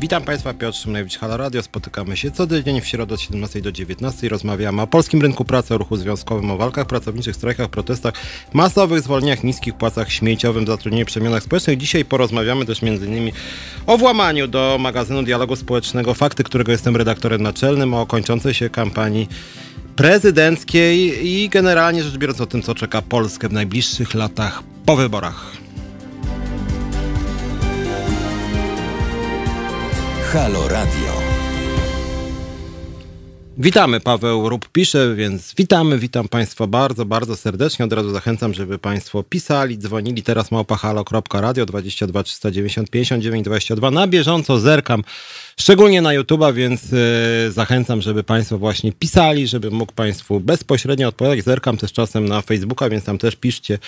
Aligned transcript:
Witam 0.00 0.22
Państwa, 0.22 0.54
Piotr 0.54 0.78
Szymlewicz, 0.78 1.18
Halo 1.18 1.36
Radio. 1.36 1.62
Spotykamy 1.62 2.16
się 2.16 2.30
co 2.30 2.46
tydzień 2.46 2.80
w 2.80 2.86
środę 2.86 3.14
od 3.14 3.20
17 3.20 3.60
do 3.60 3.72
19. 3.72 4.28
Rozmawiamy 4.28 4.82
o 4.82 4.86
polskim 4.86 5.22
rynku 5.22 5.44
pracy, 5.44 5.74
o 5.74 5.78
ruchu 5.78 5.96
związkowym, 5.96 6.50
o 6.50 6.56
walkach 6.56 6.86
pracowniczych, 6.86 7.36
strajkach, 7.36 7.68
protestach, 7.68 8.14
masowych 8.52 9.00
zwolnieniach, 9.00 9.44
niskich 9.44 9.74
płacach 9.74 10.12
śmieciowym, 10.12 10.66
zatrudnieniu, 10.66 11.06
przemianach 11.06 11.42
społecznych. 11.42 11.78
Dzisiaj 11.78 12.04
porozmawiamy 12.04 12.66
też 12.66 12.82
m.in. 12.82 13.32
o 13.86 13.98
włamaniu 13.98 14.48
do 14.48 14.76
magazynu 14.80 15.22
dialogu 15.22 15.56
społecznego 15.56 16.14
Fakty, 16.14 16.44
którego 16.44 16.72
jestem 16.72 16.96
redaktorem 16.96 17.42
naczelnym, 17.42 17.94
o 17.94 18.06
kończącej 18.06 18.54
się 18.54 18.70
kampanii 18.70 19.28
prezydenckiej 19.96 21.28
i 21.28 21.48
generalnie 21.48 22.02
rzecz 22.02 22.18
biorąc 22.18 22.40
o 22.40 22.46
tym, 22.46 22.62
co 22.62 22.74
czeka 22.74 23.02
Polskę 23.02 23.48
w 23.48 23.52
najbliższych 23.52 24.14
latach 24.14 24.62
po 24.86 24.96
wyborach. 24.96 25.63
Halo 30.34 30.68
Radio. 30.68 31.12
Witamy, 33.58 34.00
Paweł 34.00 34.48
Rób 34.48 34.68
pisze, 34.68 35.14
więc 35.14 35.54
witamy, 35.54 35.98
witam 35.98 36.28
Państwa 36.28 36.66
bardzo, 36.66 37.04
bardzo 37.04 37.36
serdecznie. 37.36 37.84
Od 37.84 37.92
razu 37.92 38.12
zachęcam, 38.12 38.54
żeby 38.54 38.78
Państwo 38.78 39.22
pisali, 39.22 39.78
dzwonili. 39.78 40.22
Teraz 40.22 40.50
małpahalo.radio 40.50 41.66
22 41.66 42.22
390 42.22 42.90
59 42.90 43.44
22. 43.44 43.90
Na 43.90 44.06
bieżąco 44.06 44.58
zerkam 44.58 45.04
szczególnie 45.60 46.02
na 46.02 46.10
YouTube'a, 46.10 46.54
więc 46.54 46.92
yy, 46.92 46.98
zachęcam, 47.52 48.02
żeby 48.02 48.24
Państwo 48.24 48.58
właśnie 48.58 48.92
pisali, 48.92 49.48
żeby 49.48 49.70
mógł 49.70 49.92
Państwu 49.92 50.40
bezpośrednio 50.40 51.08
odpowiadać. 51.08 51.44
Zerkam 51.44 51.76
też 51.76 51.92
czasem 51.92 52.28
na 52.28 52.42
Facebooka, 52.42 52.90
więc 52.90 53.04
tam 53.04 53.18
też 53.18 53.36
piszcie. 53.36 53.78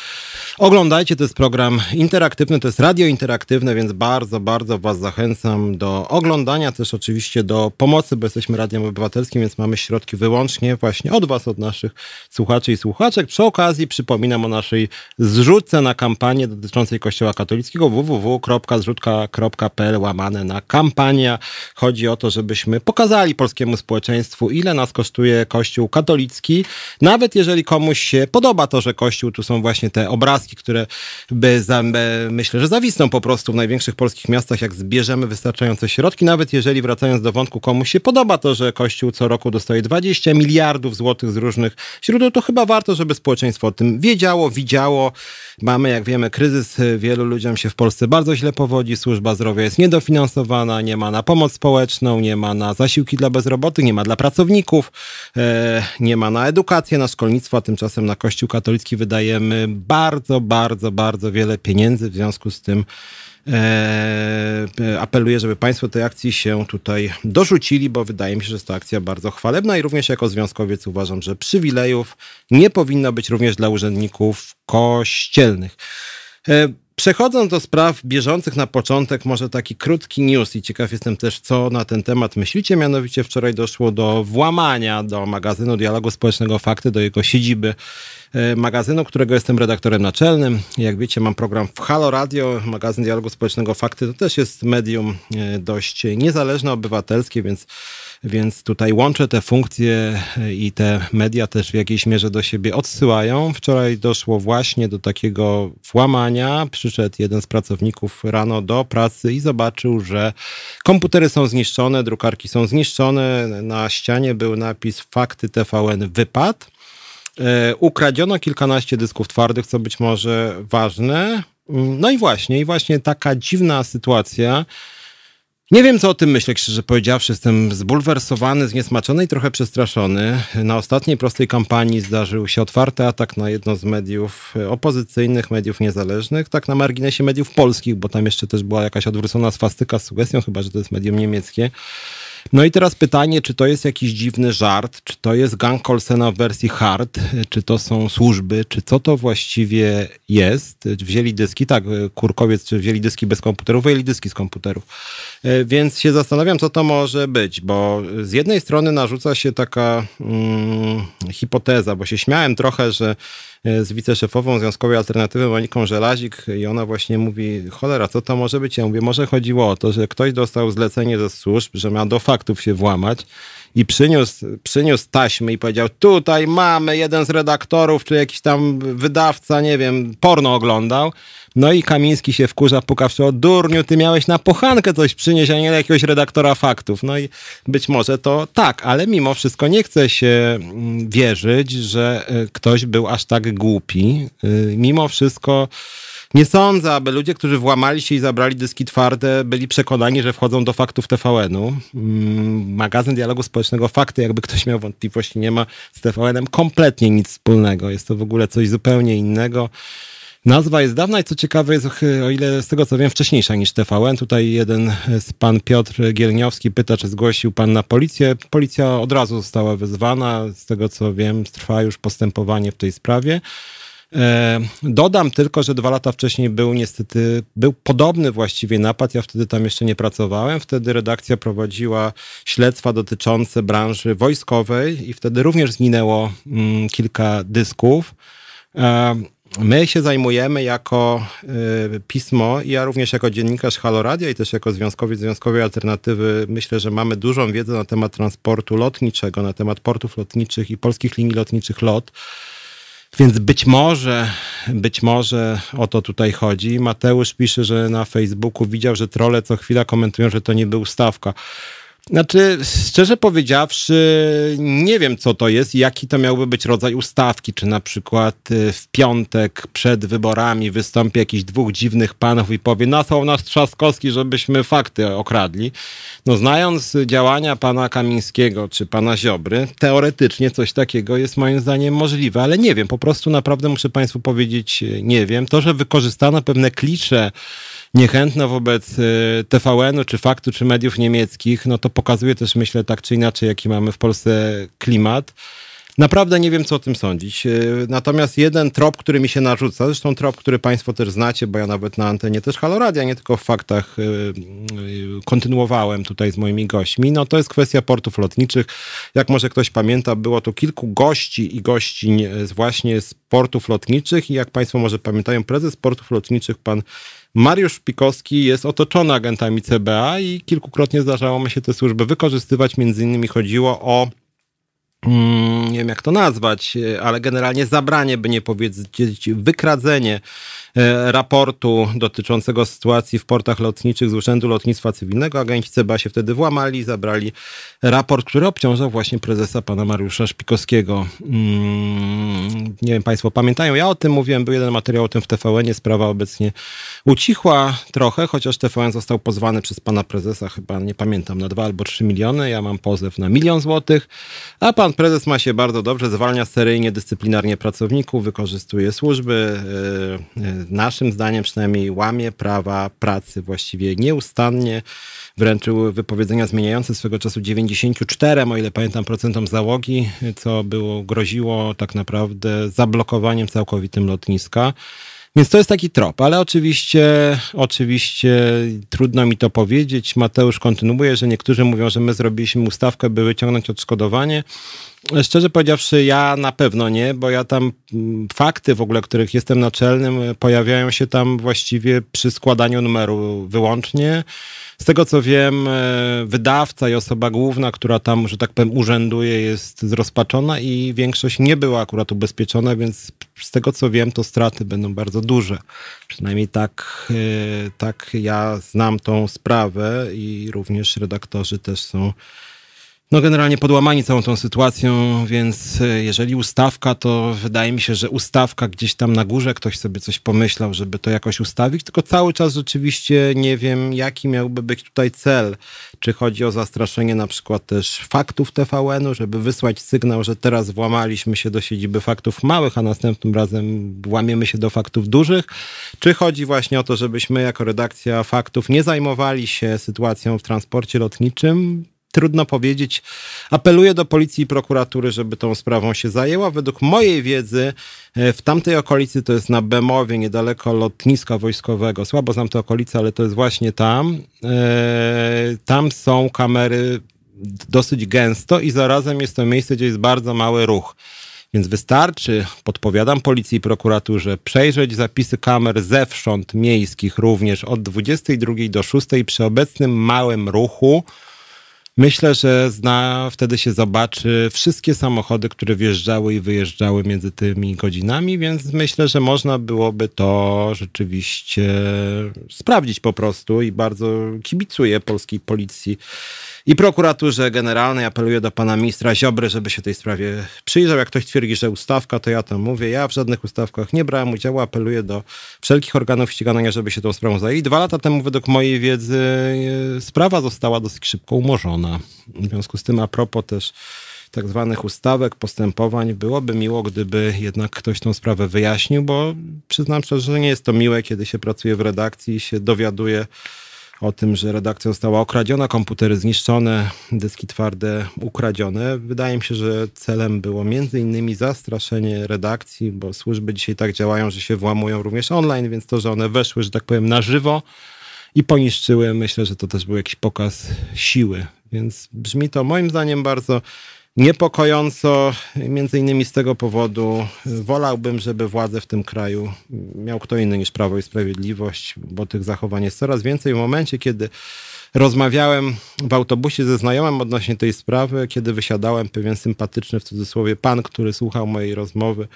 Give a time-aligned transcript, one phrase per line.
[0.59, 6.09] Oglądajcie, to jest program interaktywny, to jest radio interaktywne, więc bardzo, bardzo Was zachęcam do
[6.09, 11.25] oglądania, też oczywiście do pomocy, bo jesteśmy radiem obywatelskim, więc mamy środki wyłącznie właśnie od
[11.25, 11.93] Was, od naszych
[12.31, 13.27] słuchaczy i słuchaczek.
[13.27, 21.39] Przy okazji przypominam o naszej zrzutce na kampanię dotyczącej Kościoła katolickiego www.zrzutka.pl łamane na kampania.
[21.75, 26.65] Chodzi o to, żebyśmy pokazali polskiemu społeczeństwu, ile nas kosztuje Kościół katolicki.
[27.01, 30.87] Nawet jeżeli komuś się podoba to, że Kościół, tu są właśnie te obrazki, które
[31.31, 31.63] by,
[32.31, 36.25] myślę, że zawisną po prostu w największych polskich miastach, jak zbierzemy wystarczające środki.
[36.25, 40.35] Nawet jeżeli wracając do wątku, komuś się podoba to, że Kościół co roku dostaje 20
[40.35, 45.13] miliardów złotych z różnych źródeł, to chyba warto, żeby społeczeństwo o tym wiedziało, widziało.
[45.63, 46.77] Mamy, jak wiemy, kryzys.
[46.99, 48.97] Wielu ludziom się w Polsce bardzo źle powodzi.
[48.97, 53.31] Służba zdrowia jest niedofinansowana, nie ma na pomoc pomoc społeczną, nie ma na zasiłki dla
[53.31, 54.93] bezrobotnych, nie ma dla pracowników,
[55.37, 60.93] e, nie ma na edukację, na szkolnictwo, a tymczasem na Kościół katolicki wydajemy bardzo, bardzo,
[60.93, 62.11] bardzo wiele pieniędzy.
[62.11, 62.85] W związku z tym
[63.47, 64.67] e,
[65.01, 68.75] apeluję, żeby Państwo tej akcji się tutaj dorzucili, bo wydaje mi się, że jest to
[68.75, 72.17] akcja bardzo chwalebna i również jako związkowiec uważam, że przywilejów
[72.51, 75.77] nie powinno być również dla urzędników kościelnych.
[76.99, 81.71] Przechodząc do spraw bieżących na początek, może taki krótki news i ciekaw jestem też, co
[81.71, 82.77] na ten temat myślicie.
[82.77, 87.75] Mianowicie wczoraj doszło do włamania do magazynu Dialogu Społecznego Fakty, do jego siedziby
[88.33, 90.61] e, magazynu, którego jestem redaktorem naczelnym.
[90.79, 94.07] Jak wiecie, mam program w Halo Radio, magazyn Dialogu Społecznego Fakty.
[94.07, 97.67] To też jest medium e, dość niezależne, obywatelskie, więc
[98.25, 102.75] więc tutaj łączę te funkcje e, i te media też w jakiejś mierze do siebie
[102.75, 103.53] odsyłają.
[103.53, 106.67] Wczoraj doszło właśnie do takiego włamania.
[106.71, 110.33] Przyszedł jeden z pracowników rano do pracy i zobaczył, że
[110.85, 113.49] komputery są zniszczone, drukarki są zniszczone.
[113.63, 116.71] Na ścianie był napis Fakty TVN wypad.
[117.41, 121.43] E, ukradziono kilkanaście dysków twardych, co być może ważne.
[121.69, 124.65] Mm, no i właśnie, i właśnie taka dziwna sytuacja
[125.71, 127.33] nie wiem, co o tym myśleć, szczerze powiedziawszy.
[127.33, 130.43] Jestem zbulwersowany, zniesmaczony i trochę przestraszony.
[130.55, 136.49] Na ostatniej prostej kampanii zdarzył się otwarty atak na jedno z mediów opozycyjnych, mediów niezależnych,
[136.49, 140.41] tak na marginesie mediów polskich, bo tam jeszcze też była jakaś odwrócona swastyka z sugestią,
[140.41, 141.71] chyba że to jest medium niemieckie.
[142.53, 146.33] No i teraz pytanie, czy to jest jakiś dziwny żart, czy to jest gang Colsena
[146.33, 147.19] w wersji hard,
[147.49, 150.89] czy to są służby, czy co to właściwie jest.
[150.89, 151.85] Wzięli dyski, tak,
[152.15, 154.87] Kurkowiec, wzięli dyski bez komputerów, wyjęli dyski z komputerów.
[155.45, 160.07] E, więc się zastanawiam, co to może być, bo z jednej strony narzuca się taka
[160.19, 163.17] hmm, hipoteza, bo się śmiałem trochę, że
[163.67, 168.61] E, z wiceszefową Związkowej Alternatywy Moniką Żelazik i ona właśnie mówi, cholera, co to może
[168.61, 168.79] być?
[168.79, 172.19] Ja mówię, może chodziło o to, że ktoś dostał zlecenie ze służb, że ma do
[172.37, 173.27] faktów się włamać
[173.75, 179.61] i przyniósł, przyniósł taśmy i powiedział, tutaj mamy jeden z redaktorów, czy jakiś tam wydawca,
[179.61, 181.13] nie wiem, porno oglądał.
[181.57, 185.59] No i Kamiński się wkurza, puka w durniu, ty miałeś na pochankę coś przynieść, a
[185.59, 187.03] nie jakiegoś redaktora faktów.
[187.03, 187.29] No i
[187.69, 192.87] być może to tak, ale mimo wszystko nie chce się mm, wierzyć, że e, ktoś
[192.87, 194.29] był aż tak głupi.
[194.45, 195.69] E, mimo wszystko
[196.37, 200.65] nie sądzę, aby ludzie, którzy włamali się i zabrali dyski twarde, byli przekonani, że wchodzą
[200.65, 201.77] do faktów TVN-u.
[201.95, 207.29] Mm, magazyn Dialogu Społecznego Fakty, jakby ktoś miał wątpliwości, nie ma z TVN-em kompletnie nic
[207.29, 207.91] wspólnego.
[207.91, 209.71] Jest to w ogóle coś zupełnie innego.
[210.45, 211.87] Nazwa jest dawna i co ciekawe jest,
[212.25, 214.17] o ile z tego co wiem, wcześniejsza niż TVN.
[214.17, 218.37] Tutaj jeden z pan Piotr Gielniowski pyta, czy zgłosił pan na policję.
[218.51, 220.45] Policja od razu została wezwana.
[220.55, 223.41] Z tego co wiem, trwa już postępowanie w tej sprawie.
[224.15, 229.15] E, dodam tylko, że dwa lata wcześniej był niestety, był podobny właściwie napad.
[229.15, 230.61] Ja wtedy tam jeszcze nie pracowałem.
[230.61, 232.13] Wtedy redakcja prowadziła
[232.45, 238.15] śledztwa dotyczące branży wojskowej i wtedy również zginęło mm, kilka dysków.
[238.75, 239.17] E,
[239.59, 241.27] My się zajmujemy jako
[241.95, 246.91] y, pismo ja również jako dziennikarz Haloradia i też jako związkowiec Związkowej Alternatywy myślę, że
[246.91, 251.83] mamy dużą wiedzę na temat transportu lotniczego, na temat portów lotniczych i polskich linii lotniczych
[251.83, 252.13] LOT.
[253.19, 254.31] Więc być może,
[254.69, 256.81] być może o to tutaj chodzi.
[256.81, 260.85] Mateusz pisze, że na Facebooku widział, że trole co chwila komentują, że to nie był
[260.85, 261.35] stawka.
[262.11, 267.55] Znaczy, szczerze powiedziawszy, nie wiem, co to jest i jaki to miałby być rodzaj ustawki.
[267.55, 272.87] Czy na przykład y, w piątek przed wyborami wystąpi jakiś dwóch dziwnych panów i powie,
[272.87, 275.73] nasłał nas Trzaskowski, żebyśmy fakty okradli.
[276.27, 282.43] No, znając działania pana Kamińskiego czy pana Ziobry, teoretycznie coś takiego jest moim zdaniem możliwe,
[282.43, 285.47] ale nie wiem, po prostu naprawdę muszę państwu powiedzieć, nie wiem.
[285.47, 287.31] To, że wykorzystano pewne klisze,
[287.97, 293.03] niechętna wobec y, TVN-u, czy faktu, czy mediów niemieckich, no to pokazuje też, myślę, tak
[293.03, 295.33] czy inaczej, jaki mamy w Polsce klimat.
[295.99, 297.47] Naprawdę nie wiem, co o tym sądzić.
[297.47, 301.59] Y, natomiast jeden trop, który mi się narzuca, zresztą trop, który Państwo też znacie, bo
[301.59, 304.33] ja nawet na antenie też Haloradia, nie tylko w faktach y,
[305.25, 308.67] kontynuowałem tutaj z moimi gośćmi, no to jest kwestia portów lotniczych.
[309.15, 312.23] Jak może ktoś pamięta, było tu kilku gości i gościń
[312.55, 316.83] właśnie z portów lotniczych i jak Państwo może pamiętają, prezes portów lotniczych, pan
[317.37, 322.77] Mariusz Pikowski jest otoczony agentami CBA i kilkukrotnie zdarzało mi się te służby wykorzystywać.
[322.77, 324.09] Między innymi chodziło o
[325.07, 330.66] mm, nie wiem jak to nazwać, ale generalnie zabranie, by nie powiedzieć wykradzenie E,
[331.07, 335.41] raportu dotyczącego sytuacji w portach lotniczych z Urzędu Lotnictwa Cywilnego.
[335.41, 337.33] Agenci CBA się wtedy włamali, zabrali
[337.83, 341.07] raport, który obciążał właśnie prezesa pana Mariusza Szpikowskiego.
[341.21, 345.27] Mm, nie wiem, państwo pamiętają, ja o tym mówiłem, był jeden materiał o tym w
[345.27, 346.53] TVN, sprawa obecnie
[347.05, 351.85] ucichła trochę, chociaż TVN został pozwany przez pana prezesa, chyba nie pamiętam, na dwa albo
[351.85, 354.09] trzy miliony, ja mam pozew na milion złotych,
[354.61, 359.61] a pan prezes ma się bardzo dobrze, zwalnia seryjnie, dyscyplinarnie pracowników, wykorzystuje służby,
[360.37, 364.83] yy, naszym zdaniem przynajmniej łamie prawa pracy właściwie nieustannie.
[365.37, 371.95] Wręczył wypowiedzenia zmieniające swego czasu 94, o ile pamiętam, procentom załogi, co było, groziło tak
[371.95, 374.73] naprawdę zablokowaniem całkowitym lotniska.
[375.37, 378.43] Więc to jest taki trop, ale oczywiście, oczywiście
[378.89, 380.17] trudno mi to powiedzieć.
[380.17, 384.45] Mateusz kontynuuje, że niektórzy mówią, że my zrobiliśmy ustawkę, by wyciągnąć odszkodowanie.
[385.23, 389.61] Szczerze powiedziawszy, ja na pewno nie, bo ja tam mm, fakty w ogóle, których jestem
[389.61, 394.25] naczelnym, pojawiają się tam właściwie przy składaniu numeru wyłącznie.
[394.79, 399.41] Z tego co wiem, e, wydawca i osoba główna, która tam, że tak powiem, urzęduje,
[399.41, 404.65] jest zrozpaczona i większość nie była akurat ubezpieczona, więc z tego co wiem, to straty
[404.65, 405.59] będą bardzo duże.
[406.09, 407.15] Przynajmniej tak, e,
[407.79, 412.13] tak ja znam tą sprawę i również redaktorzy też są
[413.13, 418.11] no generalnie podłamani całą tą sytuacją, więc e, jeżeli ustawka, to wydaje mi się, że
[418.11, 422.33] ustawka gdzieś tam na górze ktoś sobie coś pomyślał, żeby to jakoś ustawić, tylko cały
[422.33, 425.57] czas rzeczywiście nie wiem, jaki miałby być tutaj cel.
[425.99, 431.37] Czy chodzi o zastraszenie na przykład też faktów TVN-u, żeby wysłać sygnał, że teraz włamaliśmy
[431.37, 435.45] się do siedziby faktów małych, a następnym razem łamiemy się do faktów dużych?
[435.99, 440.99] Czy chodzi właśnie o to, żebyśmy jako redakcja faktów nie zajmowali się sytuacją w transporcie
[440.99, 441.85] lotniczym?
[442.13, 443.03] Trudno powiedzieć.
[443.51, 446.51] Apeluję do policji i prokuratury, żeby tą sprawą się zajęła.
[446.51, 447.73] Według mojej wiedzy
[448.15, 452.05] e, w tamtej okolicy, to jest na Bemowie, niedaleko lotniska wojskowego.
[452.05, 454.19] Słabo znam te okolice, ale to jest właśnie tam.
[454.45, 457.01] E, tam są kamery
[457.69, 460.97] dosyć gęsto i zarazem jest to miejsce, gdzie jest bardzo mały ruch.
[461.55, 468.83] Więc wystarczy, podpowiadam policji i prokuraturze, przejrzeć zapisy kamer zewsząd miejskich również od 22 do
[468.83, 471.05] 6 przy obecnym małym ruchu
[471.99, 478.39] Myślę, że zna, wtedy się zobaczy wszystkie samochody, które wjeżdżały i wyjeżdżały między tymi godzinami,
[478.39, 481.75] więc myślę, że można byłoby to rzeczywiście
[482.51, 484.07] sprawdzić po prostu i bardzo
[484.43, 485.99] kibicuję polskiej policji
[486.67, 488.05] i prokuraturze generalnej.
[488.05, 490.99] Apeluję do pana ministra Ziobry, żeby się tej sprawie przyjrzał.
[490.99, 492.89] Jak ktoś twierdzi, że ustawka, to ja to mówię.
[492.89, 494.61] Ja w żadnych ustawkach nie brałem udziału.
[494.61, 495.23] Apeluję do
[495.61, 497.63] wszelkich organów ścigania, żeby się tą sprawą zajęli.
[497.63, 499.19] Dwa lata temu, według mojej wiedzy,
[499.97, 502.01] e, sprawa została dosyć szybko umorzona.
[502.35, 503.73] W związku z tym, a propos też
[504.31, 506.15] tak zwanych ustawek, postępowań.
[506.15, 509.35] Byłoby miło, gdyby jednak ktoś tą sprawę wyjaśnił, bo
[509.69, 513.27] przyznam szczerze, że nie jest to miłe, kiedy się pracuje w redakcji i się dowiaduje
[514.01, 518.99] o tym, że redakcja została okradziona, komputery zniszczone, dyski twarde ukradzione.
[518.99, 524.31] Wydaje mi się, że celem było między innymi zastraszenie redakcji, bo służby dzisiaj tak działają,
[524.31, 527.63] że się włamują również online, więc to, że one weszły, że tak powiem, na żywo
[528.35, 531.47] i poniszczyły, myślę, że to też był jakiś pokaz siły.
[531.73, 533.63] Więc brzmi to moim zdaniem bardzo
[534.17, 539.53] niepokojąco, między innymi z tego powodu wolałbym, żeby władzę w tym kraju
[539.95, 543.55] miał kto inny niż Prawo i Sprawiedliwość, bo tych zachowań jest coraz więcej.
[543.55, 544.29] W momencie, kiedy
[544.95, 550.83] rozmawiałem w autobusie ze znajomym odnośnie tej sprawy, kiedy wysiadałem pewien sympatyczny w cudzysłowie pan,
[550.83, 552.29] który słuchał mojej rozmowy,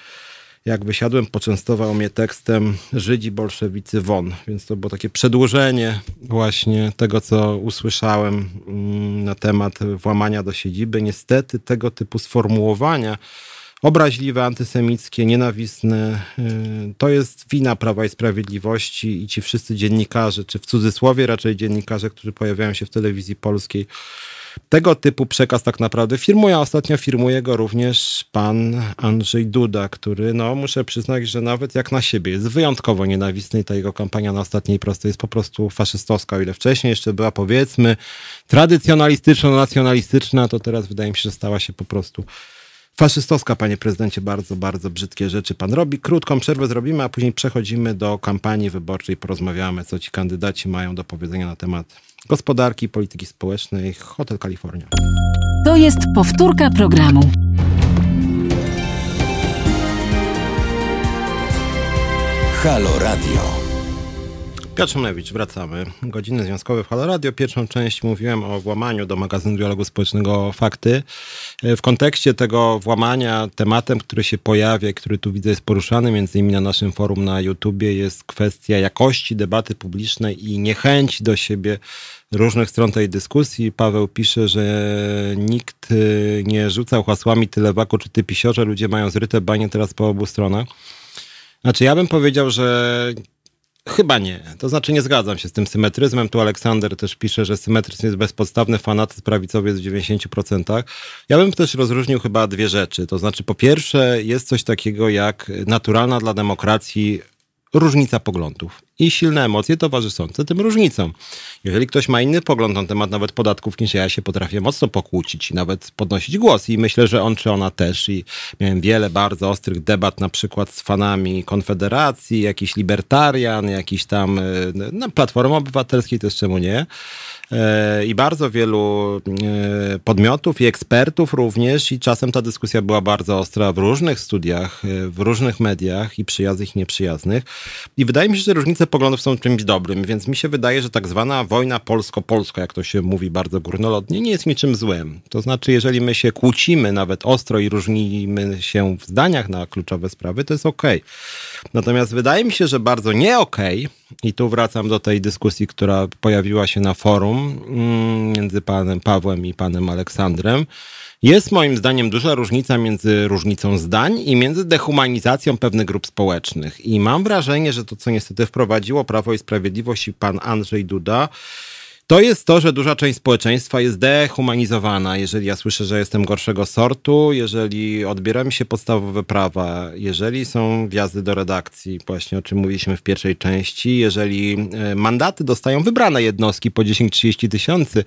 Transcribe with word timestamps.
jak 0.64 0.85
wysiadłem, 0.85 1.26
poczęstował 1.26 1.95
mnie 1.95 2.11
tekstem 2.11 2.76
Żydzi 2.93 3.31
bolszewicy 3.31 4.00
won. 4.00 4.35
Więc 4.49 4.67
to 4.67 4.76
było 4.76 4.90
takie 4.90 5.11
przedłużenie 5.11 6.00
właśnie 6.23 6.93
tego, 6.97 7.21
co 7.21 7.57
usłyszałem 7.57 8.50
mm, 8.67 9.25
na 9.25 9.35
temat 9.35 9.79
włamania 9.97 10.43
do 10.43 10.52
siedziby. 10.52 11.02
Niestety 11.02 11.59
tego 11.59 11.90
typu 11.90 12.19
sformułowania 12.19 13.19
obraźliwe, 13.83 14.45
antysemickie, 14.45 15.26
nienawistne. 15.26 16.23
Y, 16.38 16.95
to 16.99 17.09
jest 17.09 17.45
wina 17.50 17.76
Prawa 17.76 18.05
i 18.05 18.09
Sprawiedliwości 18.09 19.23
i 19.23 19.26
ci 19.26 19.43
wszyscy 19.43 19.76
dziennikarze, 19.76 20.45
czy 20.45 20.59
w 20.59 20.67
cudzysłowie 20.67 21.26
raczej 21.26 21.57
dziennikarze, 21.57 22.11
którzy 22.11 22.33
pojawiają 22.33 22.75
się 22.75 22.87
w 22.87 22.90
telewizji 22.90 23.37
polskiej, 23.37 23.87
tego 24.69 24.95
typu 24.95 25.26
przekaz 25.26 25.62
tak 25.62 25.80
naprawdę 25.80 26.19
firmuje. 26.19 26.59
Ostatnio 26.59 26.97
firmuje 26.97 27.42
go 27.42 27.57
również 27.57 28.25
pan 28.33 28.83
Andrzej 28.97 29.47
Duda, 29.47 29.88
który, 29.88 30.35
no 30.35 30.54
muszę 30.54 30.85
przyznać, 30.85 31.28
że 31.28 31.40
nawet 31.40 31.75
jak 31.75 31.92
na 31.92 32.02
siebie 32.02 32.33
jest 32.33 32.49
wyjątkowo 32.49 33.07
nienawistny 33.07 33.61
i 33.61 33.64
ta 33.64 33.75
jego 33.75 33.92
kampania 33.92 34.33
na 34.33 34.40
ostatniej 34.40 34.78
prostej 34.78 35.09
jest 35.09 35.19
po 35.19 35.28
prostu 35.28 35.71
faszystowska. 35.71 36.37
O 36.37 36.40
ile 36.40 36.54
wcześniej 36.54 36.90
jeszcze 36.90 37.12
była 37.12 37.33
powiedzmy 37.33 37.97
tradycjonalistyczno-nacjonalistyczna, 38.49 40.49
to 40.49 40.61
teraz 40.61 40.87
wydaje 40.87 41.11
mi 41.11 41.16
się, 41.16 41.23
że 41.23 41.30
stała 41.30 41.61
się 41.61 41.73
po 41.73 41.85
prostu 41.85 42.25
faszystowska, 42.97 43.57
panie 43.57 43.76
prezydencie, 43.76 44.21
bardzo, 44.21 44.57
bardzo 44.57 44.90
brzydkie 44.90 45.30
rzeczy 45.30 45.54
pan 45.54 45.75
robi. 45.75 45.99
Krótką 45.99 46.40
przerwę 46.40 46.66
zrobimy, 46.66 47.02
a 47.02 47.09
później 47.09 47.33
przechodzimy 47.33 47.95
do 47.95 48.19
kampanii 48.19 48.71
wyborczej, 48.71 49.16
porozmawiamy, 49.16 49.85
co 49.85 49.99
ci 49.99 50.11
kandydaci 50.11 50.69
mają 50.69 50.95
do 50.95 51.04
powiedzenia 51.04 51.47
na 51.47 51.57
temat 51.57 51.87
gospodarki, 52.29 52.89
polityki 52.89 53.27
społecznej, 53.27 53.95
Hotel 53.95 54.39
California. 54.39 54.87
To 55.65 55.77
jest 55.77 55.99
powtórka 56.15 56.71
programu. 56.71 57.31
Halo 62.62 62.99
Radio. 62.99 63.60
Piotr 64.81 64.93
Szumlewicz, 64.93 65.33
wracamy. 65.33 65.87
Godziny 66.03 66.45
związkowe 66.45 66.85
w 66.85 66.89
Halo 66.89 67.07
Radio. 67.07 67.33
Pierwszą 67.33 67.69
część 67.69 68.03
mówiłem 68.03 68.45
o 68.45 68.61
włamaniu 68.61 69.07
do 69.07 69.17
magazynu 69.17 69.57
dialogu 69.57 69.85
społecznego 69.85 70.53
Fakty. 70.53 71.03
W 71.63 71.81
kontekście 71.81 72.35
tego 72.35 72.79
włamania 72.79 73.49
tematem, 73.55 73.99
który 73.99 74.25
się 74.25 74.39
pojawia, 74.39 74.93
który 74.93 75.19
tu 75.19 75.33
widzę 75.33 75.51
jest 75.51 75.63
poruszany, 75.63 76.11
między 76.11 76.39
innymi 76.39 76.53
na 76.53 76.61
naszym 76.61 76.93
forum 76.93 77.25
na 77.25 77.41
YouTubie, 77.41 77.95
jest 77.95 78.25
kwestia 78.25 78.79
jakości 78.79 79.37
debaty 79.37 79.75
publicznej 79.75 80.51
i 80.51 80.59
niechęci 80.59 81.25
do 81.25 81.37
siebie 81.37 81.79
różnych 82.33 82.71
stron 82.71 82.93
tej 82.93 83.09
dyskusji. 83.09 83.73
Paweł 83.73 84.09
pisze, 84.09 84.49
że 84.49 84.95
nikt 85.37 85.91
y, 85.91 86.45
nie 86.47 86.71
rzucał 86.71 87.05
hasłami 87.05 87.49
tyle 87.49 87.73
waku 87.73 87.99
czy 87.99 88.09
ty 88.09 88.23
pisiorze, 88.25 88.65
ludzie 88.65 88.89
mają 88.89 89.11
zryte 89.11 89.41
banie 89.41 89.69
teraz 89.69 89.95
po 89.95 90.09
obu 90.09 90.27
stronach. 90.27 90.67
Znaczy, 91.63 91.85
ja 91.85 91.95
bym 91.95 92.09
powiedział, 92.09 92.51
że 92.51 93.15
Chyba 93.89 94.19
nie. 94.19 94.41
To 94.59 94.69
znaczy 94.69 94.93
nie 94.93 95.03
zgadzam 95.03 95.39
się 95.39 95.49
z 95.49 95.53
tym 95.53 95.67
symetryzmem. 95.67 96.29
Tu 96.29 96.41
Aleksander 96.41 96.97
też 96.97 97.15
pisze, 97.15 97.45
że 97.45 97.57
symetryzm 97.57 98.07
jest 98.07 98.17
bezpodstawny, 98.17 98.79
fanatyzm 98.79 99.23
prawicowy 99.23 99.69
jest 99.69 99.83
w 99.83 99.85
90%. 99.87 100.83
Ja 101.29 101.39
bym 101.39 101.53
też 101.53 101.75
rozróżnił 101.75 102.21
chyba 102.21 102.47
dwie 102.47 102.69
rzeczy. 102.69 103.07
To 103.07 103.19
znaczy 103.19 103.43
po 103.43 103.55
pierwsze 103.55 104.23
jest 104.23 104.49
coś 104.49 104.65
takiego 104.65 105.09
jak 105.09 105.53
naturalna 105.67 106.19
dla 106.19 106.35
demokracji 106.35 107.23
różnica 107.75 108.21
poglądów 108.21 108.83
i 109.00 109.11
silne 109.11 109.45
emocje 109.45 109.76
towarzyszące 109.76 110.45
tym 110.45 110.61
różnicom. 110.61 111.12
Jeżeli 111.64 111.87
ktoś 111.87 112.09
ma 112.09 112.23
inny 112.23 112.42
pogląd 112.42 112.75
na 112.75 112.85
temat 112.85 113.11
nawet 113.11 113.33
podatków 113.33 113.80
niż 113.80 113.95
ja, 113.95 114.09
się 114.09 114.23
potrafię 114.23 114.61
mocno 114.61 114.88
pokłócić 114.88 115.50
i 115.50 115.54
nawet 115.54 115.90
podnosić 115.97 116.38
głos. 116.38 116.69
I 116.69 116.78
myślę, 116.78 117.07
że 117.07 117.23
on 117.23 117.37
czy 117.37 117.50
ona 117.50 117.71
też. 117.71 118.09
I 118.09 118.25
miałem 118.61 118.80
wiele 118.80 119.11
bardzo 119.11 119.50
ostrych 119.50 119.85
debat 119.85 120.21
na 120.21 120.28
przykład 120.28 120.71
z 120.71 120.80
fanami 120.80 121.45
Konfederacji, 121.45 122.40
jakiś 122.40 122.76
libertarian, 122.76 123.71
jakiś 123.71 124.04
tam 124.04 124.38
e, 124.38 124.42
na 124.92 125.09
Platformy 125.09 125.57
Obywatelskiej 125.57 126.19
też 126.19 126.37
czemu 126.37 126.59
nie? 126.59 126.87
E, 127.52 128.07
i 128.07 128.14
bardzo 128.14 128.50
wielu 128.50 129.21
e, 129.95 129.99
podmiotów 129.99 130.61
i 130.61 130.66
ekspertów 130.66 131.35
również. 131.35 131.92
I 131.92 132.00
czasem 132.00 132.33
ta 132.33 132.42
dyskusja 132.42 132.83
była 132.83 133.00
bardzo 133.00 133.38
ostra 133.38 133.73
w 133.73 133.78
różnych 133.78 134.21
studiach, 134.21 134.83
w 135.09 135.19
różnych 135.19 135.61
mediach 135.61 136.19
i 136.19 136.25
przyjaznych 136.25 136.76
i 136.76 136.78
nieprzyjaznych. 136.78 137.45
I 137.97 138.04
wydaje 138.04 138.28
mi 138.28 138.37
się, 138.37 138.42
że 138.42 138.54
różnice 138.54 138.87
poglądów 138.90 139.20
są 139.20 139.38
czymś 139.38 139.64
dobrym, 139.64 140.04
więc 140.04 140.28
mi 140.28 140.37
się 140.37 140.49
wydaje, 140.49 140.82
że 140.82 140.90
tak 140.90 141.09
zwana 141.09 141.44
wojna 141.44 141.80
polsko-polska, 141.80 142.61
jak 142.61 142.73
to 142.73 142.82
się 142.82 143.02
mówi 143.02 143.30
bardzo 143.30 143.61
górnolotnie, 143.61 144.20
nie 144.20 144.30
jest 144.30 144.47
niczym 144.47 144.76
złym. 144.76 145.20
To 145.28 145.42
znaczy, 145.42 145.73
jeżeli 145.73 146.00
my 146.00 146.14
się 146.14 146.32
kłócimy 146.32 146.92
nawet 146.92 147.26
ostro 147.26 147.59
i 147.59 147.68
różnimy 147.68 148.62
się 148.62 148.97
w 148.99 149.06
zdaniach 149.06 149.49
na 149.49 149.66
kluczowe 149.66 150.09
sprawy, 150.09 150.44
to 150.44 150.54
jest 150.54 150.66
okej. 150.66 150.97
Okay. 150.99 151.70
Natomiast 151.75 152.14
wydaje 152.14 152.44
mi 152.44 152.52
się, 152.52 152.66
że 152.66 152.80
bardzo 152.80 153.12
nie 153.12 153.38
okej, 153.38 153.87
okay, 153.87 154.18
i 154.23 154.32
tu 154.32 154.49
wracam 154.49 154.88
do 154.88 155.00
tej 155.00 155.20
dyskusji, 155.20 155.66
która 155.66 156.09
pojawiła 156.20 156.66
się 156.66 156.80
na 156.80 156.94
forum 156.94 157.61
mm, 157.68 158.32
między 158.32 158.61
panem 158.61 159.00
Pawłem 159.00 159.47
i 159.47 159.54
panem 159.54 159.88
Aleksandrem, 159.88 160.66
jest 161.23 161.53
moim 161.53 161.77
zdaniem 161.77 162.11
duża 162.11 162.35
różnica 162.35 162.79
między 162.79 163.29
różnicą 163.29 163.79
zdań 163.79 164.21
i 164.21 164.37
między 164.37 164.65
dehumanizacją 164.65 165.59
pewnych 165.59 165.87
grup 165.87 166.07
społecznych. 166.07 166.87
I 166.87 167.00
mam 167.00 167.25
wrażenie, 167.25 167.73
że 167.73 167.85
to, 167.85 167.97
co 167.97 168.11
niestety 168.11 168.47
wprowadziło 168.47 169.05
Prawo 169.05 169.33
i 169.33 169.39
Sprawiedliwość 169.39 170.09
i 170.09 170.12
pan 170.12 170.41
Andrzej 170.43 170.85
Duda, 170.85 171.29
to 172.11 172.21
jest 172.21 172.47
to, 172.47 172.61
że 172.61 172.73
duża 172.73 172.97
część 172.97 173.17
społeczeństwa 173.17 173.81
jest 173.81 173.99
dehumanizowana. 173.99 175.17
Jeżeli 175.17 175.47
ja 175.47 175.57
słyszę, 175.57 175.85
że 175.85 175.99
jestem 175.99 176.25
gorszego 176.25 176.67
sortu, 176.67 177.33
jeżeli 177.33 178.05
odbiera 178.05 178.45
mi 178.45 178.52
się 178.52 178.64
podstawowe 178.64 179.23
prawa, 179.23 179.90
jeżeli 179.95 180.45
są 180.45 180.88
wjazdy 180.88 181.23
do 181.23 181.35
redakcji, 181.35 182.00
właśnie 182.07 182.38
o 182.38 182.43
czym 182.43 182.59
mówiliśmy 182.59 182.97
w 182.97 183.02
pierwszej 183.02 183.37
części, 183.37 183.99
jeżeli 183.99 184.57
e, 184.73 184.95
mandaty 184.95 185.45
dostają 185.45 185.83
wybrane 185.83 186.23
jednostki 186.23 186.71
po 186.71 186.83
10-30 186.83 187.49
tysięcy, 187.49 188.05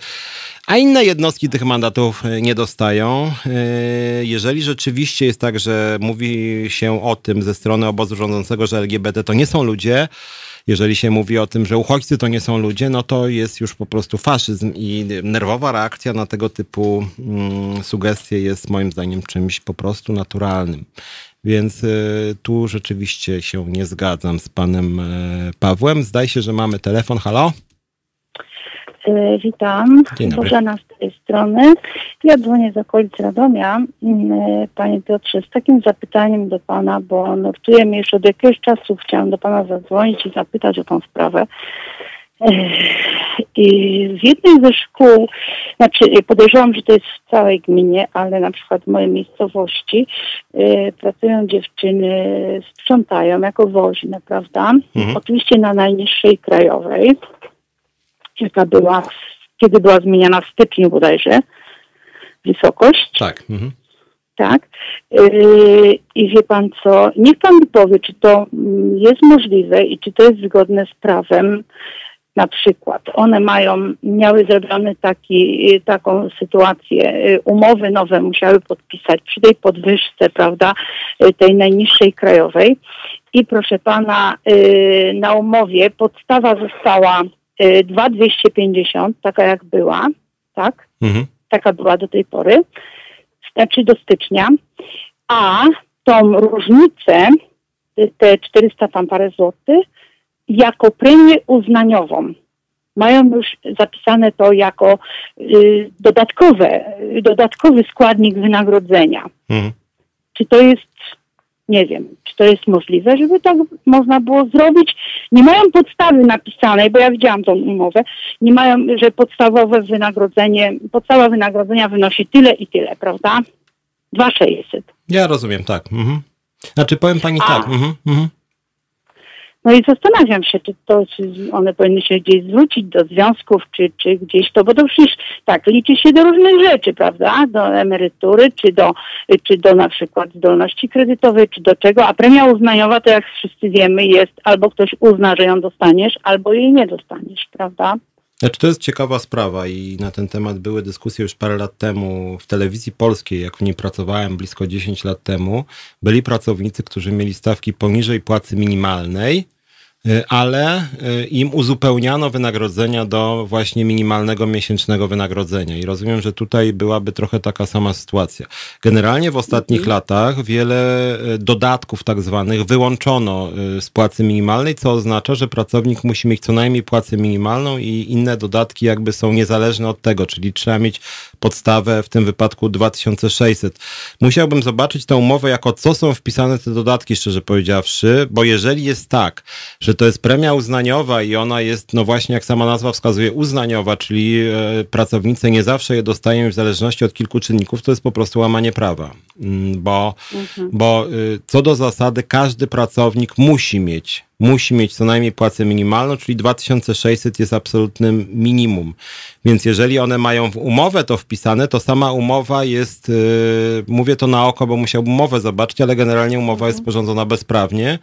a 0.68 0.78
inne 0.78 1.06
jednostki 1.06 1.50
tych 1.50 1.64
mandatów 1.64 2.26
e, 2.26 2.42
nie 2.42 2.56
dostają. 2.56 3.32
E, 3.46 4.26
jeżeli 4.26 4.64
rzeczywiście 4.64 5.26
jest 5.26 5.40
tak, 5.40 5.60
że 5.60 5.98
mówi 6.02 6.66
się 6.70 7.04
o 7.04 7.16
tym 7.16 7.44
ze 7.44 7.54
strony 7.54 7.88
obozu 7.88 8.16
rządzącego, 8.16 8.68
że 8.68 8.78
LGBT 8.78 9.24
to 9.24 9.34
nie 9.34 9.46
są 9.46 9.64
ludzie, 9.64 10.08
jeżeli 10.68 10.96
się 10.96 11.12
mówi 11.12 11.38
o 11.38 11.48
tym, 11.48 11.66
że 11.66 11.78
uchodźcy 11.78 12.18
to 12.18 12.28
nie 12.28 12.42
są 12.42 12.58
ludzie, 12.58 12.90
no 12.90 13.04
to 13.04 13.28
jest 13.28 13.62
już 13.62 13.76
po 13.76 13.86
prostu 13.94 14.18
faszyzm 14.18 14.72
i 14.76 15.06
nerwowa 15.24 15.72
reakcja 15.72 16.14
na 16.14 16.26
tego 16.26 16.50
typu 16.50 17.06
mm, 17.20 17.84
sugestie 17.84 18.40
jest 18.40 18.70
moim 18.70 18.92
zdaniem 18.92 19.22
czymś 19.22 19.60
po 19.60 19.74
prostu 19.74 20.14
naturalnym. 20.14 20.86
Więc 21.44 21.84
y, 21.84 22.36
tu 22.44 22.68
rzeczywiście 22.68 23.42
się 23.42 23.66
nie 23.68 23.86
zgadzam 23.86 24.40
z 24.40 24.50
panem 24.50 25.00
y, 25.00 25.52
Pawłem. 25.60 26.04
Zdaje 26.04 26.28
się, 26.28 26.42
że 26.42 26.54
mamy 26.54 26.80
telefon. 26.80 27.18
Halo? 27.18 27.52
E, 29.08 29.38
witam, 29.38 30.04
Bożena 30.36 30.78
z 30.78 31.00
tej 31.00 31.12
strony. 31.12 31.74
Ja 32.24 32.38
dzwonię 32.38 32.72
z 32.72 32.78
okolicy 32.78 33.24
Radomia. 33.24 33.80
Panie 34.76 35.02
Piotrze, 35.02 35.42
z 35.42 35.50
takim 35.50 35.82
zapytaniem 35.82 36.50
do 36.50 36.60
Pana, 36.60 37.02
bo 37.02 37.36
nurtuje 37.36 37.86
mnie 37.86 37.98
już 37.98 38.14
od 38.14 38.26
jakiegoś 38.26 38.60
czasu. 38.60 38.96
Chciałam 38.96 39.30
do 39.30 39.38
Pana 39.38 39.64
zadzwonić 39.64 40.26
i 40.26 40.32
zapytać 40.32 40.80
o 40.80 40.84
tą 40.84 41.00
sprawę. 41.00 41.48
I 43.56 44.08
w 44.08 44.24
jednej 44.24 44.64
ze 44.64 44.74
szkół, 44.74 45.28
znaczy 45.78 46.24
podejrzewam, 46.28 46.74
że 46.74 46.82
to 46.82 46.94
jest 46.94 47.06
w 47.06 47.30
całej 47.32 47.60
gminie, 47.60 48.08
ale 48.14 48.40
na 48.40 48.52
przykład 48.52 48.84
w 48.84 48.88
mojej 48.88 49.10
miejscowości 49.10 50.08
pracują 51.02 51.48
dziewczyny, 51.48 52.62
sprzątają 52.74 53.42
jako 53.42 53.68
woźne, 53.68 54.22
prawda? 54.26 54.72
Mhm. 54.96 55.18
Oczywiście 55.18 55.60
na 55.60 55.74
najniższej 55.74 56.38
krajowej 56.38 57.16
jaka 58.40 58.66
była, 58.66 59.04
kiedy 59.58 59.80
była 59.80 60.00
zmieniana 60.00 60.42
w 60.42 60.46
styczniu 60.46 60.90
bodajże, 60.90 61.40
wysokość. 62.46 63.12
Tak. 63.20 63.44
Mhm. 63.50 63.72
Tak. 64.36 64.70
Yy, 65.12 66.00
I 66.16 66.30
wie 66.30 66.44
pan 66.44 66.70
co, 66.84 67.12
niech 67.16 67.40
pan 67.40 67.56
mi 67.56 67.66
powie, 67.66 68.00
czy 68.00 68.14
to 68.14 68.48
mm, 68.54 68.98
jest 68.98 69.22
możliwe 69.22 69.84
i 69.84 70.00
czy 70.00 70.12
to 70.12 70.24
jest 70.24 70.42
zgodne 70.46 70.86
z 70.86 70.96
prawem. 71.00 71.64
Na 72.36 72.48
przykład 72.48 73.02
one 73.14 73.40
mają, 73.40 73.94
miały 74.04 74.46
zrobione 74.50 74.96
taki, 74.96 75.82
taką 75.86 76.30
sytuację, 76.40 77.12
yy, 77.12 77.40
umowy 77.46 77.92
nowe 77.92 78.22
musiały 78.22 78.60
podpisać 78.60 79.22
przy 79.22 79.42
tej 79.42 79.56
podwyżce, 79.56 80.30
prawda, 80.34 80.74
yy, 81.20 81.34
tej 81.34 81.56
najniższej 81.56 82.14
krajowej. 82.14 82.78
I 83.34 83.46
proszę 83.46 83.80
pana, 83.80 84.38
na 85.14 85.34
umowie 85.34 85.90
podstawa 85.90 86.56
została 86.56 87.22
2250, 87.84 89.18
y, 89.18 89.22
taka 89.22 89.44
jak 89.44 89.66
była, 89.66 90.08
tak? 90.54 90.88
Mhm. 91.02 91.26
Taka 91.50 91.74
była 91.74 91.98
do 91.98 92.08
tej 92.08 92.26
pory. 92.26 92.62
znaczy 93.56 93.84
do 93.84 93.94
stycznia, 93.96 94.48
a 95.28 95.64
tą 96.04 96.40
różnicę, 96.40 97.28
te 98.18 98.38
400 98.38 98.88
tam 98.88 99.08
parę 99.08 99.30
złotych, 99.30 99.88
jako 100.48 100.92
premię 100.92 101.36
uznaniową. 101.48 102.34
Mają 102.96 103.24
już 103.36 103.48
zapisane 103.80 104.32
to 104.32 104.54
jako 104.54 105.00
y, 105.42 105.92
dodatkowe, 106.00 106.86
dodatkowy 107.22 107.84
składnik 107.92 108.36
wynagrodzenia. 108.36 109.26
Mhm. 109.50 109.72
Czy 110.34 110.46
to 110.46 110.62
jest, 110.62 110.88
nie 111.70 111.86
wiem, 111.86 112.08
czy 112.24 112.36
to 112.36 112.44
jest 112.44 112.68
możliwe, 112.68 113.18
żeby 113.18 113.40
tak 113.40 113.58
można 113.86 114.20
było 114.20 114.46
zrobić? 114.46 114.96
Nie 115.32 115.44
mają 115.44 115.62
podstawy 115.74 116.18
napisanej, 116.24 116.90
bo 116.90 117.00
ja 117.00 117.12
widziałam 117.12 117.44
tą 117.44 117.54
umowę, 117.54 118.04
nie 118.42 118.54
mają, 118.54 118.78
że 119.02 119.12
podstawowe 119.12 119.82
wynagrodzenie, 119.82 120.74
podstawa 120.92 121.30
wynagrodzenia 121.30 121.90
wynosi 121.90 122.26
tyle 122.26 122.52
i 122.52 122.68
tyle, 122.68 122.96
prawda? 122.96 123.40
2600. 124.14 124.94
Ja 125.10 125.28
rozumiem, 125.28 125.64
tak. 125.64 125.84
Mhm. 125.92 126.22
Znaczy 126.74 126.98
powiem 126.98 127.20
pani 127.20 127.40
A. 127.42 127.48
tak. 127.48 127.68
Mhm, 127.68 127.94
mhm. 128.08 128.28
No 129.66 129.74
i 129.74 129.84
zastanawiam 129.88 130.44
się, 130.44 130.60
czy 130.60 130.76
to 130.86 131.04
one 131.52 131.74
powinny 131.74 132.02
się 132.02 132.20
gdzieś 132.20 132.44
zwrócić 132.44 132.86
do 132.86 133.00
związków, 133.06 133.64
czy, 133.72 133.92
czy 133.98 134.16
gdzieś 134.16 134.52
to, 134.52 134.64
bo 134.64 134.74
to 134.74 134.86
przecież 134.86 135.18
tak, 135.46 135.68
liczy 135.68 135.96
się 135.96 136.14
do 136.14 136.24
różnych 136.24 136.62
rzeczy, 136.64 136.94
prawda? 136.94 137.46
Do 137.48 137.76
emerytury, 137.76 138.52
czy 138.52 138.72
do, 138.72 138.92
czy 139.44 139.58
do 139.58 139.76
na 139.76 139.90
przykład 139.90 140.30
zdolności 140.36 140.90
kredytowej, 140.90 141.50
czy 141.50 141.62
do 141.62 141.76
czego, 141.76 142.06
a 142.06 142.14
premia 142.14 142.46
uznaniowa 142.46 143.02
to 143.02 143.10
jak 143.10 143.26
wszyscy 143.26 143.70
wiemy 143.70 144.06
jest 144.06 144.34
albo 144.44 144.70
ktoś 144.70 144.96
uzna, 145.00 145.36
że 145.36 145.44
ją 145.44 145.62
dostaniesz, 145.62 146.20
albo 146.24 146.54
jej 146.54 146.74
nie 146.74 146.88
dostaniesz, 146.88 147.48
prawda? 147.52 147.96
Znaczy, 148.40 148.60
to 148.60 148.68
jest 148.68 148.82
ciekawa 148.82 149.20
sprawa 149.20 149.68
i 149.68 149.98
na 150.00 150.12
ten 150.12 150.28
temat 150.28 150.60
były 150.60 150.82
dyskusje 150.82 151.24
już 151.24 151.36
parę 151.36 151.58
lat 151.58 151.78
temu 151.78 152.38
w 152.40 152.48
telewizji 152.48 152.92
polskiej, 152.92 153.42
jak 153.42 153.58
w 153.58 153.62
niej 153.62 153.74
pracowałem 153.74 154.38
blisko 154.38 154.68
10 154.68 155.04
lat 155.04 155.24
temu. 155.24 155.64
Byli 156.02 156.24
pracownicy, 156.24 156.84
którzy 156.84 157.12
mieli 157.12 157.34
stawki 157.34 157.74
poniżej 157.74 158.22
płacy 158.22 158.56
minimalnej, 158.56 159.48
ale 160.30 160.88
y, 161.22 161.26
im 161.26 161.54
uzupełniano 161.54 162.30
wynagrodzenia 162.30 163.06
do 163.06 163.46
właśnie 163.50 163.86
minimalnego 163.86 164.48
miesięcznego 164.48 165.08
wynagrodzenia. 165.08 165.78
I 165.78 165.86
rozumiem, 165.86 166.22
że 166.22 166.34
tutaj 166.34 166.74
byłaby 166.74 167.12
trochę 167.12 167.40
taka 167.40 167.66
sama 167.66 167.94
sytuacja. 167.94 168.46
Generalnie 168.82 169.32
w 169.32 169.38
ostatnich 169.38 169.88
latach 169.88 170.44
wiele 170.44 171.18
y, 171.34 171.38
dodatków 171.38 172.04
tak 172.04 172.22
zwanych 172.22 172.66
wyłączono 172.66 173.50
z 173.80 173.90
płacy 173.90 174.24
minimalnej, 174.24 174.76
co 174.76 174.92
oznacza, 174.92 175.36
że 175.36 175.48
pracownik 175.48 176.04
musi 176.04 176.28
mieć 176.28 176.42
co 176.42 176.54
najmniej 176.54 176.84
płacę 176.84 177.18
minimalną 177.18 177.78
i 177.78 178.06
inne 178.10 178.38
dodatki 178.38 178.86
jakby 178.86 179.14
są 179.14 179.34
niezależne 179.34 179.90
od 179.90 180.02
tego, 180.02 180.26
czyli 180.26 180.54
trzeba 180.54 180.80
mieć 180.80 181.02
podstawę 181.40 182.04
w 182.04 182.10
tym 182.10 182.26
wypadku 182.26 182.70
2600. 182.70 183.80
Musiałbym 184.22 184.64
zobaczyć 184.64 185.06
tę 185.06 185.16
umowę, 185.16 185.50
jako 185.50 185.74
co 185.74 185.94
są 185.94 186.14
wpisane 186.14 186.60
te 186.60 186.74
dodatki, 186.74 187.16
szczerze 187.16 187.42
powiedziawszy, 187.42 188.28
bo 188.32 188.44
jeżeli 188.44 188.84
jest 188.84 189.10
tak, 189.10 189.44
że 189.80 189.93
to 189.96 190.06
jest 190.06 190.22
premia 190.22 190.54
uznaniowa 190.54 191.24
i 191.24 191.36
ona 191.36 191.62
jest, 191.62 191.94
no 191.94 192.06
właśnie 192.06 192.34
jak 192.34 192.46
sama 192.46 192.66
nazwa 192.66 192.92
wskazuje, 192.92 193.32
uznaniowa, 193.32 193.98
czyli 193.98 194.40
e, 194.42 194.84
pracownicy 194.84 195.52
nie 195.52 195.64
zawsze 195.64 195.96
je 195.96 196.04
dostają 196.04 196.50
w 196.50 196.54
zależności 196.54 197.06
od 197.06 197.14
kilku 197.14 197.40
czynników, 197.40 197.82
to 197.82 197.92
jest 197.92 198.04
po 198.04 198.12
prostu 198.12 198.40
łamanie 198.40 198.72
prawa. 198.72 199.12
Mm, 199.42 199.82
Bo, 199.82 200.16
bo 200.72 201.08
y, 201.14 201.40
co 201.48 201.62
do 201.62 201.76
zasady 201.76 202.24
każdy 202.24 202.68
pracownik 202.68 203.38
musi 203.38 203.80
mieć 203.80 204.26
musi 204.44 204.74
mieć 204.74 204.96
co 204.96 205.06
najmniej 205.06 205.32
płacę 205.32 205.66
minimalną, 205.66 206.18
czyli 206.18 206.36
2600 206.36 207.40
jest 207.40 207.54
absolutnym 207.54 208.28
minimum. 208.34 208.94
Więc 209.46 209.66
jeżeli 209.66 210.00
one 210.00 210.18
mają 210.18 210.52
w 210.52 210.58
umowę 210.58 211.04
to 211.04 211.18
wpisane, 211.18 211.68
to 211.68 211.80
sama 211.80 212.12
umowa 212.12 212.64
jest, 212.64 213.10
yy, 213.10 213.16
mówię 213.88 214.16
to 214.16 214.28
na 214.28 214.48
oko, 214.48 214.68
bo 214.68 214.78
musiałbym 214.78 215.14
umowę 215.14 215.42
zobaczyć, 215.42 215.82
ale 215.82 215.96
generalnie 215.96 216.40
umowa 216.40 216.68
jest 216.68 216.80
sporządzona 216.80 217.26
bezprawnie, 217.26 218.00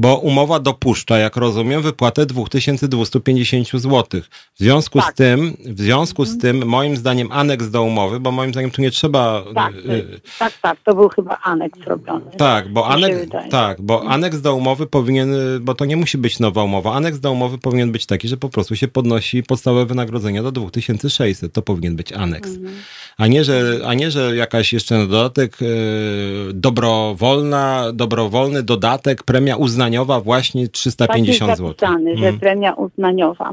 bo 0.00 0.16
umowa 0.16 0.60
dopuszcza, 0.60 1.18
jak 1.18 1.36
rozumiem, 1.36 1.82
wypłatę 1.82 2.26
2250 2.26 3.68
zł. 3.70 4.20
W 4.54 4.58
związku 4.58 5.00
z 5.00 5.04
Tak. 5.04 5.14
tym, 5.14 5.56
w 5.66 5.80
związku 5.80 6.24
z 6.24 6.38
tym, 6.38 6.66
moim 6.66 6.96
zdaniem 6.96 7.32
aneks 7.32 7.70
do 7.70 7.82
umowy, 7.82 8.20
bo 8.20 8.30
moim 8.30 8.52
zdaniem 8.52 8.70
tu 8.70 8.82
nie 8.82 8.90
trzeba... 8.90 9.42
Tak, 9.54 9.74
yy, 9.74 10.20
tak, 10.38 10.52
tak, 10.62 10.78
to 10.84 10.94
był 10.94 11.08
chyba 11.08 11.38
aneks 11.42 11.80
robiony. 11.86 12.30
tak, 12.36 12.72
bo 12.72 12.88
aneks, 12.88 13.16
tak, 13.50 13.80
bo 13.80 14.08
aneks 14.08 14.40
do 14.40 14.54
umowy 14.54 14.86
powinien, 14.86 15.34
y, 15.34 15.60
bo 15.60 15.74
to 15.74 15.84
nie 15.84 15.96
musi 15.96 16.18
być 16.18 16.38
nowa 16.38 16.64
umowa. 16.64 16.92
Aneks 16.92 17.20
do 17.20 17.32
umowy 17.32 17.58
powinien 17.58 17.92
być 17.92 18.06
taki, 18.06 18.28
że 18.28 18.36
po 18.36 18.48
prostu 18.48 18.76
się 18.76 18.88
podnosi 18.88 19.42
podstawowe 19.42 19.86
wynagrodzenie 19.86 20.42
do 20.42 20.52
2600. 20.52 21.52
To 21.52 21.62
powinien 21.62 21.96
być 21.96 22.12
aneks. 22.12 22.50
A 23.16 23.26
nie, 23.26 23.44
że, 23.44 23.80
a 23.86 23.94
nie, 23.94 24.10
że 24.10 24.36
jakaś 24.36 24.72
jeszcze 24.72 24.98
na 24.98 25.06
dodatek 25.06 25.62
y, 25.62 25.66
dobrowolna, 26.54 27.92
dobrowolny 27.92 28.62
dodatek, 28.62 29.22
premia 29.22 29.56
uznaniowa 29.90 30.20
właśnie 30.20 30.68
350 30.68 31.50
tak 31.50 31.56
zł. 31.56 31.68
jest 31.68 31.80
zapisany, 31.80 32.16
że 32.16 32.26
Mm. 32.28 32.40
premia 32.40 32.72
uznaniowa. 32.72 33.50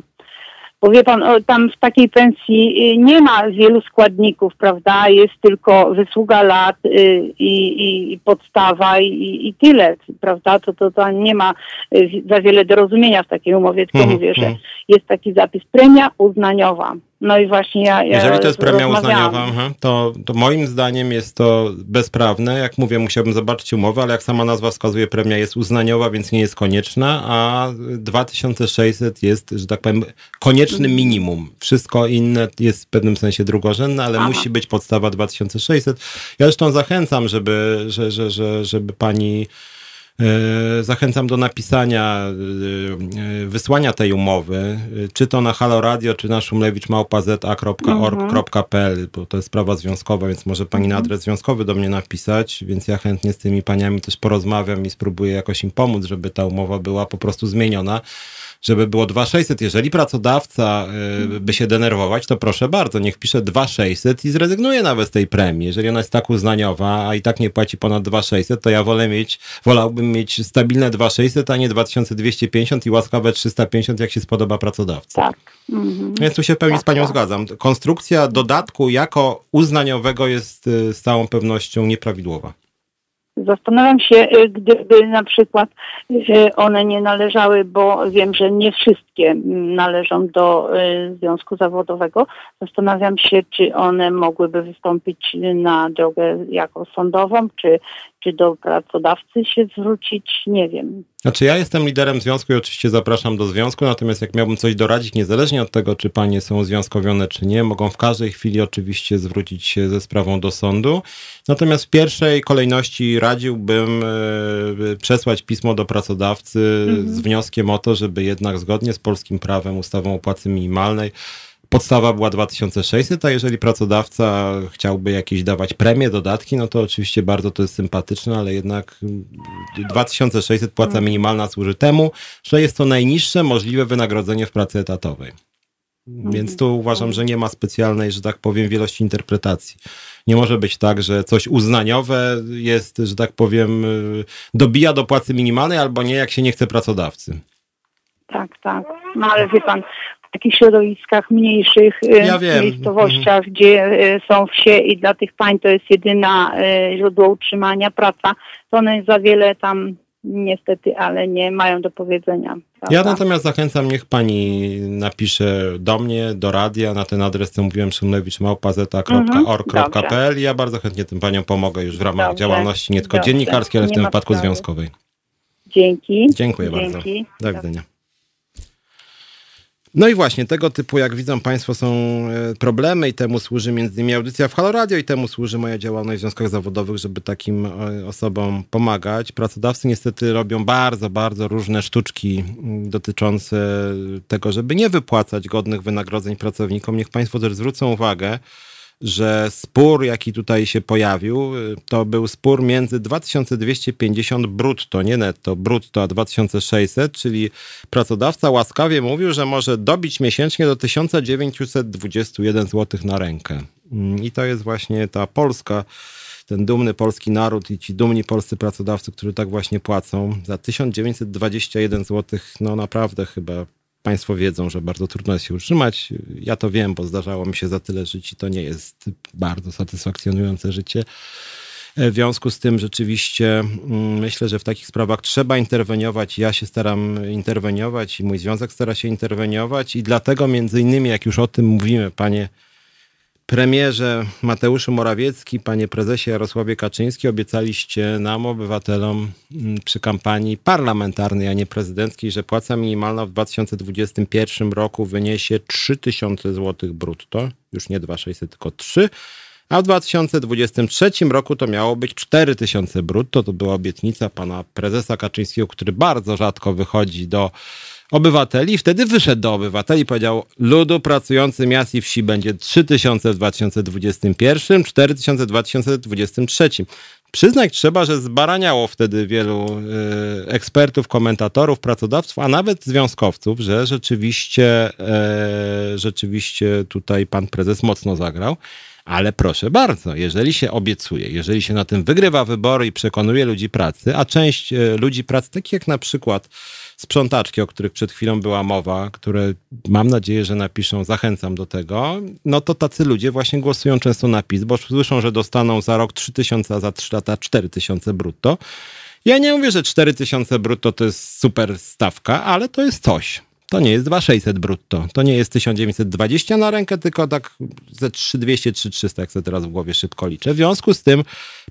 Bo 0.82 0.90
wie 0.92 1.04
pan, 1.04 1.24
o, 1.24 1.42
tam 1.42 1.70
w 1.70 1.80
takiej 1.80 2.10
pensji 2.10 2.92
y, 2.94 2.98
nie 2.98 3.22
ma 3.22 3.50
wielu 3.50 3.82
składników, 3.82 4.54
prawda? 4.58 5.10
Jest 5.10 5.34
tylko 5.42 5.94
wysługa 5.94 6.44
lat 6.44 6.76
y, 6.86 6.90
i, 7.40 7.68
i, 7.68 8.14
i 8.14 8.20
podstawa 8.20 9.00
i, 9.00 9.40
i 9.48 9.54
tyle, 9.54 9.96
prawda? 10.22 10.60
To, 10.60 10.74
to, 10.74 10.92
to 10.92 11.12
nie 11.12 11.36
ma 11.36 11.54
y, 11.96 12.24
za 12.30 12.42
wiele 12.42 12.66
do 12.66 12.76
rozumienia 12.76 13.24
w 13.24 13.28
takiej 13.28 13.54
umowie, 13.56 13.86
tylko 13.86 13.98
Mhm, 13.98 14.14
mówię, 14.14 14.34
że 14.34 14.46
mhm. 14.46 14.58
jest 14.88 15.06
taki 15.08 15.34
zapis 15.34 15.64
premia 15.72 16.10
uznaniowa. 16.18 16.94
No 17.22 17.38
i 17.38 17.48
właśnie 17.48 17.84
ja. 17.84 18.04
ja 18.04 18.18
Jeżeli 18.18 18.40
to 18.40 18.48
jest 18.48 18.60
premia 18.60 18.88
uznaniowa, 18.88 19.48
to, 19.80 20.14
to 20.26 20.34
moim 20.34 20.68
zdaniem 20.68 21.12
jest 21.12 21.36
to 21.36 21.72
bezprawne. 21.78 22.60
Jak 22.60 22.78
mówię, 22.78 23.00
musiałbym 23.00 23.34
zobaczyć 23.34 23.74
umowę, 23.74 24.02
ale 24.02 24.12
jak 24.12 24.24
sama 24.24 24.46
nazwa 24.46 24.72
wskazuje, 24.72 25.08
premia 25.08 25.38
jest 25.38 25.58
uznaniowa, 25.58 26.10
więc 26.10 26.32
nie 26.32 26.40
jest 26.40 26.56
konieczna, 26.56 27.24
a 27.26 27.72
2600 27.98 29.24
jest, 29.24 29.50
że 29.52 29.68
tak 29.68 29.82
powiem, 29.82 30.06
koniecznym 30.40 30.96
minimum. 30.96 31.50
Wszystko 31.60 32.08
inne 32.08 32.48
jest 32.60 32.84
w 32.84 32.88
pewnym 32.88 33.18
sensie 33.18 33.44
drugorzędne, 33.44 34.04
ale 34.04 34.18
Aha. 34.18 34.28
musi 34.28 34.50
być 34.50 34.68
podstawa 34.68 35.10
2600. 35.10 36.00
Ja 36.40 36.46
zresztą 36.46 36.72
zachęcam, 36.72 37.28
żeby, 37.28 37.86
że, 37.88 38.12
że, 38.12 38.32
że, 38.32 38.66
żeby 38.66 38.94
pani 38.94 39.48
Zachęcam 40.82 41.28
do 41.28 41.38
napisania, 41.38 42.18
e, 42.18 42.32
e, 43.44 43.46
wysłania 43.46 43.94
tej 43.94 44.14
umowy, 44.14 44.58
e, 44.58 44.80
czy 45.14 45.28
to 45.28 45.42
na 45.42 45.54
Halo 45.54 45.82
Radio, 45.82 46.14
czy 46.14 46.30
na 46.30 46.42
szumlewicz.małpa.org.pl, 46.42 49.08
bo 49.14 49.26
to 49.26 49.38
jest 49.38 49.48
sprawa 49.48 49.76
związkowa, 49.76 50.28
więc 50.28 50.46
może 50.46 50.66
pani 50.66 50.88
na 50.88 50.98
adres 50.98 51.22
związkowy 51.22 51.66
do 51.66 51.76
mnie 51.76 51.90
napisać, 51.90 52.64
więc 52.68 52.88
ja 52.88 52.98
chętnie 52.98 53.34
z 53.34 53.38
tymi 53.38 53.64
paniami 53.64 54.02
też 54.02 54.18
porozmawiam 54.18 54.86
i 54.86 54.90
spróbuję 54.90 55.34
jakoś 55.34 55.64
im 55.64 55.72
pomóc, 55.72 56.06
żeby 56.06 56.30
ta 56.30 56.46
umowa 56.46 56.80
była 56.80 57.06
po 57.06 57.18
prostu 57.18 57.48
zmieniona 57.48 58.02
żeby 58.62 58.88
było 58.88 59.06
2600. 59.06 59.62
Jeżeli 59.62 59.90
pracodawca 59.90 60.88
y, 61.36 61.40
by 61.40 61.54
się 61.54 61.68
denerwować, 61.68 62.26
to 62.26 62.38
proszę 62.38 62.70
bardzo, 62.70 63.00
niech 63.00 63.18
pisze 63.18 63.42
2600 63.42 64.26
i 64.26 64.32
zrezygnuje 64.32 64.84
nawet 64.84 65.08
z 65.08 65.12
tej 65.12 65.28
premii. 65.28 65.68
Jeżeli 65.68 65.90
ona 65.90 66.00
jest 66.00 66.12
tak 66.12 66.30
uznaniowa, 66.30 67.08
a 67.08 67.16
i 67.16 67.22
tak 67.22 67.40
nie 67.40 67.50
płaci 67.50 67.78
ponad 67.78 68.04
2600, 68.04 68.62
to 68.62 68.70
ja 68.70 68.84
wolę 68.84 69.08
mieć, 69.08 69.40
wolałbym 69.66 70.12
mieć 70.12 70.46
stabilne 70.46 70.90
2600, 70.90 71.50
a 71.50 71.58
nie 71.58 71.70
2250 71.70 72.86
i 72.86 72.92
łaskawe 72.92 73.34
350, 73.34 74.00
jak 74.00 74.12
się 74.12 74.22
spodoba 74.22 74.58
pracodawcy. 74.58 75.16
Tak. 75.16 75.36
Mhm. 75.70 76.16
Więc 76.20 76.36
tu 76.36 76.44
się 76.44 76.56
w 76.56 76.58
pełni 76.58 76.80
z 76.80 76.84
panią 76.84 77.08
zgadzam. 77.08 77.46
Konstrukcja 77.48 78.28
dodatku 78.28 78.90
jako 78.90 79.44
uznaniowego 79.52 80.28
jest 80.28 80.68
y, 80.68 80.94
z 80.94 81.02
całą 81.02 81.28
pewnością 81.28 81.86
nieprawidłowa. 81.86 82.54
Zastanawiam 83.46 84.00
się, 84.00 84.16
y, 84.16 84.50
gdyby 84.50 85.08
na 85.08 85.24
przykład 85.24 85.70
y, 86.12 86.56
one 86.56 86.86
nie 86.86 87.02
należały, 87.02 87.66
bo 87.66 88.12
wiem, 88.12 88.34
że 88.34 88.52
nie 88.52 88.72
wszystkie 88.72 89.36
należą 89.76 90.28
do 90.28 90.78
y, 90.80 91.16
związku 91.16 91.58
zawodowego. 91.58 92.28
Zastanawiam 92.62 93.18
się, 93.18 93.44
czy 93.50 93.76
one 93.76 94.12
mogłyby 94.12 94.62
wystąpić 94.62 95.38
na 95.56 95.90
drogę 95.90 96.46
jako 96.50 96.86
sądową, 96.86 97.48
czy, 97.56 97.80
czy 98.28 98.34
do 98.34 98.56
pracodawcy 98.56 99.46
się 99.56 99.68
zwrócić, 99.78 100.26
nie 100.48 100.70
wiem. 100.70 101.04
Znaczy 101.22 101.46
ja 101.46 101.58
jestem 101.58 101.86
liderem 101.86 102.22
związku 102.22 102.54
i 102.54 102.56
oczywiście 102.56 102.90
zapraszam 102.90 103.38
do 103.38 103.46
związku, 103.46 103.86
natomiast 103.86 104.22
jak 104.22 104.36
miałbym 104.36 104.58
coś 104.58 104.76
doradzić, 104.76 105.14
niezależnie 105.14 105.62
od 105.62 105.72
tego, 105.72 105.96
czy 105.96 106.10
panie 106.10 106.42
są 106.42 106.64
związkowione, 106.64 107.28
czy 107.28 107.46
nie, 107.46 107.64
mogą 107.64 107.90
w 107.90 107.98
każdej 107.98 108.32
chwili 108.32 108.62
oczywiście 108.62 109.18
zwrócić 109.18 109.66
się 109.66 109.90
ze 109.90 110.02
sprawą 110.02 110.40
do 110.40 110.52
sądu. 110.52 111.02
Natomiast 111.48 111.86
w 111.86 111.90
pierwszej 111.90 112.42
kolejności 112.42 113.20
radziłbym 113.20 114.04
e, 114.04 114.96
przesłać 114.96 115.42
pismo 115.42 115.74
do 115.74 115.86
pracodawcy 115.86 116.60
z 117.06 117.20
wnioskiem 117.20 117.70
o 117.70 117.78
to, 117.78 117.96
żeby 117.96 118.24
jednak 118.24 118.60
zgodnie 118.60 118.94
z 118.94 119.00
polskim 119.00 119.40
prawem, 119.40 119.78
ustawą 119.78 120.16
o 120.16 120.20
płacy 120.20 120.50
minimalnej, 120.50 121.12
Podstawa 121.70 122.14
była 122.14 122.30
2600, 122.30 123.26
a 123.26 123.32
jeżeli 123.32 123.58
pracodawca 123.58 124.54
chciałby 124.72 125.12
jakieś 125.12 125.44
dawać 125.44 125.74
premie, 125.74 126.10
dodatki, 126.10 126.58
no 126.58 126.68
to 126.68 126.82
oczywiście 126.82 127.24
bardzo 127.24 127.52
to 127.52 127.62
jest 127.62 127.76
sympatyczne, 127.76 128.38
ale 128.38 128.54
jednak 128.54 128.96
mm, 129.04 129.26
2600 129.90 130.72
płaca 130.72 131.02
minimalna 131.02 131.48
służy 131.48 131.76
temu, 131.76 132.12
że 132.44 132.62
jest 132.62 132.78
to 132.78 132.86
najniższe 132.86 133.44
możliwe 133.44 133.86
wynagrodzenie 133.86 134.46
w 134.46 134.52
pracy 134.52 134.80
etatowej. 134.80 135.32
Więc 136.08 136.58
tu 136.58 136.80
uważam, 136.80 137.14
że 137.14 137.26
nie 137.26 137.38
ma 137.38 137.48
specjalnej, 137.48 138.12
że 138.12 138.22
tak 138.22 138.38
powiem, 138.38 138.70
wielości 138.70 139.04
interpretacji. 139.04 139.78
Nie 140.28 140.36
może 140.36 140.58
być 140.58 140.78
tak, 140.78 141.04
że 141.04 141.24
coś 141.24 141.48
uznaniowe 141.48 142.36
jest, 142.50 142.98
że 142.98 143.16
tak 143.16 143.32
powiem, 143.32 143.86
y, 143.86 144.26
dobija 144.54 144.94
do 144.94 145.04
płacy 145.04 145.34
minimalnej 145.34 145.78
albo 145.78 146.04
nie, 146.04 146.14
jak 146.14 146.32
się 146.32 146.42
nie 146.42 146.52
chce 146.52 146.68
pracodawcy. 146.68 147.40
Tak, 148.28 148.58
tak. 148.62 148.84
No 149.16 149.32
ale 149.32 149.48
wie 149.48 149.62
pan, 149.62 149.84
takich 150.38 150.56
środowiskach 150.56 151.32
mniejszych 151.32 152.04
y, 152.04 152.08
Ja 152.26 152.40
wiem. 152.40 152.64
miejscowościach, 152.64 153.44
gdzie 153.46 153.86
y, 154.16 154.22
są 154.32 154.48
wsie 154.48 154.78
i 154.78 154.98
dla 154.98 155.14
tych 155.14 155.34
pań 155.34 155.60
to 155.60 155.68
jest 155.68 155.86
jedyna 155.90 156.52
y, 156.94 156.98
źródło 156.98 157.30
utrzymania, 157.30 157.92
praca, 157.92 158.34
to 158.72 158.78
one 158.78 159.04
za 159.08 159.20
wiele 159.20 159.56
tam 159.56 159.96
niestety, 160.24 160.98
ale 160.98 161.28
nie 161.28 161.52
mają 161.52 161.82
do 161.82 161.92
powiedzenia. 161.92 162.50
Ja 162.50 162.56
prawda? 162.90 163.12
natomiast 163.12 163.44
zachęcam, 163.44 163.88
niech 163.88 164.06
pani 164.06 164.70
napisze 164.82 165.64
do 165.80 166.00
mnie, 166.00 166.34
do 166.36 166.52
radia, 166.52 166.94
na 166.94 167.06
ten 167.06 167.22
adres, 167.22 167.52
co 167.52 167.64
mówiłem, 167.64 167.92
szymlewicz.org.pl 167.92 170.38
i 170.38 170.42
ja 170.42 170.54
bardzo 170.54 170.80
chętnie 170.80 171.06
tym 171.06 171.20
paniom 171.20 171.44
pomogę 171.44 171.84
już 171.84 171.98
w 171.98 172.02
ramach 172.02 172.28
Dobrze. 172.28 172.40
działalności 172.40 172.94
nie 172.94 173.02
tylko 173.02 173.18
Dobrze. 173.18 173.32
dziennikarskiej, 173.32 173.80
ale 173.80 173.88
w 173.88 173.92
tym 173.92 174.04
wypadku 174.04 174.34
sprawy. 174.34 174.48
związkowej. 174.48 174.90
Dzięki. 175.68 176.28
Dziękuję 176.36 176.70
bardzo. 176.70 177.02
Dzięki. 177.02 177.26
Do 177.42 177.54
widzenia. 177.54 177.82
No 179.98 180.08
i 180.08 180.16
właśnie, 180.16 180.46
tego 180.46 180.70
typu, 180.70 180.98
jak 180.98 181.16
widzą 181.16 181.40
Państwo, 181.40 181.76
są 181.76 181.88
e, 181.92 182.56
problemy 182.60 183.10
i 183.10 183.14
temu 183.14 183.40
służy 183.40 183.72
między 183.72 183.94
innymi 183.94 184.14
audycja 184.14 184.48
w 184.48 184.54
Halo 184.54 184.72
Radio 184.72 184.98
i 184.98 185.04
temu 185.04 185.28
służy 185.28 185.58
moja 185.58 185.78
działalność 185.78 186.18
w 186.18 186.22
związkach 186.22 186.50
zawodowych, 186.50 186.98
żeby 186.98 187.22
takim 187.22 187.66
e, 187.66 187.70
osobom 188.08 188.64
pomagać. 188.70 189.32
Pracodawcy 189.32 189.88
niestety 189.88 190.34
robią 190.34 190.66
bardzo, 190.66 191.10
bardzo 191.10 191.48
różne 191.48 191.82
sztuczki 191.82 192.44
dotyczące 192.84 193.58
tego, 194.28 194.52
żeby 194.52 194.76
nie 194.76 194.90
wypłacać 194.90 195.48
godnych 195.48 195.82
wynagrodzeń 195.82 196.36
pracownikom. 196.36 196.98
Niech 196.98 197.10
Państwo 197.10 197.40
też 197.40 197.54
zwrócą 197.54 197.92
uwagę, 197.92 198.40
że 199.02 199.48
spór, 199.52 200.04
jaki 200.04 200.34
tutaj 200.34 200.66
się 200.66 200.82
pojawił, 200.82 201.58
y, 201.58 201.76
to 201.90 202.06
był 202.06 202.28
spór 202.28 202.64
między 202.64 203.00
2250 203.00 204.48
brutto, 204.48 205.02
nie 205.02 205.18
netto, 205.18 205.56
brutto, 205.56 206.02
a 206.02 206.08
2600, 206.08 207.12
czyli 207.12 207.50
pracodawca 207.90 208.50
łaskawie 208.50 209.02
mówił, 209.02 209.34
że 209.34 209.46
może 209.46 209.78
dobić 209.78 210.20
miesięcznie 210.20 210.66
do 210.66 210.76
1921 210.76 212.68
zł 212.68 213.00
na 213.04 213.18
rękę. 213.18 213.62
Mm, 213.92 214.24
I 214.24 214.32
to 214.32 214.46
jest 214.46 214.64
właśnie 214.64 215.08
ta 215.08 215.28
Polska, 215.28 215.86
ten 216.46 216.66
dumny 216.66 216.94
polski 216.94 217.32
naród 217.32 217.72
i 217.72 217.80
ci 217.80 217.94
dumni 217.94 218.24
polscy 218.24 218.58
pracodawcy, 218.58 219.12
którzy 219.12 219.34
tak 219.34 219.50
właśnie 219.50 219.80
płacą. 219.80 220.36
Za 220.46 220.58
1921 220.58 222.04
zł, 222.04 222.40
no 222.60 222.76
naprawdę 222.76 223.26
chyba 223.26 223.66
Państwo 224.04 224.36
wiedzą, 224.36 224.70
że 224.70 224.82
bardzo 224.82 225.08
trudno 225.08 225.34
jest 225.34 225.46
się 225.46 225.54
utrzymać. 225.54 226.14
Ja 226.40 226.56
to 226.56 226.70
wiem, 226.70 226.94
bo 226.94 227.04
zdarzało 227.04 227.46
mi 227.46 227.56
się 227.56 227.68
za 227.68 227.80
tyle 227.80 228.06
żyć 228.06 228.34
i 228.34 228.36
to 228.36 228.48
nie 228.50 228.64
jest 228.64 229.06
bardzo 229.34 229.72
satysfakcjonujące 229.72 230.72
życie. 230.72 231.04
W 231.98 232.14
związku 232.14 232.50
z 232.50 232.60
tym 232.60 232.80
rzeczywiście 232.80 233.60
mm, 233.60 234.20
myślę, 234.20 234.50
że 234.50 234.60
w 234.60 234.64
takich 234.64 234.88
sprawach 234.88 235.22
trzeba 235.22 235.58
interweniować. 235.58 236.40
Ja 236.40 236.54
się 236.54 236.66
staram 236.66 237.32
interweniować 237.32 238.20
i 238.20 238.24
mój 238.24 238.38
związek 238.38 238.72
stara 238.72 238.96
się 238.96 239.08
interweniować 239.08 239.96
i 239.96 240.04
dlatego 240.04 240.48
między 240.48 240.82
innymi, 240.82 241.10
jak 241.10 241.26
już 241.26 241.40
o 241.40 241.48
tym 241.48 241.66
mówimy, 241.66 242.12
panie 242.12 242.50
premierze 243.48 244.26
Mateuszu 244.42 244.92
Morawiecki, 244.92 245.60
panie 245.60 245.88
prezesie 245.88 246.32
Jarosławie 246.32 246.76
Kaczyński, 246.76 247.28
obiecaliście 247.28 248.18
nam, 248.20 248.46
obywatelom, 248.46 249.32
mm, 249.52 249.78
przy 249.86 250.00
kampanii 250.00 250.58
parlamentarnej, 250.58 251.48
a 251.48 251.54
nie 251.54 251.66
prezydenckiej, 251.66 252.32
że 252.32 252.44
płaca 252.44 252.76
minimalna 252.76 253.26
w 253.26 253.32
2021 253.32 254.74
roku 254.74 255.06
wyniesie 255.06 255.60
3000 255.60 256.54
zł 256.54 256.94
brutto, 256.94 257.50
już 257.74 257.90
nie 257.90 258.00
2600, 258.00 258.50
tylko 258.50 258.72
3, 258.72 259.10
a 259.70 259.82
w 259.82 259.84
2023 259.84 261.32
roku 261.32 261.56
to 261.56 261.68
miało 261.68 261.96
być 261.96 262.14
4000 262.14 263.04
brutto. 263.04 263.44
To 263.44 263.54
była 263.54 263.74
obietnica 263.74 264.30
pana 264.30 264.64
prezesa 264.74 265.18
Kaczyńskiego, 265.18 265.68
który 265.68 265.92
bardzo 265.92 266.38
rzadko 266.38 266.74
wychodzi 266.74 267.28
do 267.28 267.52
obywateli 268.12 268.78
wtedy 268.78 269.06
wyszedł 269.06 269.42
do 269.42 269.54
obywateli 269.54 270.06
powiedział 270.06 270.46
ludu 270.60 271.00
pracujący 271.00 271.68
miast 271.68 271.96
i 271.96 272.02
wsi 272.02 272.24
będzie 272.24 272.54
3000 272.54 273.34
w 273.34 273.36
2021, 273.36 274.84
4000 274.84 275.44
w 275.44 275.48
2023. 275.48 276.70
Przyznać 277.32 277.74
trzeba, 277.74 278.06
że 278.06 278.22
zbaraniało 278.22 278.88
wtedy 278.88 279.28
wielu 279.28 279.82
y, 280.46 280.52
ekspertów, 280.52 281.08
komentatorów, 281.08 281.80
pracodawców, 281.80 282.40
a 282.40 282.48
nawet 282.48 282.86
związkowców, 282.86 283.60
że 283.60 283.88
rzeczywiście, 283.88 285.00
e, 285.00 285.98
rzeczywiście 285.98 286.86
tutaj 286.90 287.28
pan 287.28 287.48
prezes 287.48 287.84
mocno 287.84 288.16
zagrał. 288.16 288.58
Ale 289.06 289.34
proszę 289.34 289.72
bardzo, 289.72 290.16
jeżeli 290.16 290.54
się 290.54 290.72
obiecuje, 290.72 291.28
jeżeli 291.28 291.62
się 291.62 291.74
na 291.74 291.86
tym 291.86 292.04
wygrywa 292.04 292.46
wybory 292.46 292.88
i 292.88 292.92
przekonuje 292.92 293.46
ludzi 293.46 293.70
pracy, 293.70 294.16
a 294.16 294.26
część 294.26 294.74
e, 294.74 294.98
ludzi 294.98 295.24
pracy, 295.24 295.52
takich 295.52 295.74
jak 295.74 295.88
na 295.88 295.98
przykład 295.98 296.50
sprzątaczki, 296.98 297.62
o 297.62 297.68
których 297.68 297.92
przed 297.92 298.12
chwilą 298.12 298.42
była 298.42 298.64
mowa, 298.64 299.10
które 299.10 299.54
mam 299.88 300.08
nadzieję, 300.08 300.46
że 300.46 300.56
napiszą, 300.56 301.04
zachęcam 301.04 301.56
do 301.56 301.66
tego, 301.66 302.22
no 302.46 302.62
to 302.62 302.76
tacy 302.76 303.06
ludzie 303.06 303.32
właśnie 303.32 303.62
głosują 303.62 304.00
często 304.00 304.28
na 304.28 304.44
PiS, 304.44 304.64
bo 304.64 304.78
słyszą, 304.78 305.22
że 305.22 305.32
dostaną 305.32 305.82
za 305.82 305.98
rok 305.98 306.14
3000, 306.14 306.76
a 306.76 306.80
za 306.80 306.92
3 306.92 307.16
lata 307.16 307.38
4000 307.38 308.14
brutto. 308.14 308.58
Ja 309.26 309.38
nie 309.38 309.54
mówię, 309.54 309.72
że 309.72 309.84
4000 309.84 310.60
brutto 310.60 310.92
to 310.92 311.06
jest 311.06 311.40
super 311.40 311.80
stawka, 311.80 312.44
ale 312.44 312.70
to 312.70 312.82
jest 312.82 313.04
coś. 313.04 313.42
To 313.72 313.80
nie 313.80 313.92
jest 313.92 314.06
2600 314.06 314.60
brutto. 314.60 315.08
To 315.14 315.24
nie 315.24 315.38
jest 315.38 315.52
1920 315.52 316.58
na 316.58 316.72
rękę, 316.72 316.98
tylko 316.98 317.28
tak 317.28 317.56
ze 317.92 318.12
3200, 318.12 318.72
3300, 318.72 319.22
jak 319.22 319.32
sobie 319.32 319.44
teraz 319.44 319.66
w 319.66 319.68
głowie 319.68 319.94
szybko 319.94 320.28
liczę. 320.28 320.54
W 320.54 320.56
związku 320.56 320.94
z 320.94 321.04
tym, 321.04 321.24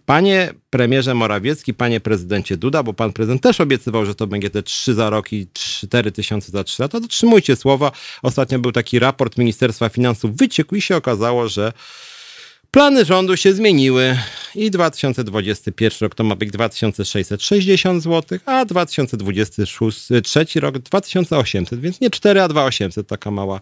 panie 0.07 0.55
premierze 0.71 1.15
Morawiecki, 1.15 1.75
panie 1.75 2.01
prezydencie 2.01 2.57
Duda, 2.57 2.83
bo 2.83 2.93
pan 2.93 3.13
prezydent 3.13 3.43
też 3.43 3.61
obiecywał, 3.61 4.07
że 4.07 4.15
to 4.15 4.27
będzie 4.27 4.51
te 4.51 4.63
3 4.63 4.95
za 4.95 5.11
rok 5.11 5.33
i 5.33 5.47
4 5.53 6.13
tysiące 6.13 6.53
za 6.53 6.65
3 6.65 6.83
lata, 6.83 7.01
dotrzymujcie 7.01 7.57
słowa. 7.57 7.93
Ostatnio 8.23 8.59
był 8.59 8.73
taki 8.73 8.99
raport 8.99 9.39
Ministerstwa 9.39 9.89
Finansów, 9.89 10.37
wyciekł 10.37 10.75
i 10.75 10.83
się 10.83 10.97
okazało, 10.97 11.49
że 11.49 11.73
Plany 12.77 13.05
rządu 13.05 13.37
się 13.37 13.53
zmieniły 13.53 14.19
i 14.55 14.71
2021 14.71 15.99
rok 16.01 16.15
to 16.15 16.25
ma 16.25 16.37
być 16.37 16.51
2660 16.51 18.03
zł, 18.03 18.39
a 18.47 18.65
2023 18.65 20.47
rok 20.61 20.79
2800, 20.79 21.81
więc 21.81 22.01
nie 22.01 22.11
4, 22.11 22.43
a 22.43 22.49
2800, 22.49 23.07
taka 23.07 23.31
mała, 23.31 23.61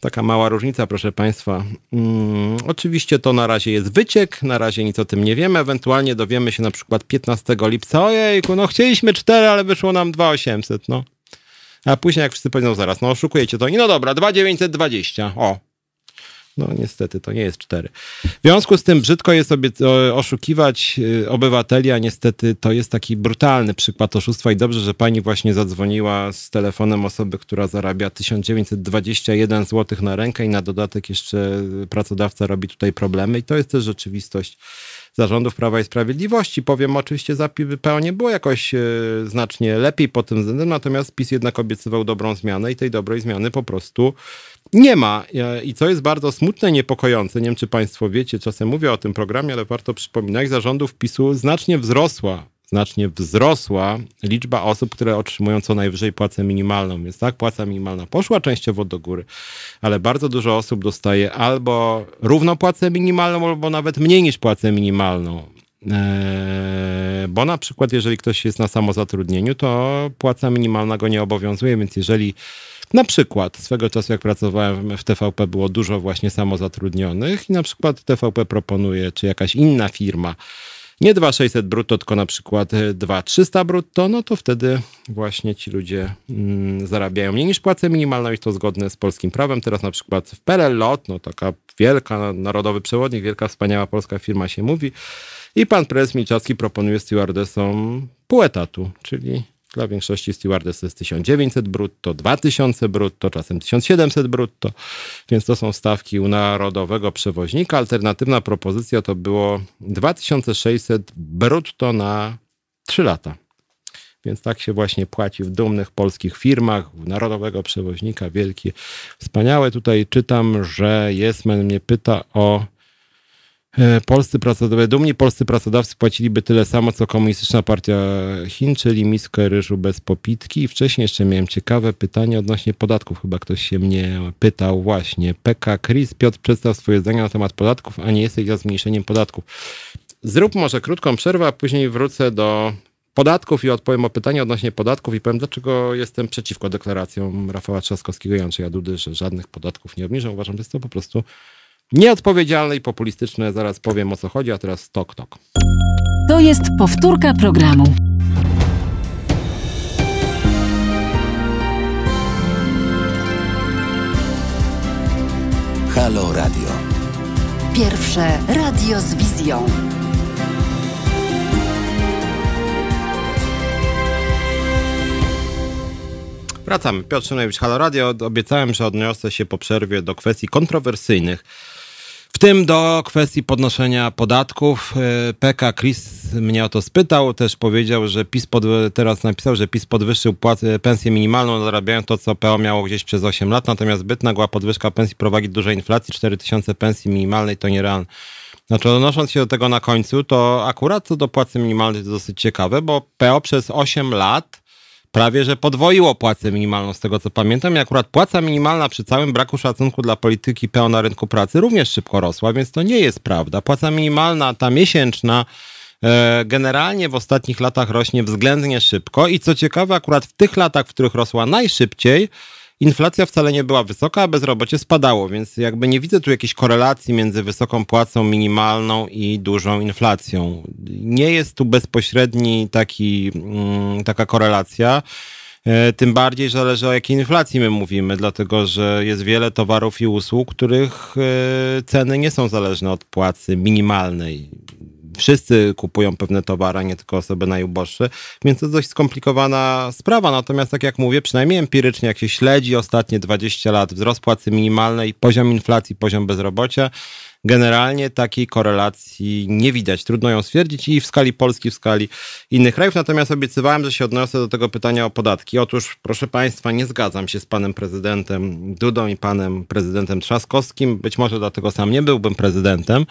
taka 0.00 0.22
mała 0.22 0.48
różnica, 0.48 0.86
proszę 0.86 1.12
Państwa. 1.12 1.64
Hmm, 1.90 2.56
oczywiście 2.66 3.18
to 3.18 3.32
na 3.32 3.46
razie 3.46 3.72
jest 3.72 3.92
wyciek, 3.92 4.42
na 4.42 4.58
razie 4.58 4.84
nic 4.84 4.98
o 4.98 5.04
tym 5.04 5.24
nie 5.24 5.36
wiemy, 5.36 5.58
ewentualnie 5.58 6.14
dowiemy 6.14 6.52
się 6.52 6.62
na 6.62 6.70
przykład 6.70 7.04
15 7.04 7.56
lipca, 7.60 8.04
ojejku, 8.04 8.56
no 8.56 8.66
chcieliśmy 8.66 9.12
4, 9.12 9.48
ale 9.48 9.64
wyszło 9.64 9.92
nam 9.92 10.12
2800, 10.12 10.88
no. 10.88 11.04
A 11.84 11.96
później 11.96 12.22
jak 12.22 12.32
wszyscy 12.32 12.50
powiedzą 12.50 12.74
zaraz, 12.74 13.00
no 13.00 13.10
oszukujecie 13.10 13.58
to, 13.58 13.68
i 13.68 13.76
no 13.76 13.88
dobra, 13.88 14.14
2920, 14.14 15.32
o, 15.36 15.73
no 16.56 16.68
niestety 16.78 17.20
to 17.20 17.32
nie 17.32 17.40
jest 17.40 17.58
cztery. 17.58 17.88
W 18.24 18.38
związku 18.44 18.76
z 18.76 18.82
tym 18.82 19.00
brzydko 19.00 19.32
jest 19.32 19.48
sobie 19.48 19.70
oszukiwać 20.14 21.00
y, 21.22 21.30
obywateli, 21.30 21.90
a 21.90 21.98
niestety 21.98 22.54
to 22.54 22.72
jest 22.72 22.90
taki 22.90 23.16
brutalny 23.16 23.74
przykład 23.74 24.16
oszustwa 24.16 24.52
i 24.52 24.56
dobrze, 24.56 24.80
że 24.80 24.94
pani 24.94 25.20
właśnie 25.20 25.54
zadzwoniła 25.54 26.32
z 26.32 26.50
telefonem 26.50 27.04
osoby, 27.04 27.38
która 27.38 27.66
zarabia 27.66 28.10
1921 28.10 29.64
zł 29.64 29.98
na 30.02 30.16
rękę 30.16 30.44
i 30.44 30.48
na 30.48 30.62
dodatek 30.62 31.08
jeszcze 31.08 31.62
pracodawca 31.90 32.46
robi 32.46 32.68
tutaj 32.68 32.92
problemy 32.92 33.38
i 33.38 33.42
to 33.42 33.56
jest 33.56 33.70
też 33.70 33.84
rzeczywistość 33.84 34.58
zarządów 35.14 35.54
Prawa 35.54 35.80
i 35.80 35.84
Sprawiedliwości. 35.84 36.62
Powiem, 36.62 36.96
oczywiście 36.96 37.36
za 37.36 37.48
PO 37.82 38.00
nie 38.00 38.12
było 38.12 38.30
jakoś 38.30 38.74
e, 38.74 38.78
znacznie 39.26 39.78
lepiej 39.78 40.08
pod 40.08 40.26
tym 40.26 40.38
względem, 40.38 40.68
natomiast 40.68 41.14
PiS 41.14 41.30
jednak 41.30 41.58
obiecywał 41.58 42.04
dobrą 42.04 42.34
zmianę 42.34 42.72
i 42.72 42.76
tej 42.76 42.90
dobrej 42.90 43.20
zmiany 43.20 43.50
po 43.50 43.62
prostu 43.62 44.14
nie 44.74 44.96
ma. 44.96 45.24
E, 45.34 45.64
I 45.64 45.74
co 45.74 45.88
jest 45.88 46.00
bardzo 46.00 46.32
smutne, 46.32 46.72
niepokojące, 46.72 47.40
nie 47.40 47.44
wiem 47.44 47.54
czy 47.54 47.66
Państwo 47.66 48.10
wiecie, 48.10 48.38
czasem 48.38 48.68
mówię 48.68 48.92
o 48.92 48.96
tym 48.96 49.14
programie, 49.14 49.52
ale 49.52 49.64
warto 49.64 49.94
przypominać, 49.94 50.48
zarządów 50.48 50.94
PiSu 50.94 51.34
znacznie 51.34 51.78
wzrosła 51.78 52.54
znacznie 52.74 53.08
wzrosła 53.08 53.98
liczba 54.22 54.62
osób, 54.62 54.94
które 54.94 55.16
otrzymują 55.16 55.60
co 55.60 55.74
najwyżej 55.74 56.12
płacę 56.12 56.44
minimalną. 56.44 57.04
Więc 57.04 57.18
tak, 57.18 57.34
płaca 57.34 57.66
minimalna 57.66 58.06
poszła 58.06 58.40
częściowo 58.40 58.84
do 58.84 58.98
góry, 58.98 59.24
ale 59.80 60.00
bardzo 60.00 60.28
dużo 60.28 60.56
osób 60.56 60.84
dostaje 60.84 61.32
albo 61.32 62.06
równo 62.22 62.56
płacę 62.56 62.90
minimalną, 62.90 63.48
albo 63.48 63.70
nawet 63.70 63.98
mniej 63.98 64.22
niż 64.22 64.38
płacę 64.38 64.72
minimalną. 64.72 65.42
Eee, 65.90 67.28
bo 67.28 67.44
na 67.44 67.58
przykład, 67.58 67.92
jeżeli 67.92 68.16
ktoś 68.16 68.44
jest 68.44 68.58
na 68.58 68.68
samozatrudnieniu, 68.68 69.54
to 69.54 70.10
płaca 70.18 70.50
minimalna 70.50 70.96
go 70.96 71.08
nie 71.08 71.22
obowiązuje, 71.22 71.76
więc 71.76 71.96
jeżeli 71.96 72.34
na 72.94 73.04
przykład 73.04 73.56
swego 73.56 73.90
czasu, 73.90 74.12
jak 74.12 74.20
pracowałem 74.20 74.96
w 74.96 75.04
TVP, 75.04 75.46
było 75.46 75.68
dużo 75.68 76.00
właśnie 76.00 76.30
samozatrudnionych 76.30 77.50
i 77.50 77.52
na 77.52 77.62
przykład 77.62 78.02
TVP 78.02 78.44
proponuje, 78.44 79.12
czy 79.12 79.26
jakaś 79.26 79.56
inna 79.56 79.88
firma, 79.88 80.34
nie 81.00 81.14
2600 81.14 81.68
brutto, 81.68 81.98
tylko 81.98 82.16
na 82.16 82.26
przykład 82.26 82.68
2300 82.94 83.64
brutto, 83.64 84.08
no 84.08 84.22
to 84.22 84.36
wtedy 84.36 84.80
właśnie 85.08 85.54
ci 85.54 85.70
ludzie 85.70 86.14
mm, 86.30 86.86
zarabiają 86.86 87.32
mniej 87.32 87.46
niż 87.46 87.60
płacę 87.60 87.90
minimalną 87.90 88.32
i 88.32 88.38
to 88.38 88.52
zgodne 88.52 88.90
z 88.90 88.96
polskim 88.96 89.30
prawem. 89.30 89.60
Teraz 89.60 89.82
na 89.82 89.90
przykład 89.90 90.30
w 90.30 90.40
LOT, 90.70 91.08
no 91.08 91.18
taka 91.18 91.52
wielka, 91.78 92.32
narodowy 92.32 92.80
przewodnik, 92.80 93.24
wielka, 93.24 93.48
wspaniała 93.48 93.86
polska 93.86 94.18
firma 94.18 94.48
się 94.48 94.62
mówi 94.62 94.92
i 95.56 95.66
pan 95.66 95.86
prezes 95.86 96.14
Milczarski 96.14 96.56
proponuje 96.56 97.00
stewardesom 97.00 98.08
pół 98.26 98.42
etatu, 98.42 98.90
czyli 99.02 99.53
dla 99.74 99.88
większości 99.88 100.32
stewardess 100.32 100.82
jest 100.82 100.98
1900 100.98 101.68
brutto, 101.68 102.14
2000 102.14 102.88
brutto, 102.88 103.30
czasem 103.30 103.60
1700 103.60 104.26
brutto, 104.26 104.70
więc 105.28 105.44
to 105.44 105.56
są 105.56 105.72
stawki 105.72 106.20
u 106.20 106.28
narodowego 106.28 107.12
przewoźnika. 107.12 107.78
Alternatywna 107.78 108.40
propozycja 108.40 109.02
to 109.02 109.14
było 109.14 109.60
2600 109.80 111.12
brutto 111.16 111.92
na 111.92 112.38
3 112.86 113.02
lata. 113.02 113.34
Więc 114.24 114.42
tak 114.42 114.60
się 114.60 114.72
właśnie 114.72 115.06
płaci 115.06 115.44
w 115.44 115.50
dumnych 115.50 115.90
polskich 115.90 116.36
firmach, 116.36 116.94
narodowego 116.94 117.62
przewoźnika, 117.62 118.30
wielki, 118.30 118.72
wspaniałe. 119.18 119.70
Tutaj 119.70 120.06
czytam, 120.06 120.64
że 120.64 121.08
Jesmen 121.12 121.64
mnie 121.64 121.80
pyta 121.80 122.24
o 122.34 122.66
polscy 124.06 124.38
pracodawcy, 124.38 124.88
dumni 124.88 125.14
polscy 125.14 125.44
pracodawcy 125.44 125.96
płaciliby 125.96 126.42
tyle 126.42 126.64
samo, 126.64 126.92
co 126.92 127.06
komunistyczna 127.06 127.62
partia 127.62 127.96
Chin, 128.48 128.74
czyli 128.74 129.04
miskę 129.04 129.48
ryżu 129.48 129.76
bez 129.76 130.00
popitki. 130.00 130.62
I 130.62 130.68
wcześniej 130.68 131.02
jeszcze 131.04 131.24
miałem 131.24 131.48
ciekawe 131.48 131.92
pytanie 131.92 132.38
odnośnie 132.38 132.74
podatków. 132.74 133.22
Chyba 133.22 133.38
ktoś 133.38 133.62
się 133.62 133.78
mnie 133.78 134.20
pytał 134.38 134.82
właśnie. 134.82 135.34
PK 135.42 135.78
Chris, 135.78 136.14
Piotr 136.14 136.38
przedstaw 136.38 136.76
swoje 136.76 137.00
zdania 137.00 137.22
na 137.22 137.28
temat 137.28 137.52
podatków, 137.52 137.98
a 137.98 138.10
nie 138.10 138.22
jesteś 138.22 138.46
za 138.46 138.56
zmniejszeniem 138.56 139.04
podatków. 139.04 139.44
Zrób 140.22 140.54
może 140.54 140.80
krótką 140.80 141.16
przerwę, 141.16 141.46
a 141.46 141.52
później 141.52 141.88
wrócę 141.88 142.30
do 142.30 142.72
podatków 143.14 143.64
i 143.64 143.70
odpowiem 143.70 144.04
o 144.04 144.10
pytanie 144.10 144.42
odnośnie 144.42 144.72
podatków 144.72 145.14
i 145.14 145.20
powiem, 145.20 145.38
dlaczego 145.38 145.94
jestem 145.94 146.28
przeciwko 146.28 146.68
deklaracjom 146.68 147.50
Rafała 147.50 147.80
Trzaskowskiego 147.80 148.34
i 148.34 148.40
Andrzeja 148.40 148.70
Dudy, 148.70 148.98
że 148.98 149.14
żadnych 149.14 149.48
podatków 149.48 149.96
nie 149.96 150.06
obniżę. 150.06 150.30
Uważam, 150.30 150.56
że 150.56 150.60
jest 150.60 150.72
to 150.72 150.80
po 150.80 150.88
prostu 150.88 151.24
Nieodpowiedzialne 151.92 152.76
i 152.76 152.80
populistyczne, 152.80 153.52
zaraz 153.52 153.80
powiem 153.80 154.12
o 154.12 154.16
co 154.16 154.28
chodzi, 154.28 154.52
a 154.52 154.58
teraz 154.58 154.90
tok 154.90 155.14
tok. 155.14 155.38
To 156.28 156.40
jest 156.40 156.62
powtórka 156.78 157.34
programu. 157.34 157.84
Halo 165.94 166.32
Radio. 166.32 166.68
Pierwsze 167.74 168.38
radio 168.48 169.00
z 169.00 169.14
wizją. 169.14 169.66
Wracamy. 176.64 177.02
Piotr 177.02 177.26
Szymlewicz, 177.26 177.58
Halo 177.58 177.78
Radio. 177.78 178.14
Obiecałem, 178.20 178.74
że 178.74 178.86
odniosę 178.86 179.30
się 179.30 179.46
po 179.46 179.58
przerwie 179.58 180.02
do 180.02 180.14
kwestii 180.14 180.48
kontrowersyjnych 180.48 181.44
w 182.34 182.38
tym 182.38 182.66
do 182.66 183.02
kwestii 183.04 183.42
podnoszenia 183.42 184.10
podatków. 184.10 184.94
E, 184.96 185.34
PK 185.34 185.72
Chris 185.72 186.32
mnie 186.34 186.64
o 186.64 186.68
to 186.68 186.82
spytał, 186.82 187.34
też 187.34 187.56
powiedział, 187.56 188.08
że 188.08 188.24
PiS 188.24 188.46
pod, 188.46 188.64
teraz 188.94 189.22
napisał, 189.22 189.56
że 189.56 189.68
PiS 189.68 189.86
podwyższył 189.86 190.34
płacę, 190.34 190.78
pensję 190.78 191.10
minimalną, 191.10 191.64
zarabiają 191.64 192.02
to, 192.02 192.18
co 192.18 192.34
PO 192.34 192.58
miało 192.58 192.82
gdzieś 192.82 193.04
przez 193.04 193.24
8 193.24 193.50
lat, 193.50 193.66
natomiast 193.66 194.00
zbyt 194.00 194.22
nagła 194.22 194.48
podwyżka 194.48 194.90
pensji 194.90 195.16
prowadzi 195.16 195.48
do 195.48 195.54
dużej 195.54 195.76
inflacji, 195.76 196.14
4000 196.14 196.74
pensji 196.74 197.10
minimalnej 197.10 197.56
to 197.56 197.68
nierealne. 197.68 198.06
Znaczy, 198.66 198.90
odnosząc 198.90 199.30
się 199.30 199.40
do 199.40 199.46
tego 199.46 199.68
na 199.68 199.80
końcu, 199.80 200.24
to 200.24 200.64
akurat 200.66 201.06
co 201.06 201.16
do 201.16 201.28
płacy 201.28 201.58
minimalnej 201.58 202.04
to 202.04 202.10
dosyć 202.10 202.40
ciekawe, 202.40 202.82
bo 202.82 203.02
PO 203.16 203.40
przez 203.40 203.70
8 203.70 204.10
lat 204.10 204.63
prawie 205.14 205.44
że 205.44 205.56
podwoiło 205.56 206.14
płacę 206.14 206.52
minimalną, 206.52 206.92
z 206.92 207.00
tego 207.00 207.20
co 207.20 207.30
pamiętam. 207.30 207.74
I 207.74 207.78
akurat 207.78 208.06
płaca 208.06 208.40
minimalna 208.40 208.88
przy 208.88 209.04
całym 209.04 209.32
braku 209.32 209.58
szacunku 209.58 210.02
dla 210.02 210.16
polityki 210.16 210.68
PO 210.68 210.88
na 210.88 211.02
rynku 211.02 211.26
pracy 211.26 211.60
również 211.60 211.90
szybko 211.90 212.20
rosła, 212.20 212.52
więc 212.52 212.70
to 212.70 212.82
nie 212.82 212.98
jest 212.98 213.20
prawda. 213.20 213.62
Płaca 213.62 213.90
minimalna, 213.90 214.54
ta 214.54 214.70
miesięczna, 214.70 215.46
e, 216.04 216.44
generalnie 216.46 217.08
w 217.08 217.14
ostatnich 217.14 217.60
latach 217.60 217.90
rośnie 217.90 218.24
względnie 218.24 218.80
szybko 218.80 219.28
i 219.28 219.38
co 219.40 219.54
ciekawe, 219.54 219.94
akurat 219.94 220.26
w 220.26 220.32
tych 220.32 220.56
latach, 220.56 220.86
w 220.86 220.88
których 220.88 221.14
rosła 221.14 221.46
najszybciej, 221.46 222.28
inflacja 222.84 223.26
wcale 223.26 223.52
nie 223.52 223.64
była 223.64 223.84
wysoka, 223.84 224.22
a 224.22 224.28
bezrobocie 224.28 224.78
spadało, 224.78 225.28
więc 225.28 225.56
jakby 225.56 225.88
nie 225.88 226.00
widzę 226.00 226.20
tu 226.20 226.30
jakiejś 226.30 226.54
korelacji 226.54 227.14
między 227.14 227.42
wysoką 227.42 227.84
płacą 227.84 228.24
minimalną 228.24 229.06
i 229.06 229.38
dużą 229.38 229.80
inflacją. 229.80 230.62
Nie 231.00 231.30
jest 231.30 231.54
tu 231.54 231.64
bezpośredni 231.64 232.68
taki, 232.70 233.30
mm, 233.34 234.04
taka 234.04 234.26
korelacja. 234.26 235.02
E, 235.64 235.92
tym 235.92 236.14
bardziej, 236.14 236.50
że 236.50 236.58
zależy 236.58 236.88
o 236.88 236.92
jakiej 236.92 237.16
inflacji 237.16 237.60
my 237.60 237.70
mówimy, 237.70 238.16
dlatego 238.16 238.66
że 238.66 239.02
jest 239.04 239.22
wiele 239.22 239.50
towarów 239.50 240.00
i 240.00 240.06
usług, 240.06 240.50
których 240.50 241.14
e, 241.16 241.82
ceny 241.82 242.18
nie 242.18 242.30
są 242.30 242.48
zależne 242.48 242.90
od 242.92 243.04
płacy 243.04 243.56
minimalnej 243.56 244.50
wszyscy 245.16 245.74
kupują 245.76 246.16
pewne 246.16 246.42
towary, 246.42 246.84
nie 246.84 246.96
tylko 246.96 247.16
osoby 247.16 247.46
najuboższe, 247.46 248.10
więc 248.44 248.60
to 248.60 248.68
dość 248.68 248.88
skomplikowana 248.88 249.90
sprawa. 249.92 250.30
Natomiast 250.30 250.70
tak 250.70 250.82
jak 250.82 250.98
mówię, 250.98 251.22
przynajmniej 251.22 251.58
empirycznie, 251.58 252.08
jak 252.08 252.18
się 252.18 252.28
śledzi 252.28 252.76
ostatnie 252.76 253.18
20 253.18 253.72
lat 253.72 253.94
wzrost 253.94 254.20
płacy 254.20 254.50
minimalnej, 254.50 255.14
poziom 255.14 255.52
inflacji, 255.52 255.96
poziom 255.96 256.26
bezrobocia, 256.26 256.90
generalnie 257.44 258.10
takiej 258.10 258.46
korelacji 258.46 259.46
nie 259.48 259.72
widać. 259.72 260.04
Trudno 260.04 260.30
ją 260.30 260.42
stwierdzić 260.42 260.88
i 260.88 261.00
w 261.00 261.06
skali 261.06 261.32
Polski, 261.32 261.70
w 261.70 261.74
skali 261.74 262.08
innych 262.50 262.74
krajów. 262.74 262.94
Natomiast 262.94 263.30
obiecywałem, 263.30 263.84
że 263.84 263.92
się 263.92 264.04
odniosę 264.04 264.38
do 264.38 264.48
tego 264.48 264.68
pytania 264.68 265.06
o 265.06 265.10
podatki. 265.10 265.58
Otóż, 265.58 265.96
proszę 266.02 266.26
Państwa, 266.26 266.72
nie 266.72 266.86
zgadzam 266.86 267.28
się 267.28 267.40
z 267.40 267.46
panem 267.46 267.74
prezydentem 267.74 268.74
Dudą 268.74 269.06
i 269.06 269.16
panem 269.16 269.64
prezydentem 269.64 270.20
Trzaskowskim. 270.20 270.96
Być 270.96 271.18
może 271.18 271.38
dlatego 271.38 271.70
sam 271.70 271.90
nie 271.90 272.02
byłbym 272.02 272.34
prezydentem, 272.34 273.06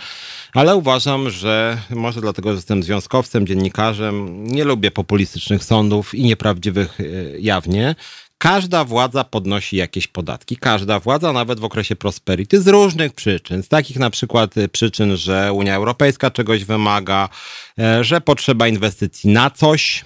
ale 0.54 0.76
uważam, 0.76 1.30
że 1.30 1.78
może 1.90 2.22
dlatego, 2.22 2.50
że 2.50 2.56
jestem 2.56 2.84
związkowcem, 2.84 3.48
dziennikarzem, 3.48 4.48
nie 4.48 4.64
lubię 4.64 4.92
populistycznych 4.92 5.64
sądów 5.64 6.16
i 6.16 6.24
nieprawdziwych 6.24 7.00
e, 7.00 7.04
jawnie. 7.40 7.96
Każda 8.44 8.86
władza 8.86 9.24
podnosi 9.24 9.78
jakieś 9.78 10.08
podatki. 10.08 10.58
Każda 10.58 11.00
władza, 11.00 11.34
nawet 11.34 11.60
w 11.60 11.64
okresie 11.64 11.96
prosperity, 11.96 12.62
z 12.62 12.68
różnych 12.68 13.14
przyczyn. 13.14 13.64
Z 13.64 13.68
takich 13.68 14.00
na 14.00 14.10
przykład 14.10 14.58
y, 14.58 14.70
przyczyn, 14.70 15.18
że 15.18 15.54
Unia 15.54 15.76
Europejska 15.76 16.32
czegoś 16.32 16.66
wymaga, 16.66 17.30
e, 17.80 18.04
że 18.04 18.22
potrzeba 18.22 18.68
inwestycji 18.68 19.30
na 19.30 19.50
coś, 19.50 20.06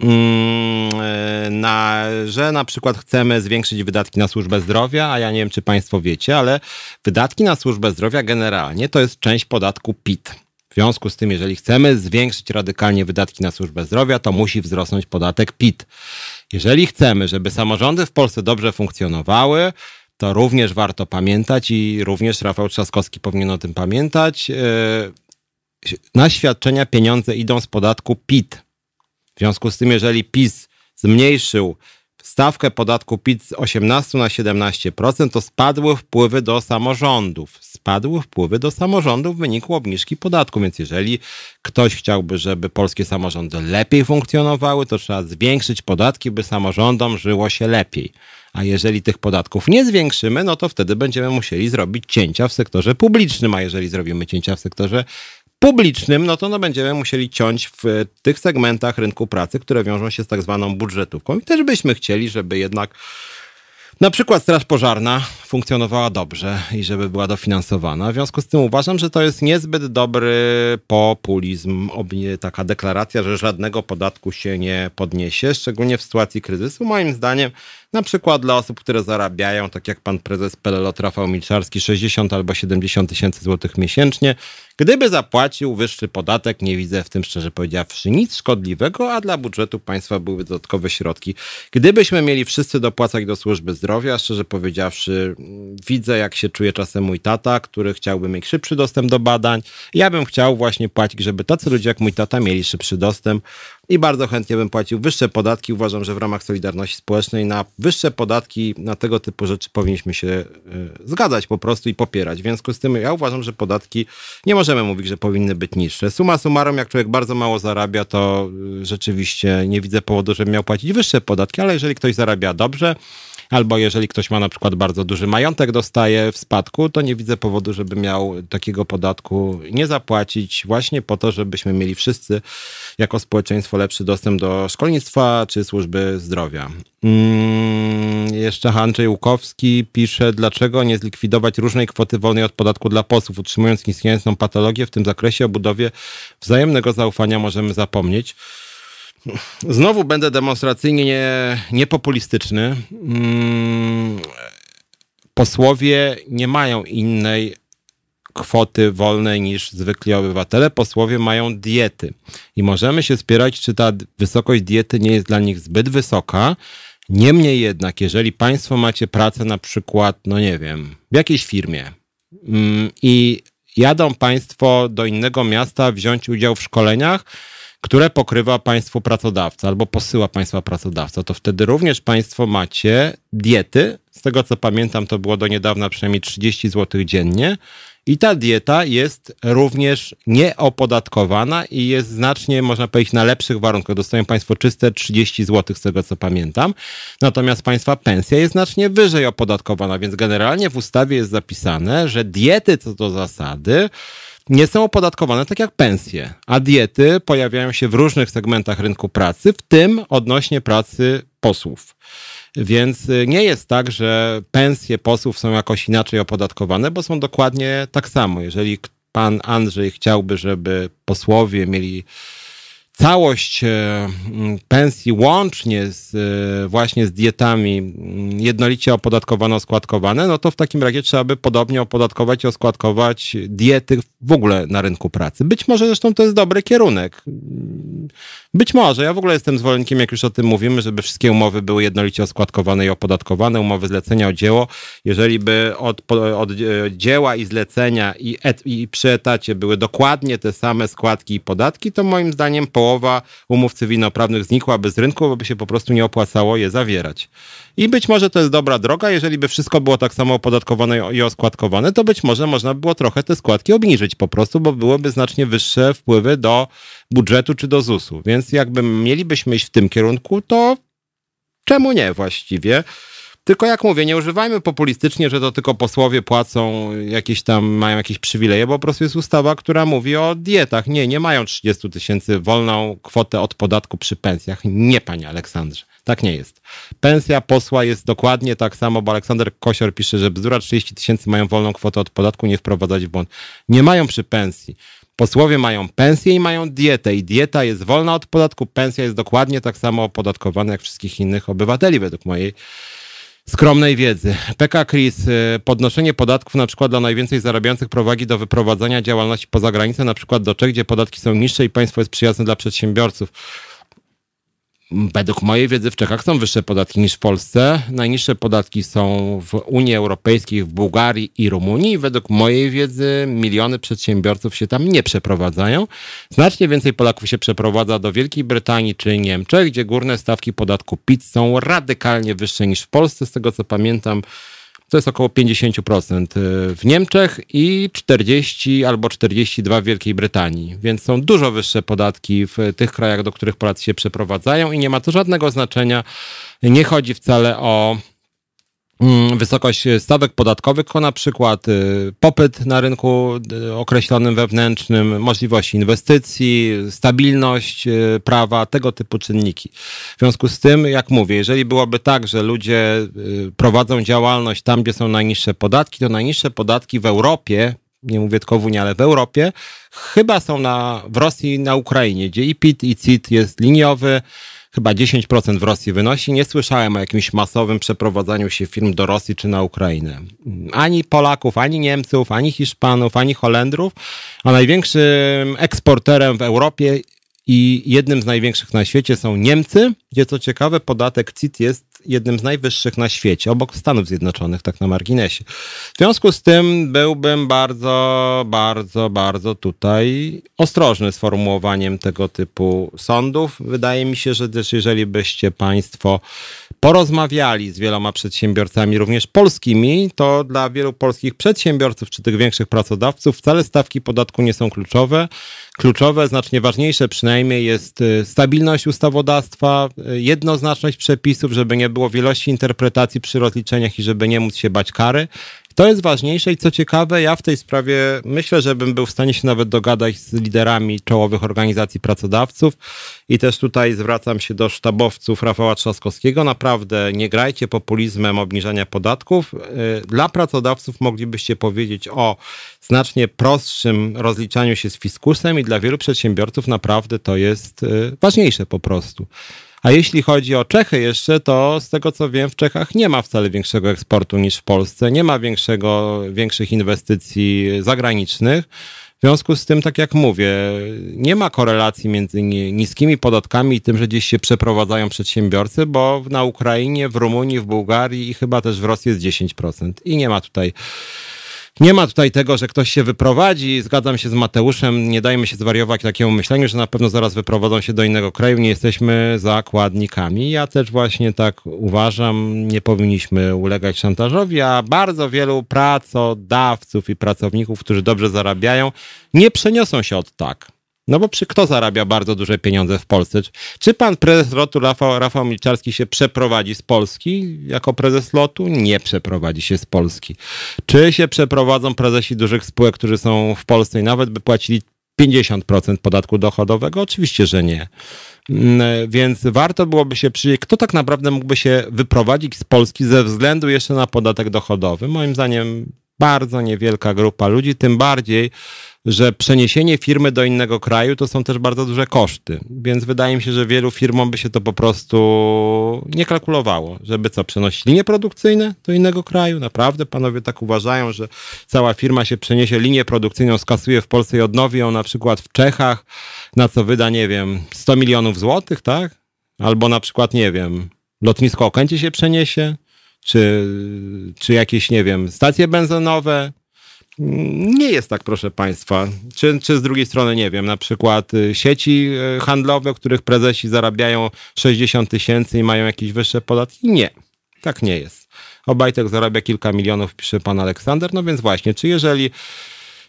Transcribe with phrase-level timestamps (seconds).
[0.00, 5.38] mm, e, na, że na przykład chcemy zwiększyć wydatki na służbę zdrowia, a ja nie
[5.38, 6.60] wiem, czy Państwo wiecie, ale
[7.04, 10.34] wydatki na służbę zdrowia generalnie to jest część podatku PIT.
[10.70, 15.06] W związku z tym, jeżeli chcemy zwiększyć radykalnie wydatki na służbę zdrowia, to musi wzrosnąć
[15.06, 15.86] podatek PIT.
[16.52, 19.72] Jeżeli chcemy, żeby samorządy w Polsce dobrze funkcjonowały,
[20.16, 24.50] to również warto pamiętać i również Rafał Trzaskowski powinien o tym pamiętać.
[24.50, 24.56] E,
[26.14, 28.62] na świadczenia pieniądze idą z podatku PIT.
[29.36, 31.76] W związku z tym, jeżeli PiS zmniejszył
[32.30, 37.58] stawkę podatku PIT z 18 na 17%, to spadły wpływy do samorządów.
[37.60, 41.18] Spadły wpływy do samorządów w wyniku obniżki podatku, więc jeżeli
[41.62, 47.66] ktoś chciałby, żeby polskie samorządy lepiej funkcjonowały, to trzeba zwiększyć podatki, by samorządom żyło się
[47.66, 48.12] lepiej.
[48.52, 52.94] A jeżeli tych podatków nie zwiększymy, no to wtedy będziemy musieli zrobić cięcia w sektorze
[52.94, 55.04] publicznym, a jeżeli zrobimy cięcia w sektorze
[55.60, 60.24] publicznym, no to no będziemy musieli ciąć w tych segmentach rynku pracy, które wiążą się
[60.24, 61.38] z tak zwaną budżetówką.
[61.38, 62.94] I też byśmy chcieli, żeby jednak
[64.00, 68.10] na przykład Straż Pożarna funkcjonowała dobrze i żeby była dofinansowana.
[68.10, 71.90] W związku z tym uważam, że to jest niezbyt dobry populizm,
[72.40, 76.84] taka deklaracja, że żadnego podatku się nie podniesie, szczególnie w sytuacji kryzysu.
[76.84, 77.50] Moim zdaniem
[77.92, 82.54] Na przykład dla osób, które zarabiają, tak jak pan prezes Pelelot Rafał Milczarski, 60 albo
[82.54, 84.34] 70 tysięcy złotych miesięcznie.
[84.76, 89.78] Gdyby zapłacił wyższy podatek, nie widzę w tym szczerze powiedziawszy nic szkodliwego, a dla budżetu
[89.78, 91.34] państwa byłyby dodatkowe środki.
[91.70, 95.34] Gdybyśmy mieli wszyscy dopłacać do służby zdrowia, szczerze powiedziawszy,
[95.86, 99.62] widzę jak się czuje czasem mój tata, który chciałby mieć szybszy dostęp do badań.
[99.94, 103.44] Ja bym chciał właśnie płacić, żeby tacy ludzie jak mój tata mieli szybszy dostęp
[103.90, 105.72] i bardzo chętnie bym płacił wyższe podatki.
[105.72, 110.26] Uważam, że w ramach Solidarności Społecznej na wyższe podatki, na tego typu rzeczy powinniśmy się
[110.28, 110.44] y,
[111.04, 112.38] zgadzać po prostu i popierać.
[112.38, 114.06] W związku z tym ja uważam, że podatki
[114.46, 116.10] nie możemy mówić, że powinny być niższe.
[116.10, 118.50] Suma summarum, jak człowiek bardzo mało zarabia, to
[118.82, 122.96] y, rzeczywiście nie widzę powodu, żeby miał płacić wyższe podatki, ale jeżeli ktoś zarabia dobrze,
[123.50, 127.36] albo jeżeli ktoś ma na przykład bardzo duży majątek, dostaje w spadku, to nie widzę
[127.36, 132.42] powodu, żeby miał takiego podatku nie zapłacić, właśnie po to, żebyśmy mieli wszyscy
[132.98, 136.70] jako społeczeństwo lepszy dostęp do szkolnictwa czy służby zdrowia.
[137.04, 143.38] Mm, jeszcze Andrzej Łukowski pisze, dlaczego nie zlikwidować różnej kwoty wolnej od podatku dla posłów,
[143.38, 145.90] utrzymując istniejącą patologię w tym zakresie o budowie
[146.40, 148.36] wzajemnego zaufania możemy zapomnieć.
[149.68, 152.76] Znowu będę demonstracyjnie nie, niepopulistyczny.
[152.92, 154.20] Mm,
[155.34, 157.56] posłowie nie mają innej
[158.32, 160.70] kwoty wolnej niż zwykli obywatele.
[160.70, 162.14] Posłowie mają diety
[162.56, 166.56] i możemy się spierać, czy ta wysokość diety nie jest dla nich zbyt wysoka.
[167.08, 171.92] Niemniej jednak, jeżeli Państwo macie pracę na przykład, no nie wiem, w jakiejś firmie
[172.48, 173.42] mm, i
[173.76, 177.24] jadą Państwo do innego miasta wziąć udział w szkoleniach,
[177.80, 183.98] które pokrywa państwo pracodawca albo posyła państwa pracodawca, to wtedy również państwo macie diety.
[184.10, 187.56] Z tego co pamiętam, to było do niedawna przynajmniej 30 zł dziennie.
[188.06, 193.96] I ta dieta jest również nieopodatkowana i jest znacznie, można powiedzieć, na lepszych warunkach.
[193.96, 196.74] Dostają Państwo czyste 30 zł, z tego co pamiętam.
[197.22, 202.78] Natomiast Państwa pensja jest znacznie wyżej opodatkowana, więc generalnie w ustawie jest zapisane, że diety
[202.78, 203.90] co do zasady
[204.48, 209.52] nie są opodatkowane tak jak pensje, a diety pojawiają się w różnych segmentach rynku pracy,
[209.52, 211.96] w tym odnośnie pracy posłów.
[212.56, 217.86] Więc y, nie jest tak, że pensje posłów są jakoś inaczej opodatkowane, bo są dokładnie
[217.92, 218.40] tak samo.
[218.40, 218.78] Jeżeli
[219.12, 222.04] pan Andrzej chciałby, żeby posłowie mieli
[223.00, 224.08] całość e,
[224.68, 227.94] pensji łącznie z, e, właśnie z dietami
[228.36, 234.00] jednolicie opodatkowano składkowane, no to w takim razie trzeba by podobnie opodatkować i oskładkować diety
[234.20, 235.44] w ogóle na rynku pracy.
[235.44, 237.22] Być może zresztą to jest dobry kierunek.
[238.54, 239.04] Być może.
[239.04, 242.22] Ja w ogóle jestem zwolennikiem, jak już o tym mówimy, żeby wszystkie umowy były jednolicie
[242.22, 243.60] oskładkowane i opodatkowane.
[243.60, 244.68] Umowy zlecenia o dzieło.
[245.04, 246.54] Jeżeli by od, od e,
[246.90, 251.92] dzieła i zlecenia i, et, i przy etacie były dokładnie te same składki i podatki,
[251.92, 252.89] to moim zdaniem połowa
[253.48, 257.28] umów cywilnoprawnych znikłaby z rynku, bo by się po prostu nie opłacało je zawierać.
[257.76, 259.10] I być może to jest dobra droga.
[259.10, 262.94] Jeżeli by wszystko było tak samo opodatkowane i oskładkowane, to być może można by było
[262.94, 266.68] trochę te składki obniżyć po prostu, bo byłyby znacznie wyższe wpływy do
[267.10, 268.22] budżetu czy do ZUS-u.
[268.26, 270.76] Więc jakby mielibyśmy iść w tym kierunku, to
[271.64, 272.84] czemu nie właściwie?
[273.44, 278.18] Tylko jak mówię, nie używajmy populistycznie, że to tylko posłowie płacą jakieś tam, mają jakieś
[278.18, 280.86] przywileje, bo po prostu jest ustawa, która mówi o dietach.
[280.86, 284.60] Nie, nie mają 30 tysięcy wolną kwotę od podatku przy pensjach.
[284.64, 285.84] Nie, panie Aleksandrze.
[286.04, 286.62] Tak nie jest.
[287.00, 291.46] Pensja posła jest dokładnie tak samo, bo Aleksander Kosior pisze, że bzdura 30 tysięcy mają
[291.46, 293.28] wolną kwotę od podatku, nie wprowadzać w błąd.
[293.68, 294.76] Nie mają przy pensji.
[295.16, 299.60] Posłowie mają pensję i mają dietę i dieta jest wolna od podatku, pensja jest dokładnie
[299.60, 302.54] tak samo opodatkowana jak wszystkich innych obywateli według mojej
[303.50, 304.36] skromnej wiedzy.
[304.56, 309.72] PK Chris, y, podnoszenie podatków na przykład dla najwięcej zarabiających prowadzi do wyprowadzania działalności poza
[309.72, 313.32] granicę, na przykład do Czech, gdzie podatki są niższe i państwo jest przyjazne dla przedsiębiorców.
[314.92, 317.82] Według mojej wiedzy w Czechach są wyższe podatki niż w Polsce.
[317.90, 321.98] Najniższe podatki są w Unii Europejskiej, w Bułgarii i Rumunii.
[321.98, 325.86] Według mojej wiedzy miliony przedsiębiorców się tam nie przeprowadzają.
[326.30, 331.24] Znacznie więcej Polaków się przeprowadza do Wielkiej Brytanii czy Niemczech, gdzie górne stawki podatku PIT
[331.24, 333.26] są radykalnie wyższe niż w Polsce.
[333.26, 334.22] Z tego co pamiętam,
[334.90, 340.76] to jest około 50% y, w Niemczech i 40 albo 42 w Wielkiej Brytanii.
[340.82, 344.90] Więc są dużo wyższe podatki w tych krajach, do których Polacy się przeprowadzają i nie
[344.90, 346.04] ma to żadnego znaczenia.
[346.62, 347.96] Nie chodzi wcale o
[349.36, 357.86] wysokość stawek podatkowych, na przykład y, popyt na rynku y, określonym wewnętrznym, możliwość inwestycji, stabilność
[357.86, 359.70] y, prawa, tego typu czynniki.
[360.16, 363.08] W związku z tym, jak mówię, jeżeli byłoby tak, że ludzie
[363.56, 368.58] prowadzą działalność tam, gdzie są najniższe podatki, to najniższe podatki w Europie, nie mówię tylko
[368.58, 369.52] w Unii, ale w Europie,
[369.92, 374.22] chyba są na, w Rosji i na Ukrainie, gdzie i PIT i CIT jest liniowy,
[374.74, 376.32] chyba 10% w Rosji wynosi.
[376.32, 380.20] Nie słyszałem o jakimś masowym przeprowadzaniu się firm do Rosji czy na Ukrainę.
[380.72, 383.92] Ani Polaków, ani Niemców, ani Hiszpanów, ani Holendrów,
[384.44, 387.00] a największym eksporterem w Europie
[387.46, 392.38] i jednym z największych na świecie są Niemcy, gdzie co ciekawe podatek CIT jest jednym
[392.38, 395.44] z najwyższych na świecie, obok Stanów Zjednoczonych, tak na marginesie.
[395.94, 403.56] W związku z tym byłbym bardzo, bardzo, bardzo tutaj ostrożny z formułowaniem tego typu sądów.
[403.60, 406.20] Wydaje mi się, że też jeżeli byście Państwo
[406.80, 413.38] porozmawiali z wieloma przedsiębiorcami, również polskimi, to dla wielu polskich przedsiębiorców czy tych większych pracodawców
[413.38, 415.28] wcale stawki podatku nie są kluczowe.
[415.80, 422.50] Kluczowe, znacznie ważniejsze przynajmniej jest y, stabilność ustawodawstwa, y, jednoznaczność przepisów, żeby nie było wielości
[422.50, 425.28] interpretacji przy rozliczeniach i żeby nie móc się bać kary.
[425.80, 429.10] To jest ważniejsze i co ciekawe, ja w tej sprawie myślę, że bym był w
[429.10, 432.74] stanie się nawet dogadać z liderami czołowych organizacji pracodawców
[433.28, 436.44] i też tutaj zwracam się do sztabowców Rafała Trzaskowskiego.
[436.44, 439.54] Naprawdę nie grajcie populizmem obniżania podatków.
[439.54, 442.36] Y, dla pracodawców moglibyście powiedzieć o
[442.80, 448.66] znacznie prostszym rozliczaniu się z fiskusem i dla wielu przedsiębiorców naprawdę to jest y, ważniejsze
[448.66, 449.26] po prostu.
[449.82, 453.22] A jeśli chodzi o Czechy jeszcze, to z tego co wiem, w Czechach nie ma
[453.22, 458.64] wcale większego eksportu niż w Polsce, nie ma większego, większych inwestycji zagranicznych.
[459.18, 460.52] W związku z tym, tak jak mówię,
[461.16, 466.44] nie ma korelacji między niskimi podatkami i tym, że gdzieś się przeprowadzają przedsiębiorcy, bo na
[466.44, 469.92] Ukrainie, w Rumunii, w Bułgarii i chyba też w Rosji jest 10%.
[470.04, 470.72] I nie ma tutaj
[471.80, 473.82] nie ma tutaj tego, że ktoś się wyprowadzi.
[473.82, 475.08] Zgadzam się z Mateuszem.
[475.08, 478.58] Nie dajmy się zwariować takiemu myśleniu, że na pewno zaraz wyprowadzą się do innego kraju.
[478.58, 480.50] Nie jesteśmy zakładnikami.
[480.50, 482.68] Ja też właśnie tak uważam.
[482.68, 488.92] Nie powinniśmy ulegać szantażowi, a bardzo wielu pracodawców i pracowników, którzy dobrze zarabiają,
[489.34, 490.79] nie przeniosą się od tak.
[491.10, 493.42] No bo przy kto zarabia bardzo duże pieniądze w Polsce?
[493.78, 498.68] Czy pan prezes lotu Rafał, Rafał Milczarski się przeprowadzi z Polski jako prezes lotu?
[498.68, 500.36] Nie przeprowadzi się z Polski.
[500.86, 504.82] Czy się przeprowadzą prezesi dużych spółek, którzy są w Polsce i nawet by płacili
[505.20, 507.00] 50% podatku dochodowego?
[507.00, 507.88] Oczywiście, że nie.
[508.50, 513.24] Mm, więc warto byłoby się przyjrzeć, kto tak naprawdę mógłby się wyprowadzić z Polski ze
[513.24, 515.08] względu jeszcze na podatek dochodowy.
[515.08, 518.50] Moim zdaniem bardzo niewielka grupa ludzi, tym bardziej,
[519.04, 522.60] że przeniesienie firmy do innego kraju to są też bardzo duże koszty.
[522.70, 527.30] Więc wydaje mi się, że wielu firmom by się to po prostu nie kalkulowało, żeby
[527.30, 529.60] co, przenosić linie produkcyjne do innego kraju.
[529.60, 531.28] Naprawdę panowie tak uważają, że
[531.66, 535.52] cała firma się przeniesie linię produkcyjną, skasuje w Polsce i odnowi ją na przykład w
[535.52, 536.04] Czechach,
[536.56, 539.20] na co wyda, nie wiem, 100 milionów złotych, tak?
[539.58, 540.88] Albo na przykład, nie wiem,
[541.22, 542.76] lotnisko Okęcie się przeniesie,
[543.24, 543.66] czy,
[544.38, 546.52] czy jakieś, nie wiem, stacje benzynowe,
[547.20, 549.08] nie jest tak, proszę Państwa.
[549.34, 553.68] Czy, czy z drugiej strony, nie wiem, na przykład y, sieci y, handlowe, których prezesi
[553.68, 556.88] zarabiają 60 tysięcy i mają jakieś wyższe podatki?
[556.88, 557.10] Nie,
[557.60, 558.28] tak nie jest.
[558.66, 561.14] Obajtek zarabia kilka milionów, pisze pan Aleksander.
[561.14, 562.30] No więc właśnie, czy jeżeli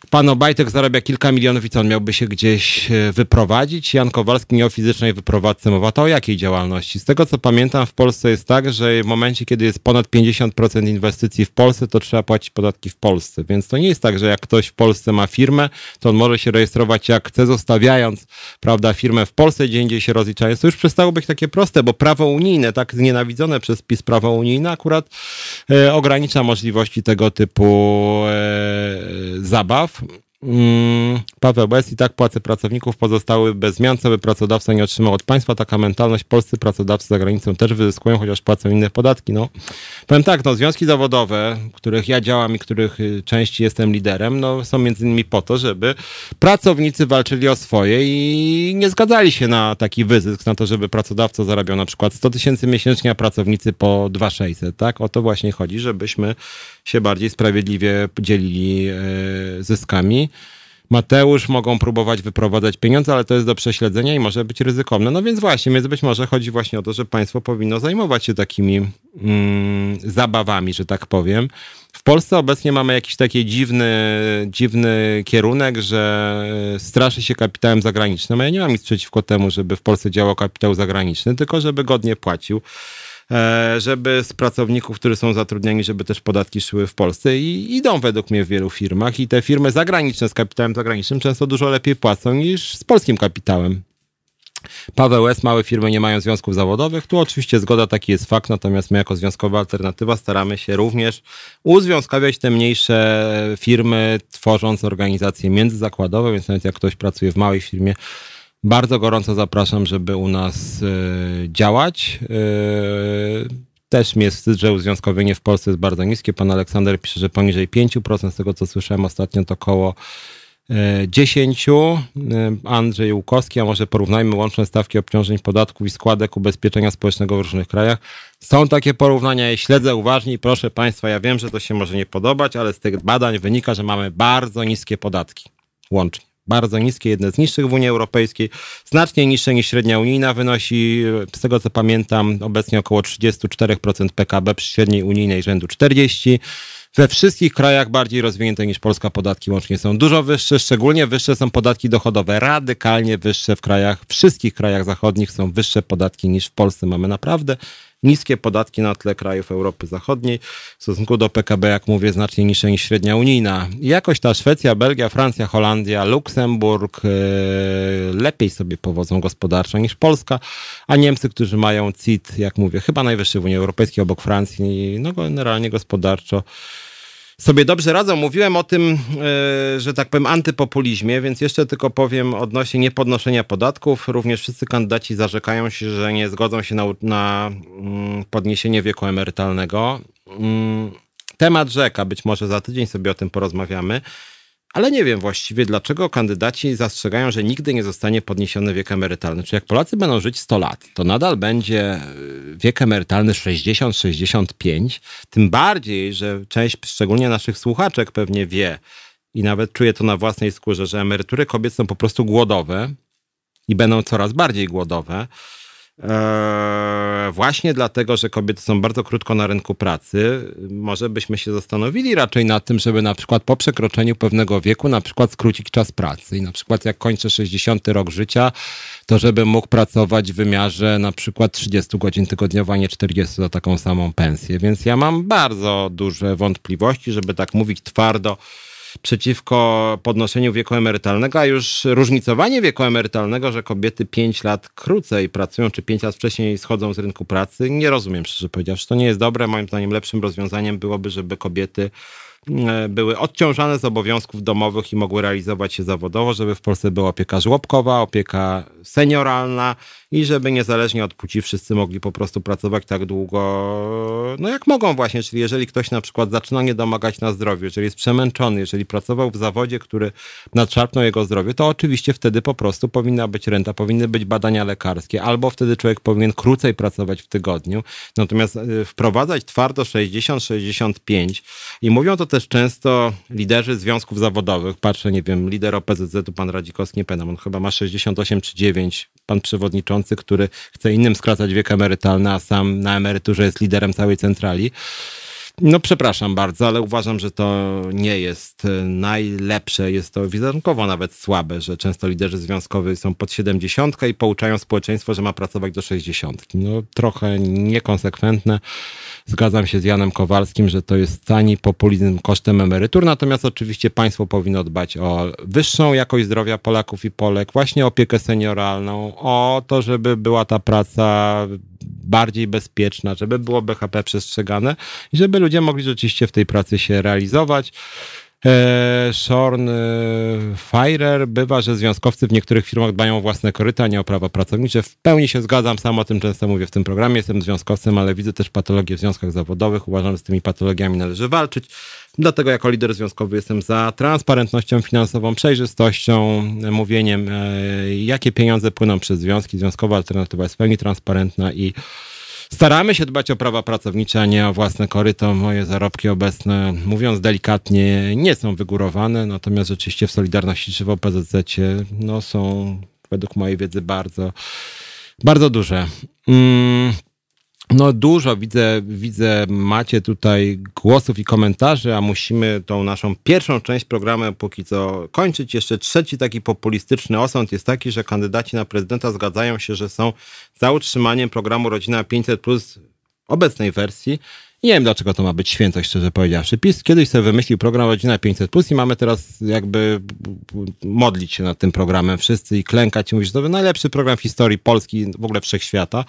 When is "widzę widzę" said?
368.37-369.45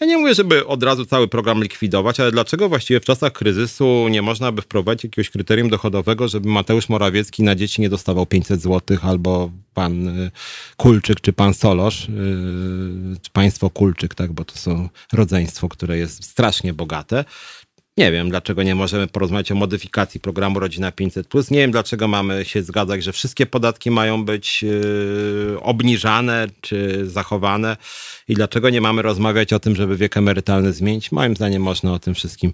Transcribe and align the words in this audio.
Ja 0.00 0.06
nie 0.06 0.18
mówię, 0.18 0.34
żeby 0.34 0.66
od 0.66 0.82
razu 0.82 1.06
cały 1.06 1.28
program 1.28 1.62
likwidować, 1.62 2.20
ale 2.20 2.32
dlaczego 2.32 2.68
właściwie 2.68 3.00
w 3.00 3.04
czasach 3.04 3.32
kryzysu 3.32 4.08
nie 4.08 4.22
można 4.22 4.52
by 4.52 4.62
wprowadzić 4.62 5.04
jakiegoś 5.04 5.30
kryterium 5.30 5.68
dochodowego, 5.68 6.28
żeby 6.28 6.48
Mateusz 6.48 6.88
Morawiecki 6.88 7.42
na 7.42 7.54
dzieci 7.54 7.82
nie 7.82 7.88
dostawał 7.88 8.26
500 8.26 8.62
zł 8.62 8.98
albo 9.02 9.50
pan 9.74 10.08
y, 10.08 10.30
Kulczyk 10.76 11.20
czy 11.20 11.32
pan 11.32 11.54
Solosz, 11.54 12.08
y, 12.08 12.12
czy 13.22 13.30
państwo 13.30 13.70
Kulczyk, 13.70 14.14
tak, 14.14 14.32
bo 14.32 14.44
to 14.44 14.58
są 14.58 14.88
rodzeństwo, 15.12 15.68
które 15.68 15.98
jest 15.98 16.24
strasznie 16.24 16.74
bogate. 16.74 17.24
Nie 17.96 18.12
wiem, 18.12 18.30
dlaczego 18.30 18.62
nie 18.62 18.74
możemy 18.74 19.06
porozmawiać 19.06 19.52
o 19.52 19.54
modyfikacji 19.54 20.20
programu 20.20 20.60
Rodzina 20.60 20.92
500. 20.92 21.50
Nie 21.50 21.58
wiem, 21.58 21.70
dlaczego 21.70 22.08
mamy 22.08 22.44
się 22.44 22.62
zgadzać, 22.62 23.04
że 23.04 23.12
wszystkie 23.12 23.46
podatki 23.46 23.90
mają 23.90 24.24
być 24.24 24.62
yy, 24.62 25.58
obniżane 25.60 26.46
czy 26.60 27.06
zachowane 27.06 27.76
i 28.28 28.34
dlaczego 28.34 28.70
nie 28.70 28.80
mamy 28.80 29.02
rozmawiać 29.02 29.52
o 29.52 29.58
tym, 29.58 29.76
żeby 29.76 29.96
wiek 29.96 30.16
emerytalny 30.16 30.72
zmienić. 30.72 31.12
Moim 31.12 31.36
zdaniem 31.36 31.62
można 31.62 31.92
o 31.92 31.98
tym 31.98 32.14
wszystkim 32.14 32.52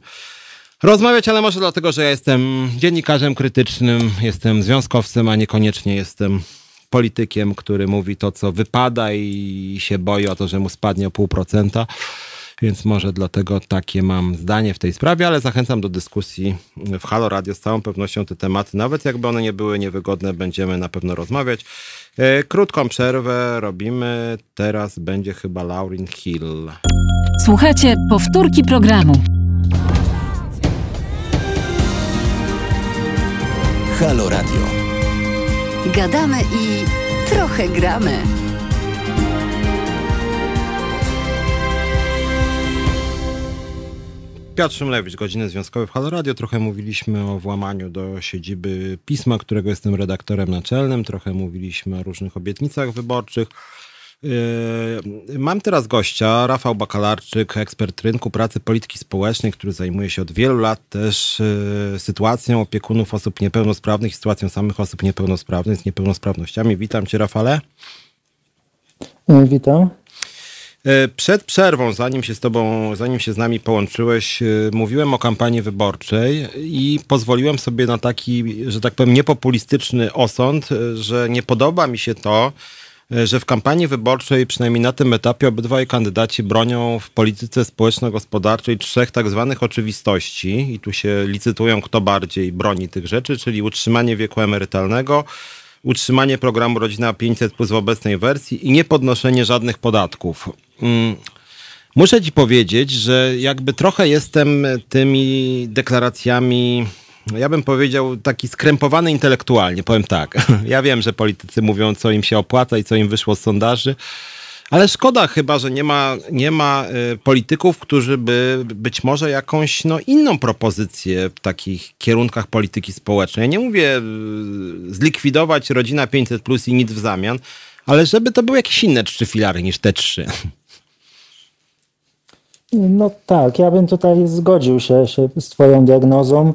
rozmawiać, 0.83 1.29
ale 1.29 1.41
może 1.43 1.61
dlatego, 1.61 1.93
że 1.93 2.03
ja 2.03 2.11
jestem 2.11 2.71
dziennikarzem 2.77 3.35
krytycznym, 3.35 4.11
jestem 4.21 4.63
związkowcem, 4.63 5.29
a 5.29 5.37
niekoniecznie 5.37 5.95
jestem 5.95 6.41
politykiem, 6.91 7.55
który 7.55 7.87
mówi 7.87 8.17
to, 8.17 8.33
co 8.33 8.53
wypada 8.53 9.13
i 9.13 9.77
się 9.81 9.99
boi 9.99 10.27
o 10.27 10.37
to, 10.37 10.49
że 10.49 10.59
mu 10.59 10.69
spadnie 10.69 11.07
o 11.07 11.11
pół 11.11 11.29
procenta 11.29 11.87
więc 12.63 12.85
może 12.85 13.13
dlatego 13.13 13.61
takie 13.61 14.03
mam 14.03 14.35
zdanie 14.35 14.75
w 14.75 14.79
tej 14.79 14.93
sprawie, 14.93 15.27
ale 15.27 15.41
zachęcam 15.41 15.81
do 15.81 15.89
dyskusji 15.89 16.57
w 16.77 17.05
Halo 17.05 17.29
Radio. 17.29 17.55
Z 17.55 17.61
całą 17.61 17.83
pewnością 17.83 18.25
te 18.25 18.37
tematy, 18.37 18.77
nawet 18.77 19.05
jakby 19.05 19.29
one 19.29 19.43
nie 19.43 19.53
były 19.53 19.79
niewygodne, 19.79 20.33
będziemy 20.33 20.79
na 20.79 20.89
pewno 20.89 21.15
rozmawiać. 21.15 21.65
E, 22.19 22.43
krótką 22.43 22.89
przerwę 22.89 23.61
robimy. 23.61 24.39
Teraz 24.55 24.99
będzie 24.99 25.35
chyba 25.35 25.63
Laurin 25.63 26.07
Hill. 26.07 26.71
Słuchajcie, 27.45 27.97
powtórki 28.11 28.65
programu. 28.65 29.23
Halo 33.99 34.29
Radio. 34.29 34.67
Gadamy 35.95 36.39
i 36.41 36.85
trochę 37.31 37.69
gramy. 37.69 38.23
Piotr 44.63 44.75
Szymlewicz, 44.75 45.17
Godziny 45.17 45.49
Związkowe 45.49 45.87
w 45.87 45.91
Halo 45.91 46.11
Radio. 46.11 46.35
Trochę 46.35 46.59
mówiliśmy 46.59 47.31
o 47.31 47.39
włamaniu 47.39 47.91
do 47.91 48.21
siedziby 48.21 48.99
pisma, 49.07 49.39
którego 49.39 49.71
jestem 49.71 49.95
redaktorem 49.95 50.51
naczelnym. 50.51 51.05
Trochę 51.05 51.33
mówiliśmy 51.33 51.99
o 51.99 52.03
różnych 52.03 52.37
obietnicach 52.37 52.93
wyborczych. 52.93 53.49
Yy, 54.23 54.31
mam 55.39 55.61
teraz 55.61 55.87
gościa, 55.87 56.47
Rafał 56.47 56.75
Bakalarczyk, 56.75 57.57
ekspert 57.57 58.01
rynku 58.01 58.31
pracy 58.31 58.61
polityki 58.61 58.99
społecznej, 58.99 59.53
który 59.53 59.73
zajmuje 59.73 60.11
się 60.11 60.23
od 60.23 60.33
wielu 60.33 60.59
lat 60.59 60.89
też 60.89 61.43
yy, 61.93 61.99
sytuacją 61.99 62.61
opiekunów 62.61 63.15
osób 63.15 63.41
niepełnosprawnych 63.41 64.13
i 64.13 64.15
sytuacją 64.15 64.49
samych 64.49 64.81
osób 64.81 65.03
niepełnosprawnych 65.03 65.79
z 65.79 65.85
niepełnosprawnościami. 65.85 66.77
Witam 66.77 67.07
cię, 67.07 67.19
Rafale. 67.19 67.61
Witam. 69.29 70.02
E, 70.87 71.09
przed 71.09 71.45
przerwą, 71.45 71.93
zanim 71.93 72.23
się 72.23 72.35
z 72.35 72.41
tobą, 72.41 72.97
zanim 72.97 73.21
się 73.21 73.33
z 73.33 73.37
nami 73.37 73.61
połączyłeś, 73.61 74.43
e, 74.43 74.47
mówiłem 74.73 75.15
o 75.15 75.19
kampanii 75.19 75.63
wyborczej 75.63 76.49
i 76.57 77.01
pozwoliłem 77.09 77.59
sobie 77.59 77.87
na 77.87 77.99
taki, 77.99 78.45
że 78.71 78.81
tak 78.81 78.95
powiem, 78.95 79.15
niepopulistyczny 79.15 80.13
osąd, 80.13 80.69
e, 80.73 80.97
że 80.97 81.29
nie 81.31 81.43
podoba 81.43 81.87
mi 81.87 81.99
się 81.99 82.15
to, 82.15 82.53
że 83.25 83.41
w 83.41 83.45
kampanii 83.45 83.87
wyborczej, 83.87 84.47
przynajmniej 84.47 84.81
na 84.81 84.93
tym 84.93 85.13
etapie, 85.13 85.49
obydwaj 85.49 85.87
kandydaci 85.87 86.43
bronią 86.43 86.99
w 86.99 87.11
polityce 87.11 87.65
społeczno-gospodarczej 87.65 88.79
trzech 88.79 89.11
tak 89.11 89.31
zwanych 89.31 89.63
oczywistości. 89.63 90.75
I 90.75 90.81
tu 90.81 90.93
się 90.93 91.25
licytują, 91.27 91.83
kto 91.83 92.01
bardziej 92.01 92.53
broni 92.53 92.89
tych 92.89 93.07
rzeczy, 93.07 93.39
czyli 93.39 93.63
utrzymanie 93.63 94.17
wieku 94.17 94.41
emerytalnego, 94.41 95.25
utrzymanie 95.83 96.39
programu 96.39 96.79
Rodzina 96.79 97.13
500 97.13 97.55
plus 97.55 97.69
w 97.69 97.75
obecnej 97.75 98.19
wersji 98.19 98.67
i 98.67 98.73
nie 98.73 98.85
podnoszenie 98.85 99.45
żadnych 99.45 99.79
podatków. 99.79 100.49
Mm. 100.83 101.17
Muszę 101.97 102.23
ci 102.23 102.33
powiedzieć, 102.33 102.91
że 102.91 103.35
jakby 103.39 103.73
trochę 103.73 104.09
jestem 104.09 104.67
tymi 104.89 105.67
deklaracjami, 105.69 106.87
ja 107.37 107.49
bym 107.49 107.63
powiedział, 107.63 108.17
taki 108.17 108.49
skrępowany 108.49 109.11
intelektualnie, 109.11 109.83
powiem 109.83 110.05
tak. 110.05 110.47
Ja 110.65 110.83
wiem, 110.83 111.03
że 111.03 111.13
politycy 111.13 111.63
mówią, 111.63 111.95
co 111.95 112.11
im 112.11 112.23
się 112.23 112.39
opłaca 112.39 112.79
i 112.79 112.85
co 112.85 112.97
im 112.97 113.09
wyszło 113.09 113.37
z 113.37 113.41
sondaży, 113.41 113.97
ale 114.73 114.89
szkoda 114.89 115.27
chyba, 115.27 115.59
że 115.59 115.71
nie 115.71 115.85
ma, 115.85 116.17
nie 116.31 116.51
ma 116.51 116.85
y, 117.13 117.19
polityków, 117.19 117.79
którzy 117.79 118.19
by 118.19 118.65
być 118.65 119.05
może 119.05 119.31
jakąś 119.31 119.85
no, 119.85 119.99
inną 120.07 120.39
propozycję 120.39 121.29
w 121.29 121.41
takich 121.41 121.99
kierunkach 121.99 122.47
polityki 122.47 122.93
społecznej. 122.93 123.45
Ja 123.45 123.47
nie 123.47 123.59
mówię 123.59 123.99
y, 123.99 124.95
zlikwidować 124.95 125.71
rodzina 125.71 126.07
500 126.07 126.43
plus 126.43 126.69
i 126.69 126.75
nic 126.75 126.93
w 126.93 126.99
zamian, 126.99 127.39
ale 127.87 128.07
żeby 128.07 128.33
to 128.33 128.43
były 128.43 128.59
jakieś 128.59 128.85
inne 128.85 129.05
trzy 129.05 129.27
filary 129.27 129.63
niż 129.63 129.79
te 129.79 129.93
trzy. 129.93 130.27
No 132.73 133.11
tak, 133.27 133.59
ja 133.59 133.71
bym 133.71 133.87
tutaj 133.87 134.17
zgodził 134.27 134.81
się, 134.81 135.07
się 135.07 135.29
z 135.41 135.49
Twoją 135.49 135.85
diagnozą, 135.85 136.55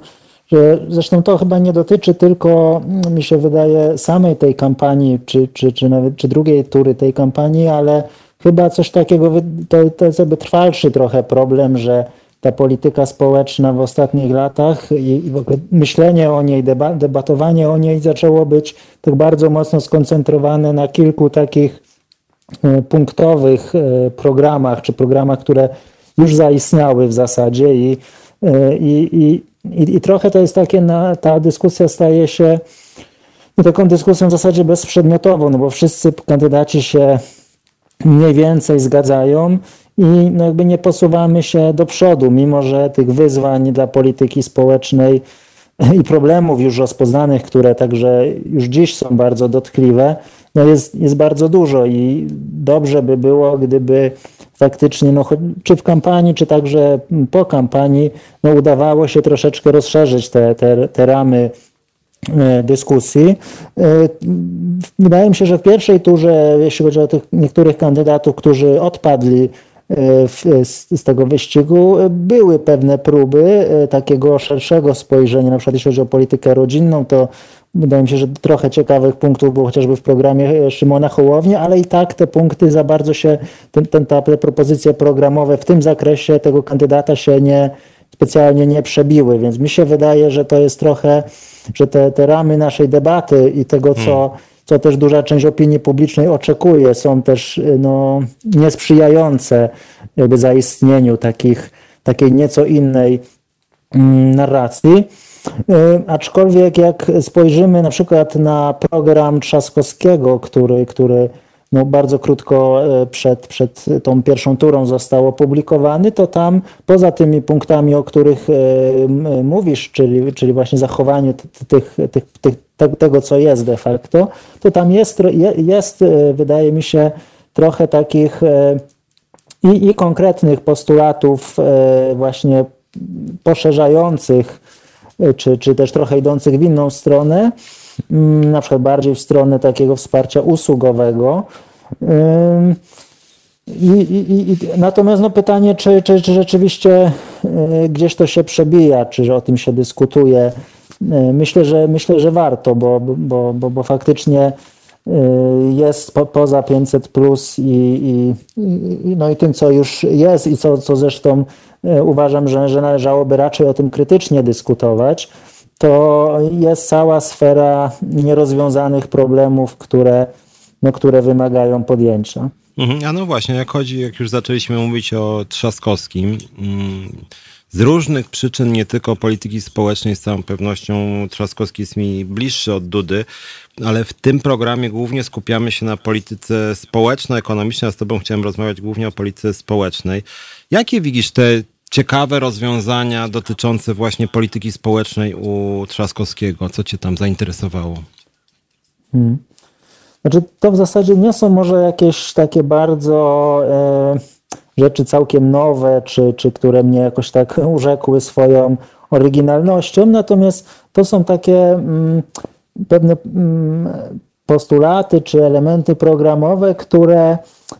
zresztą 0.89 1.23
to 1.23 1.37
chyba 1.37 1.59
nie 1.59 1.73
dotyczy 1.73 2.13
tylko, 2.13 2.81
mm, 2.85 3.15
mi 3.15 3.23
się 3.23 3.37
wydaje, 3.37 3.97
samej 3.97 4.35
tej 4.35 4.55
kampanii, 4.55 5.19
czy, 5.25 5.47
czy, 5.53 5.71
czy 5.71 5.89
nawet 5.89 6.15
czy 6.15 6.27
drugiej 6.27 6.63
tury 6.65 6.95
tej 6.95 7.13
kampanii, 7.13 7.67
ale 7.67 8.03
chyba 8.43 8.69
coś 8.69 8.91
takiego, 8.91 9.31
to, 9.69 9.89
to 9.89 10.05
jest 10.05 10.19
jakby 10.19 10.37
trwalszy 10.37 10.91
trochę 10.91 11.23
problem, 11.23 11.77
że 11.77 12.05
ta 12.41 12.51
polityka 12.51 13.05
społeczna 13.05 13.73
w 13.73 13.79
ostatnich 13.79 14.31
latach 14.31 14.91
i, 14.91 15.25
i 15.25 15.31
w 15.31 15.37
ogóle 15.37 15.57
myślenie 15.71 16.31
o 16.31 16.41
niej, 16.41 16.63
deba, 16.63 16.93
debatowanie 16.93 17.69
o 17.69 17.77
niej 17.77 17.99
zaczęło 17.99 18.45
być 18.45 18.75
tak 19.01 19.15
bardzo 19.15 19.49
mocno 19.49 19.81
skoncentrowane 19.81 20.73
na 20.73 20.87
kilku 20.87 21.29
takich 21.29 21.83
e, 22.63 22.81
punktowych 22.81 23.73
e, 23.75 24.11
programach, 24.11 24.81
czy 24.81 24.93
programach, 24.93 25.39
które 25.39 25.69
już 26.17 26.35
zaistniały 26.35 27.07
w 27.07 27.13
zasadzie 27.13 27.75
i, 27.75 27.97
e, 28.43 28.77
i, 28.77 29.43
i, 29.73 29.95
i, 29.95 30.01
trochę 30.01 30.31
to 30.31 30.39
jest 30.39 30.55
takie, 30.55 30.81
na, 30.81 31.15
ta 31.15 31.39
dyskusja 31.39 31.87
staje 31.87 32.27
się 32.27 32.59
no, 33.57 33.63
taką 33.63 33.87
dyskusją 33.87 34.27
w 34.27 34.31
zasadzie 34.31 34.63
bezprzedmiotową, 34.63 35.49
no 35.49 35.57
bo 35.57 35.69
wszyscy 35.69 36.13
kandydaci 36.25 36.83
się 36.83 37.19
mniej 38.05 38.33
więcej 38.33 38.79
zgadzają 38.79 39.57
i 39.97 40.03
no 40.31 40.45
jakby 40.45 40.65
nie 40.65 40.77
posuwamy 40.77 41.43
się 41.43 41.73
do 41.73 41.85
przodu, 41.85 42.31
mimo 42.31 42.61
że 42.61 42.89
tych 42.89 43.13
wyzwań 43.13 43.71
dla 43.71 43.87
polityki 43.87 44.43
społecznej 44.43 45.21
i 45.99 46.03
problemów 46.03 46.61
już 46.61 46.77
rozpoznanych, 46.77 47.43
które 47.43 47.75
także 47.75 48.25
już 48.45 48.63
dziś 48.63 48.95
są 48.95 49.07
bardzo 49.11 49.49
dotkliwe, 49.49 50.15
no 50.55 50.63
jest, 50.63 50.95
jest 50.95 51.15
bardzo 51.15 51.49
dużo 51.49 51.85
i 51.85 52.27
dobrze 52.51 53.03
by 53.03 53.17
było, 53.17 53.57
gdyby 53.57 54.11
faktycznie, 54.57 55.11
no, 55.11 55.25
czy 55.63 55.75
w 55.75 55.83
kampanii, 55.83 56.33
czy 56.33 56.45
także 56.45 56.99
po 57.31 57.45
kampanii, 57.45 58.11
no, 58.43 58.51
udawało 58.51 59.07
się 59.07 59.21
troszeczkę 59.21 59.71
rozszerzyć 59.71 60.29
te, 60.29 60.55
te, 60.55 60.87
te 60.87 61.05
ramy 61.05 61.49
e, 62.37 62.63
dyskusji. 62.63 63.35
E, 63.77 64.09
wydaje 64.99 65.29
mi 65.29 65.35
się, 65.35 65.45
że 65.45 65.57
w 65.57 65.61
pierwszej 65.61 65.99
turze, 65.99 66.57
jeśli 66.59 66.85
chodzi 66.85 66.99
o 66.99 67.07
tych 67.07 67.23
niektórych 67.33 67.77
kandydatów, 67.77 68.35
którzy 68.35 68.81
odpadli 68.81 69.43
e, 69.43 70.27
w, 70.27 70.43
z, 70.63 70.99
z, 70.99 71.03
tego 71.03 71.25
wyścigu, 71.25 71.95
były 72.09 72.59
pewne 72.59 72.97
próby 72.97 73.67
takiego 73.89 74.39
szerszego 74.39 74.95
spojrzenia, 74.95 75.49
na 75.49 75.57
przykład 75.57 75.73
jeśli 75.73 75.91
chodzi 75.91 76.01
o 76.01 76.05
politykę 76.05 76.53
rodzinną, 76.53 77.05
to 77.05 77.27
Wydaje 77.75 78.03
mi 78.03 78.09
się, 78.09 78.17
że 78.17 78.27
trochę 78.27 78.69
ciekawych 78.69 79.15
punktów 79.15 79.53
było 79.53 79.65
chociażby 79.65 79.95
w 79.95 80.01
programie 80.01 80.49
e, 80.49 80.71
Szymona 80.71 81.09
Hołowni, 81.09 81.55
ale 81.55 81.79
i 81.79 81.85
tak 81.85 82.13
te 82.13 82.27
punkty 82.27 82.71
za 82.71 82.83
bardzo 82.83 83.13
się, 83.13 83.37
ten, 83.71 83.85
ten, 83.85 84.05
te 84.05 84.37
propozycje 84.37 84.93
programowe 84.93 85.57
w 85.57 85.65
tym 85.65 85.81
zakresie 85.81 86.39
tego 86.39 86.63
kandydata 86.63 87.15
się 87.15 87.41
nie 87.41 87.69
specjalnie 88.13 88.67
nie 88.67 88.81
przebiły, 88.81 89.39
więc 89.39 89.59
mi 89.59 89.69
się 89.69 89.85
wydaje, 89.85 90.31
że 90.31 90.45
to 90.45 90.59
jest 90.59 90.79
trochę, 90.79 91.23
że 91.73 91.87
te, 91.87 92.11
te 92.11 92.25
ramy 92.25 92.57
naszej 92.57 92.89
debaty 92.89 93.49
i 93.55 93.65
tego, 93.65 93.93
co, 93.93 94.01
hmm. 94.03 94.39
co 94.65 94.79
też 94.79 94.97
duża 94.97 95.23
część 95.23 95.45
opinii 95.45 95.79
publicznej 95.79 96.27
oczekuje, 96.27 96.95
są 96.95 97.21
też 97.21 97.57
e, 97.57 97.61
no, 97.77 98.19
niesprzyjające 98.45 99.69
jakby 100.17 100.37
zaistnieniu 100.37 101.17
takich, 101.17 101.71
takiej 102.03 102.31
nieco 102.31 102.65
innej 102.65 103.19
mm, 103.95 104.35
narracji. 104.35 105.07
E, 105.69 106.01
aczkolwiek 106.07 106.77
jak 106.77 107.11
spojrzymy 107.21 107.81
na 107.81 107.89
przykład 107.89 108.35
na 108.35 108.73
program 108.73 109.39
Trzaskowskiego, 109.39 110.39
który, 110.39 110.85
który 110.85 111.29
no 111.71 111.85
bardzo 111.85 112.19
krótko 112.19 112.85
e, 113.01 113.05
przed, 113.05 113.47
przed 113.47 113.85
tą 114.03 114.23
pierwszą 114.23 114.57
turą 114.57 114.85
został 114.85 115.27
opublikowany, 115.27 116.11
to 116.11 116.27
tam 116.27 116.61
poza 116.85 117.11
tymi 117.11 117.41
punktami, 117.41 117.95
o 117.95 118.03
których 118.03 118.47
e, 118.49 119.43
mówisz, 119.43 119.91
czyli, 119.91 120.33
czyli 120.33 120.53
właśnie 120.53 120.77
zachowaniu 120.77 121.33
tych, 121.67 121.95
tych, 122.11 122.25
tych, 122.41 122.55
tego, 122.97 123.21
co 123.21 123.37
jest 123.37 123.65
de 123.65 123.77
facto, 123.77 124.27
to 124.59 124.71
tam 124.71 124.91
jest, 124.91 125.23
jest 125.57 126.03
wydaje 126.33 126.71
mi 126.71 126.83
się, 126.83 127.11
trochę 127.53 127.87
takich 127.87 128.41
i, 129.63 129.89
i 129.89 129.95
konkretnych 129.95 130.61
postulatów 130.61 131.57
właśnie 132.15 132.65
poszerzających, 133.43 134.61
czy, 135.37 135.57
czy 135.57 135.75
też 135.75 135.91
trochę 135.91 136.17
idących 136.17 136.59
w 136.59 136.63
inną 136.63 136.89
stronę, 136.89 137.51
mm, 138.11 138.51
na 138.51 138.61
przykład 138.61 138.81
bardziej 138.81 139.15
w 139.15 139.19
stronę 139.19 139.59
takiego 139.59 139.95
wsparcia 139.95 140.41
usługowego. 140.41 141.43
I, 143.67 143.87
i, 143.87 144.51
i, 144.51 144.57
natomiast 144.77 145.21
no 145.21 145.29
pytanie, 145.29 145.75
czy, 145.75 146.01
czy, 146.01 146.21
czy 146.21 146.33
rzeczywiście 146.33 147.11
gdzieś 147.89 148.15
to 148.15 148.27
się 148.27 148.43
przebija, 148.43 149.05
czy 149.05 149.33
o 149.33 149.41
tym 149.41 149.57
się 149.57 149.73
dyskutuje. 149.73 150.51
Myślę, 151.33 151.65
że 151.65 151.87
myślę, 151.87 152.19
że 152.19 152.31
warto, 152.31 152.75
bo, 152.75 152.99
bo, 152.99 153.53
bo, 153.53 153.69
bo 153.69 153.83
faktycznie 153.83 154.51
jest 155.75 156.13
po, 156.13 156.25
poza 156.25 156.63
500 156.63 157.07
plus 157.07 157.59
i, 157.59 157.63
i, 157.63 158.33
i, 159.11 159.15
no 159.15 159.29
i 159.29 159.35
tym, 159.35 159.53
co 159.53 159.71
już 159.71 160.03
jest 160.03 160.47
i 160.47 160.57
co, 160.57 160.77
co 160.77 160.95
zresztą 160.95 161.45
E, 161.83 162.03
uważam, 162.03 162.47
że, 162.47 162.69
że 162.69 162.81
należałoby 162.81 163.37
raczej 163.37 163.67
o 163.67 163.73
tym 163.73 163.89
krytycznie 163.89 164.43
dyskutować, 164.43 165.29
to 165.77 166.39
jest 166.59 166.87
cała 166.87 167.21
sfera 167.21 167.91
nierozwiązanych 168.01 169.07
problemów, 169.07 169.77
które, 169.77 170.27
no, 170.83 170.91
które 170.91 171.21
wymagają 171.21 171.83
podjęcia. 171.83 172.49
Mhm. 172.77 172.99
A 173.05 173.13
no 173.13 173.25
właśnie, 173.25 173.55
jak 173.55 173.71
chodzi, 173.71 173.99
jak 173.99 174.19
już 174.19 174.29
zaczęliśmy 174.29 174.77
mówić 174.77 175.13
o 175.13 175.45
Trzaskowskim, 175.49 176.37
mm, 176.59 177.09
z 177.69 177.81
różnych 177.81 178.29
przyczyn, 178.29 178.71
nie 178.71 178.85
tylko 178.85 179.15
polityki 179.15 179.61
społecznej, 179.61 180.15
z 180.15 180.21
całą 180.21 180.43
pewnością 180.43 181.27
Trzaskowski 181.29 181.81
jest 181.81 181.97
mi 181.97 182.25
bliższy 182.25 182.73
od 182.73 182.89
Dudy, 182.89 183.25
ale 183.85 184.03
w 184.03 184.13
tym 184.13 184.39
programie 184.39 184.89
głównie 184.89 185.23
skupiamy 185.23 185.71
się 185.71 185.85
na 185.85 185.97
polityce 185.97 186.75
społeczno-ekonomicznej, 186.75 187.89
a 187.89 187.91
z 187.91 187.95
Tobą 187.95 188.19
chciałem 188.19 188.43
rozmawiać 188.43 188.81
głównie 188.81 189.07
o 189.07 189.11
polityce 189.11 189.53
społecznej. 189.53 190.23
Jakie 190.71 191.01
widzisz 191.01 191.31
te 191.31 191.43
ciekawe 191.91 192.39
rozwiązania 192.39 193.27
dotyczące 193.27 193.93
właśnie 193.93 194.27
polityki 194.27 194.71
społecznej 194.71 195.35
u 195.35 195.85
Trzaskowskiego? 195.87 196.69
Co 196.69 196.83
Cię 196.83 196.97
tam 196.97 197.17
zainteresowało? 197.17 198.03
Hmm. 199.11 199.37
Znaczy, 200.21 200.41
to 200.59 200.71
w 200.71 200.77
zasadzie 200.77 201.15
nie 201.15 201.33
są 201.33 201.49
może 201.49 201.75
jakieś 201.75 202.33
takie 202.33 202.63
bardzo 202.63 203.61
e, 203.69 204.36
rzeczy 204.77 205.05
całkiem 205.05 205.51
nowe, 205.51 206.01
czy, 206.05 206.33
czy 206.33 206.51
które 206.51 206.83
mnie 206.83 206.99
jakoś 206.99 207.31
tak 207.31 207.59
urzekły 207.75 208.21
swoją 208.21 208.77
oryginalnością, 209.11 210.05
natomiast 210.05 210.69
to 210.93 211.05
są 211.05 211.23
takie 211.23 211.73
mm, 211.73 212.23
pewne 212.87 213.15
mm, 213.35 213.89
postulaty 214.45 215.21
czy 215.21 215.45
elementy 215.45 215.95
programowe, 215.95 216.75
które 216.75 217.37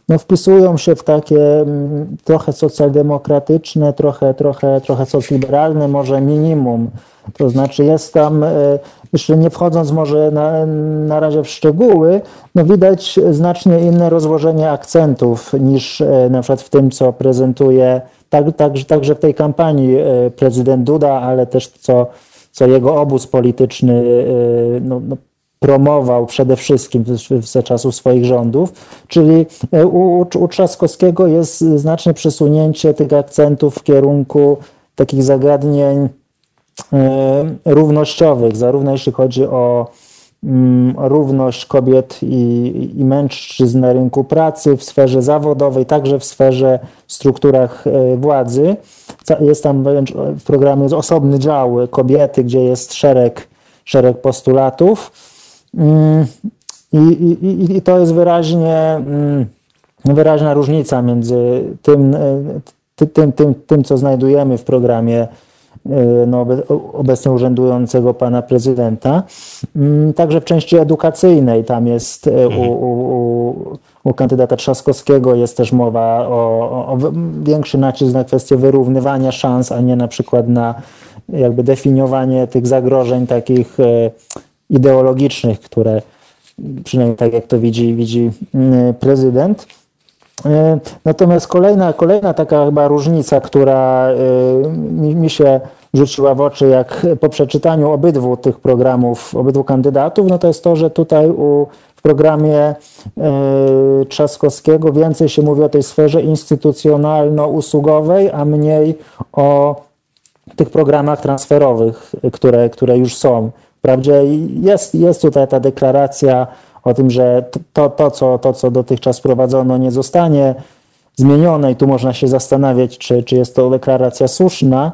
no, 0.10 0.18
wpisują 0.18 0.78
się 0.78 0.96
w 0.96 1.04
takie 1.04 1.62
mm, 1.62 2.18
trochę 2.24 2.54
socjaldemokratyczne, 2.54 3.94
trochę, 3.94 4.34
trochę, 4.34 4.82
trochę 4.82 5.06
socliberalne, 5.06 5.88
może 5.88 6.22
minimum. 6.22 6.90
To 7.38 7.50
znaczy 7.50 7.84
jest 7.84 8.14
tam, 8.14 8.44
e, 8.44 8.80
jeszcze 9.14 9.38
nie 9.38 9.50
wchodząc 9.50 9.92
może 9.92 10.32
na, 10.32 10.66
na 11.08 11.20
razie 11.20 11.44
w 11.44 11.50
szczegóły, 11.50 12.22
no 12.56 12.66
widać 12.66 13.20
znacznie 13.32 13.80
inne 13.80 14.10
rozłożenie 14.10 14.72
akcentów 14.72 15.54
niż 15.54 16.02
e, 16.02 16.30
na 16.30 16.42
przykład 16.42 16.62
w 16.62 16.70
tym, 16.70 16.92
co 16.92 17.14
prezentuje 17.14 18.02
tak, 18.30 18.46
tak, 18.56 18.74
także 18.88 19.16
w 19.16 19.20
tej 19.20 19.34
kampanii 19.34 19.96
e, 19.96 20.32
prezydent 20.32 20.84
Duda, 20.84 21.14
ale 21.14 21.48
też 21.48 21.68
co, 21.68 22.08
co 22.52 22.68
jego 22.68 23.02
obóz 23.02 23.28
polityczny 23.28 24.04
no, 24.82 25.02
no, 25.08 25.18
promował 25.60 26.26
przede 26.26 26.56
wszystkim 26.56 27.04
za 27.42 27.64
czasów 27.64 27.96
swoich 27.96 28.26
rządów, 28.26 28.74
czyli 29.08 29.46
e, 29.72 29.88
u, 29.88 30.28
u 30.40 30.48
Trzaskowskiego 30.48 31.28
jest 31.28 31.60
znaczne 31.60 32.14
przesunięcie 32.14 32.94
tych 32.94 33.14
akcentów 33.14 33.76
w 33.76 33.84
kierunku 33.84 34.58
takich 34.96 35.24
zagadnień 35.24 36.10
e, 36.94 37.46
równościowych, 37.66 38.58
zarówno 38.58 38.92
jeśli 38.92 39.12
chodzi 39.12 39.46
o 39.46 39.88
mm, 40.44 40.96
równość 40.98 41.66
kobiet 41.66 42.20
i, 42.24 42.92
i 42.98 43.06
mężczyzn 43.06 43.80
na 43.80 43.94
rynku 43.94 44.24
pracy, 44.24 44.78
w 44.78 44.84
sferze 44.84 45.22
zawodowej, 45.22 45.86
także 45.86 46.20
w 46.20 46.26
sferze 46.26 46.80
strukturach 47.08 47.88
e, 47.88 48.18
władzy. 48.18 48.76
Jest 49.40 49.64
tam 49.64 49.84
w 50.16 50.44
programie 50.44 50.86
osobny 50.86 51.40
dział 51.40 51.78
kobiety, 51.92 52.44
gdzie 52.44 52.64
jest 52.64 52.94
szereg, 52.94 53.48
szereg 53.86 54.22
postulatów. 54.22 55.12
Mm, 55.78 56.26
I, 56.94 56.98
i, 56.98 57.78
I, 57.78 57.82
to 57.82 58.00
jest 58.00 58.14
wyraźnie 58.14 58.76
mm, 58.78 59.46
wyraźna 60.06 60.54
różnica 60.54 61.02
między 61.02 61.64
tym, 61.82 62.16
e, 62.16 63.06
tym, 63.14 63.32
tym, 63.32 63.56
tym 63.68 63.84
co 63.84 63.98
znajdujemy 63.98 64.58
w 64.58 64.64
programie 64.64 65.22
e, 65.22 65.28
no, 66.28 66.46
obecnie 66.94 67.32
urzędującego 67.32 68.14
pana 68.14 68.42
prezydenta. 68.42 69.24
Mm, 69.76 70.14
także 70.14 70.42
w 70.42 70.46
części 70.46 70.78
edukacyjnej 70.78 71.64
tam 71.64 71.88
jest 71.88 72.28
e, 72.28 72.48
u, 72.48 72.62
u, 72.62 73.78
u 74.04 74.14
kandydata 74.14 74.56
Trzaskowskiego 74.56 75.36
jest 75.36 75.58
też 75.58 75.72
mowa 75.72 76.28
o, 76.28 76.88
o, 76.88 76.98
większy 77.44 77.78
nacisk 77.78 78.14
na 78.14 78.24
kwestię 78.24 78.58
wyrównywania 78.58 79.32
szans, 79.32 79.72
a 79.72 79.82
nie 79.82 79.96
na 79.96 80.08
przykład 80.08 80.48
na 80.48 80.76
jakby 81.30 81.64
definiowanie 81.64 82.48
tych 82.48 82.68
zagrożeń 82.68 83.28
takich 83.28 83.78
ideologicznych, 84.70 85.60
które 85.60 86.02
przynajmniej 86.84 87.18
tak 87.18 87.34
jak 87.34 87.48
to 87.48 87.60
widzi, 87.60 87.96
widzi 87.96 88.32
mm, 88.56 88.94
prezydent. 88.94 89.68
E, 90.46 90.80
natomiast 91.06 91.48
kolejna, 91.48 91.94
kolejna 91.94 92.34
taka 92.34 92.66
chyba 92.66 92.88
różnica, 92.88 93.42
która 93.42 94.10
e, 94.10 94.14
mi, 95.16 95.30
się 95.30 95.60
rzuciła 95.94 96.36
w 96.36 96.42
oczy, 96.42 96.68
jak 96.68 97.06
po 97.20 97.30
przeczytaniu 97.30 97.92
obydwu 97.92 98.38
tych 98.38 98.60
programów, 98.60 99.36
obydwu 99.36 99.64
kandydatów, 99.64 100.28
no 100.30 100.38
to 100.38 100.48
jest 100.48 100.64
to, 100.64 100.76
że 100.76 100.90
tutaj 100.90 101.30
u, 101.30 101.68
w 101.96 102.02
programie 102.02 102.58
e, 102.58 102.76
Trzaskowskiego 104.10 104.94
więcej 104.94 105.30
się 105.30 105.42
mówi 105.42 105.64
o 105.64 105.70
tej 105.70 105.84
sferze 105.84 106.22
instytucjonalno-usługowej, 106.22 108.30
a 108.34 108.46
mniej 108.46 108.98
o 109.34 109.76
tych 110.56 110.70
programach 110.70 111.22
transferowych, 111.22 112.16
które, 112.32 112.70
które 112.70 112.98
już 112.98 113.16
są. 113.16 113.52
Wprawdzie 113.78 114.24
jest, 114.62 114.96
jest 114.96 115.22
tutaj 115.22 115.48
ta 115.48 115.60
deklaracja 115.60 116.48
o 116.84 116.94
tym, 116.94 117.10
że 117.10 117.44
to, 117.74 117.90
to, 117.90 118.12
co, 118.12 118.38
to, 118.38 118.54
co 118.54 118.72
dotychczas 118.72 119.22
prowadzono, 119.22 119.78
nie 119.78 119.92
zostanie 119.92 120.56
zmienione 121.16 121.72
i 121.72 121.76
tu 121.76 121.88
można 121.88 122.14
się 122.14 122.28
zastanawiać, 122.28 122.98
czy, 122.98 123.24
czy 123.24 123.36
jest 123.36 123.56
to 123.56 123.70
deklaracja 123.70 124.28
słuszna. 124.28 124.92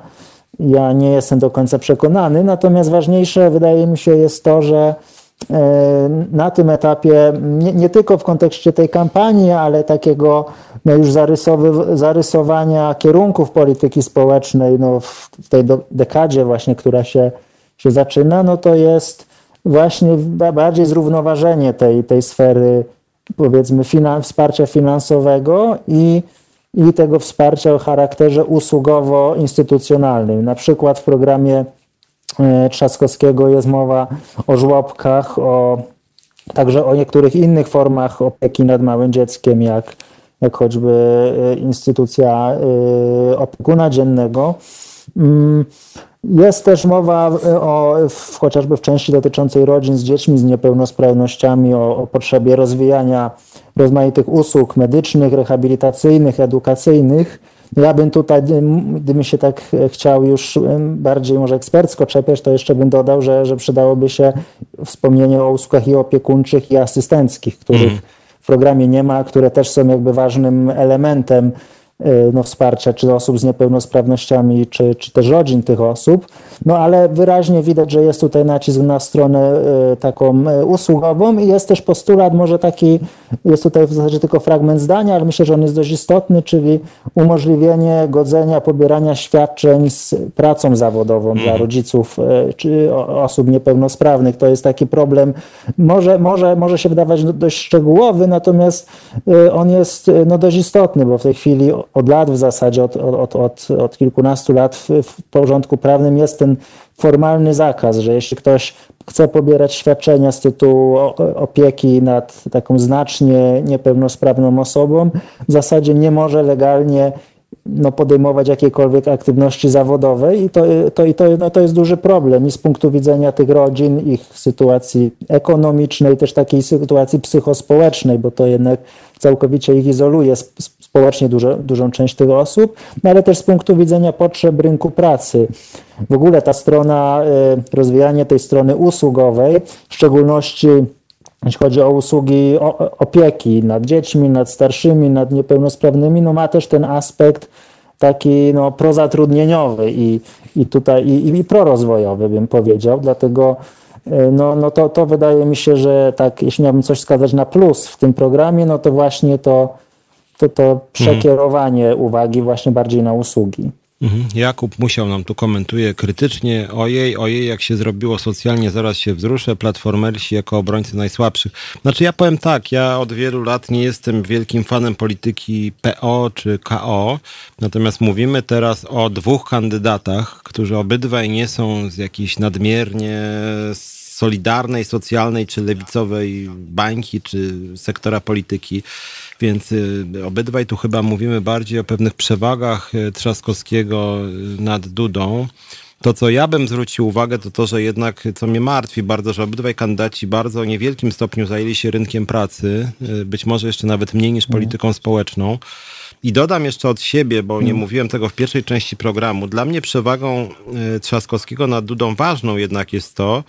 Ja 0.60 0.94
nie 0.94 1.12
jestem 1.12 1.40
do 1.40 1.50
końca 1.50 1.80
przekonany, 1.80 2.44
natomiast 2.44 2.90
ważniejsze 2.90 3.50
wydaje 3.50 3.88
mi 3.88 3.98
się 3.98 4.18
jest 4.18 4.44
to, 4.44 4.62
że 4.62 4.96
e, 5.52 6.10
na 6.32 6.52
tym 6.52 6.70
etapie, 6.70 7.34
nie, 7.42 7.74
nie, 7.74 7.90
tylko 7.90 8.18
w 8.18 8.24
kontekście 8.24 8.74
tej 8.74 8.90
kampanii, 8.90 9.52
ale 9.52 9.84
takiego 9.84 10.46
no 10.86 10.94
już 10.94 11.08
zarysowania 11.94 12.96
kierunków 12.96 13.52
polityki 13.52 14.04
społecznej 14.04 14.80
no 14.80 15.00
w 15.00 15.50
tej 15.50 15.64
dekadzie 15.92 16.46
właśnie, 16.46 16.76
która 16.76 17.04
się 17.04 17.32
się 17.78 17.92
zaczyna, 17.92 18.44
no 18.44 18.58
to 18.58 18.76
jest 18.76 19.34
właśnie 19.66 20.18
bardziej 20.54 20.86
zrównoważenie 20.86 21.74
tej, 21.74 22.04
tej 22.04 22.22
sfery, 22.22 22.86
powiedzmy, 23.36 23.84
finan 23.84 24.22
wsparcia 24.22 24.66
finansowego 24.66 25.78
i, 25.88 26.24
i 26.74 26.94
tego 26.94 27.20
wsparcia 27.20 27.74
o 27.74 27.80
charakterze 27.80 28.44
usługowo-instytucjonalnym. 28.44 30.44
Na 30.44 30.56
przykład 30.56 31.00
w 31.00 31.04
programie 31.04 31.66
e, 32.40 32.70
Trzaskowskiego 32.70 33.50
jest 33.50 33.68
mowa 33.68 34.08
o 34.48 34.58
żłobkach, 34.58 35.40
o, 35.40 35.82
także 36.54 36.86
o 36.86 36.96
niektórych 36.96 37.36
innych 37.36 37.68
formach 37.68 38.22
opieki 38.22 38.64
nad 38.64 38.82
małym 38.82 39.14
dzieckiem, 39.14 39.62
jak, 39.62 39.96
jak 40.42 40.58
choćby 40.58 40.92
e, 40.92 41.54
instytucja 41.54 42.52
e, 43.32 43.38
opiekuna 43.38 43.90
dziennego. 43.90 44.54
Jest 46.24 46.66
też 46.66 46.86
mowa 46.86 47.32
e, 47.46 47.62
o, 47.62 47.98
chociażby 48.40 48.78
w 48.78 48.82
części 48.82 49.12
dotyczącej 49.12 49.66
rodzin 49.66 49.98
z 49.98 50.04
dziećmi 50.04 50.38
z 50.38 50.44
niepełnosprawnościami, 50.44 51.74
o, 51.74 51.98
o 51.98 52.08
potrzebie 52.08 52.56
rozwijania 52.56 53.32
rozmaitych 53.76 54.30
usług 54.30 54.78
medycznych, 54.78 55.34
rehabilitacyjnych, 55.34 56.40
edukacyjnych. 56.40 57.40
Ja 57.78 57.94
bym 57.94 58.12
tutaj, 58.12 58.44
gdybym 58.96 59.24
się 59.24 59.38
tak 59.38 59.62
e, 59.74 59.90
chciał 59.90 60.24
już 60.24 60.60
bardziej 60.96 61.40
może 61.40 61.56
ekspercko 61.56 62.06
czepiać, 62.06 62.42
to 62.42 62.52
jeszcze 62.52 62.76
bym 62.76 62.90
dodał, 62.90 63.22
że, 63.22 63.46
że 63.46 63.56
przydałoby 63.56 64.10
się 64.10 64.34
wspomnienie 64.86 65.44
o 65.44 65.52
usługach 65.52 65.88
i 65.88 65.96
opiekuńczych 65.96 66.72
i 66.72 66.78
asystenckich, 66.78 67.60
których 67.60 67.82
mm. 67.82 67.98
w 68.40 68.46
programie 68.46 68.88
nie 68.88 69.04
ma, 69.04 69.24
które 69.24 69.52
też 69.52 69.70
są 69.70 69.88
jakby 69.88 70.14
ważnym 70.14 70.70
elementem 70.70 71.52
no, 72.34 72.44
wsparcia 72.44 72.94
czy 72.94 73.14
osób 73.14 73.40
z 73.40 73.44
niepełnosprawnościami, 73.44 74.68
czy, 74.68 74.96
czy 74.96 75.12
też 75.12 75.30
rodzin 75.30 75.64
tych 75.64 75.82
osób. 75.82 76.28
No 76.66 76.78
ale 76.78 77.10
wyraźnie 77.10 77.64
widać, 77.64 77.92
że 77.92 78.04
jest 78.04 78.22
tutaj 78.22 78.46
nacisk 78.46 78.80
na 78.80 79.00
stronę 79.00 79.54
taką 80.00 80.44
usługową 80.66 81.38
i 81.38 81.48
jest 81.48 81.68
też 81.68 81.82
postulat, 81.82 82.34
może 82.34 82.60
taki, 82.60 83.00
jest 83.46 83.64
tutaj 83.64 83.88
w 83.88 83.94
zasadzie 83.94 84.20
tylko 84.20 84.40
fragment 84.40 84.82
zdania, 84.82 85.16
ale 85.16 85.26
myślę, 85.26 85.46
że 85.46 85.54
on 85.54 85.62
jest 85.62 85.76
dość 85.76 85.92
istotny, 85.92 86.42
czyli 86.42 86.80
umożliwienie 87.16 88.08
godzenia, 88.10 88.62
pobierania 88.62 89.16
świadczeń 89.16 89.90
z 89.90 90.16
pracą 90.36 90.76
zawodową 90.76 91.32
mm. 91.32 91.44
dla 91.44 91.52
mhm. 91.52 91.62
rodziców 91.62 92.18
czy 92.56 92.96
osób 92.96 93.48
niepełnosprawnych. 93.48 94.38
To 94.38 94.48
jest 94.48 94.64
taki 94.64 94.88
problem, 94.88 95.34
może, 95.78 96.20
może, 96.20 96.56
może 96.56 96.78
się 96.78 96.90
wydawać 96.90 97.24
dość 97.24 97.58
szczegółowy, 97.58 98.28
natomiast 98.28 98.90
on 99.54 99.70
jest 99.70 100.12
no, 100.26 100.38
dość 100.38 100.58
istotny, 100.58 101.06
bo 101.06 101.18
w 101.18 101.24
tej 101.24 101.34
chwili 101.34 101.72
od 101.94 102.10
lat 102.10 102.32
w 102.32 102.38
zasadzie, 102.38 102.84
od, 102.84 102.98
od, 102.98 103.36
od, 103.36 103.68
od 103.80 103.98
kilkunastu 103.98 104.54
lat 104.54 104.76
w, 104.76 104.90
w 105.04 105.24
porządku 105.24 105.78
prawnym 105.78 106.18
jest 106.18 106.40
ten 106.40 106.56
formalny 106.98 107.54
zakaz, 107.54 107.98
że 107.98 108.14
jeśli 108.14 108.38
ktoś 108.38 108.76
chce 109.10 109.28
pobierać 109.28 109.74
świadczenia 109.74 110.32
z 110.32 110.40
tytułu 110.40 110.98
opieki 111.36 112.02
nad 112.02 112.44
taką 112.52 112.80
znacznie 112.80 113.62
niepełnosprawną 113.62 114.60
osobą, 114.60 115.10
w 115.50 115.52
zasadzie 115.52 115.94
nie 115.94 116.12
może 116.12 116.44
legalnie 116.44 117.12
no, 117.66 117.92
podejmować 117.92 118.48
jakiejkolwiek 118.48 119.08
aktywności 119.08 119.70
zawodowej 119.70 120.44
i 120.44 120.50
to, 120.50 120.66
to, 120.94 121.06
i 121.06 121.14
to, 121.14 121.26
no, 121.38 121.50
to 121.50 121.60
jest 121.60 121.74
duży 121.74 121.98
problem 121.98 122.48
i 122.48 122.52
z 122.52 122.58
punktu 122.58 122.92
widzenia 122.92 123.32
tych 123.32 123.50
rodzin, 123.50 124.00
ich 124.00 124.22
sytuacji 124.22 125.12
ekonomicznej, 125.30 126.18
też 126.18 126.34
takiej 126.34 126.64
sytuacji 126.64 127.20
psychospołecznej, 127.20 128.20
bo 128.20 128.32
to 128.32 128.46
jednak 128.46 128.80
całkowicie 129.20 129.76
ich 129.76 129.88
izoluje 129.88 130.36
społecznie 130.80 131.30
dużo, 131.30 131.56
dużą 131.56 131.92
część 131.92 132.16
tych 132.16 132.30
osób, 132.30 132.76
no, 133.04 133.10
ale 133.10 133.24
też 133.24 133.38
z 133.38 133.44
punktu 133.44 133.76
widzenia 133.76 134.14
potrzeb 134.14 134.60
rynku 134.60 134.92
pracy. 134.92 135.48
W 136.10 136.14
ogóle 136.14 136.42
ta 136.42 136.54
strona, 136.54 137.22
y, 137.72 137.76
rozwijanie 137.76 138.26
tej 138.26 138.40
strony 138.40 138.76
usługowej, 138.76 139.62
w 139.90 139.94
szczególności 139.94 140.68
jeśli 141.46 141.60
chodzi 141.60 141.82
o 141.82 141.92
usługi 141.92 142.58
opieki 143.00 143.64
nad 143.64 143.86
dziećmi, 143.86 144.30
nad 144.30 144.50
starszymi, 144.50 145.10
nad 145.10 145.32
niepełnosprawnymi, 145.32 146.22
no 146.22 146.34
ma 146.34 146.48
też 146.48 146.68
ten 146.68 146.84
aspekt 146.84 147.50
taki 148.00 148.54
no, 148.54 148.72
prozatrudnieniowy 148.72 149.92
i, 149.92 150.20
i 150.56 150.66
tutaj 150.66 151.08
i, 151.08 151.38
i 151.38 151.44
prorozwojowy 151.44 152.30
bym 152.30 152.48
powiedział, 152.48 153.00
dlatego 153.00 153.56
e, 154.12 154.32
no, 154.32 154.56
no 154.56 154.72
to, 154.72 154.90
to 154.90 155.06
wydaje 155.06 155.46
mi 155.46 155.56
się, 155.56 155.78
że 155.78 156.14
tak, 156.16 156.44
jeśli 156.44 156.64
miałbym 156.64 156.84
coś 156.84 157.00
wskazać 157.00 157.34
na 157.34 157.46
plus 157.46 157.88
w 157.88 157.98
tym 157.98 158.14
programie, 158.14 158.66
no 158.66 158.80
to 158.80 158.92
właśnie 158.92 159.38
to, 159.38 159.74
to, 160.38 160.50
to 160.50 160.80
przekierowanie 160.94 161.88
mhm. 161.88 162.06
uwagi 162.06 162.42
właśnie 162.42 162.72
bardziej 162.72 163.04
na 163.04 163.14
usługi. 163.14 163.72
Mhm. 164.04 164.26
Jakub 164.36 164.80
Musiał 164.80 165.08
nam 165.08 165.24
tu 165.24 165.36
komentuje 165.36 165.94
krytycznie. 165.94 166.68
Ojej, 166.72 167.18
ojej, 167.18 167.48
jak 167.48 167.62
się 167.62 167.78
zrobiło 167.78 168.20
socjalnie, 168.20 168.72
zaraz 168.72 168.98
się 168.98 169.14
wzruszę. 169.14 169.56
Platformersi 169.56 170.36
jako 170.36 170.58
obrońcy 170.58 170.98
najsłabszych. 170.98 171.52
Znaczy 171.82 172.04
ja 172.04 172.14
powiem 172.14 172.38
tak, 172.38 172.72
ja 172.72 173.00
od 173.00 173.14
wielu 173.14 173.44
lat 173.44 173.72
nie 173.72 173.84
jestem 173.84 174.24
wielkim 174.24 174.64
fanem 174.64 174.96
polityki 174.96 175.72
PO 175.82 176.32
czy 176.34 176.60
KO. 176.60 177.20
Natomiast 177.60 178.02
mówimy 178.02 178.42
teraz 178.42 178.86
o 178.86 179.10
dwóch 179.10 179.50
kandydatach, 179.50 180.42
którzy 180.44 180.78
obydwaj 180.78 181.30
nie 181.30 181.48
są 181.48 181.90
z 181.90 181.98
jakiejś 181.98 182.40
nadmiernie 182.40 183.22
solidarnej, 184.24 184.86
socjalnej 184.86 185.48
czy 185.48 185.62
lewicowej 185.62 186.50
bańki 186.50 187.22
czy 187.22 187.54
sektora 187.76 188.20
polityki. 188.20 188.84
Więc 189.42 189.72
y, 189.72 190.06
obydwaj 190.26 190.66
tu 190.66 190.76
chyba 190.76 191.02
mówimy 191.02 191.42
bardziej 191.42 191.80
o 191.80 191.84
pewnych 191.84 192.14
przewagach 192.14 192.96
y, 192.96 193.12
Trzaskowskiego 193.12 194.20
y, 194.58 194.62
nad 194.62 194.88
Dudą. 194.88 195.48
To, 196.02 196.14
co 196.14 196.30
ja 196.30 196.48
bym 196.48 196.68
zwrócił 196.68 197.08
uwagę, 197.08 197.40
to 197.40 197.52
to, 197.52 197.68
że 197.68 197.82
jednak, 197.82 198.28
co 198.36 198.48
mnie 198.48 198.62
martwi 198.62 199.04
bardzo, 199.04 199.34
że 199.34 199.44
obydwaj 199.44 199.76
kandydaci 199.76 200.28
bardzo 200.28 200.62
o 200.62 200.66
niewielkim 200.66 201.12
stopniu 201.12 201.46
zajęli 201.46 201.76
się 201.76 201.92
rynkiem 201.92 202.26
pracy, 202.26 202.92
być 203.26 203.46
może 203.46 203.68
jeszcze 203.68 203.88
nawet 203.88 204.14
mniej 204.14 204.34
niż 204.34 204.48
polityką 204.48 204.94
społeczną. 204.94 205.58
I 206.24 206.34
dodam 206.34 206.66
jeszcze 206.66 206.90
od 206.90 207.02
siebie, 207.02 207.44
bo 207.44 207.62
nie 207.62 207.68
hmm. 207.68 207.80
mówiłem 207.80 208.10
tego 208.10 208.30
w 208.30 208.34
pierwszej 208.34 208.64
części 208.64 208.98
programu. 208.98 209.48
Dla 209.48 209.66
mnie 209.66 209.82
przewagą 209.82 210.50
Trzaskowskiego 211.02 211.68
nad 211.68 211.86
Dudą 211.86 212.16
ważną 212.16 212.58
jednak 212.58 212.94
jest 212.94 213.16
to, 213.16 213.44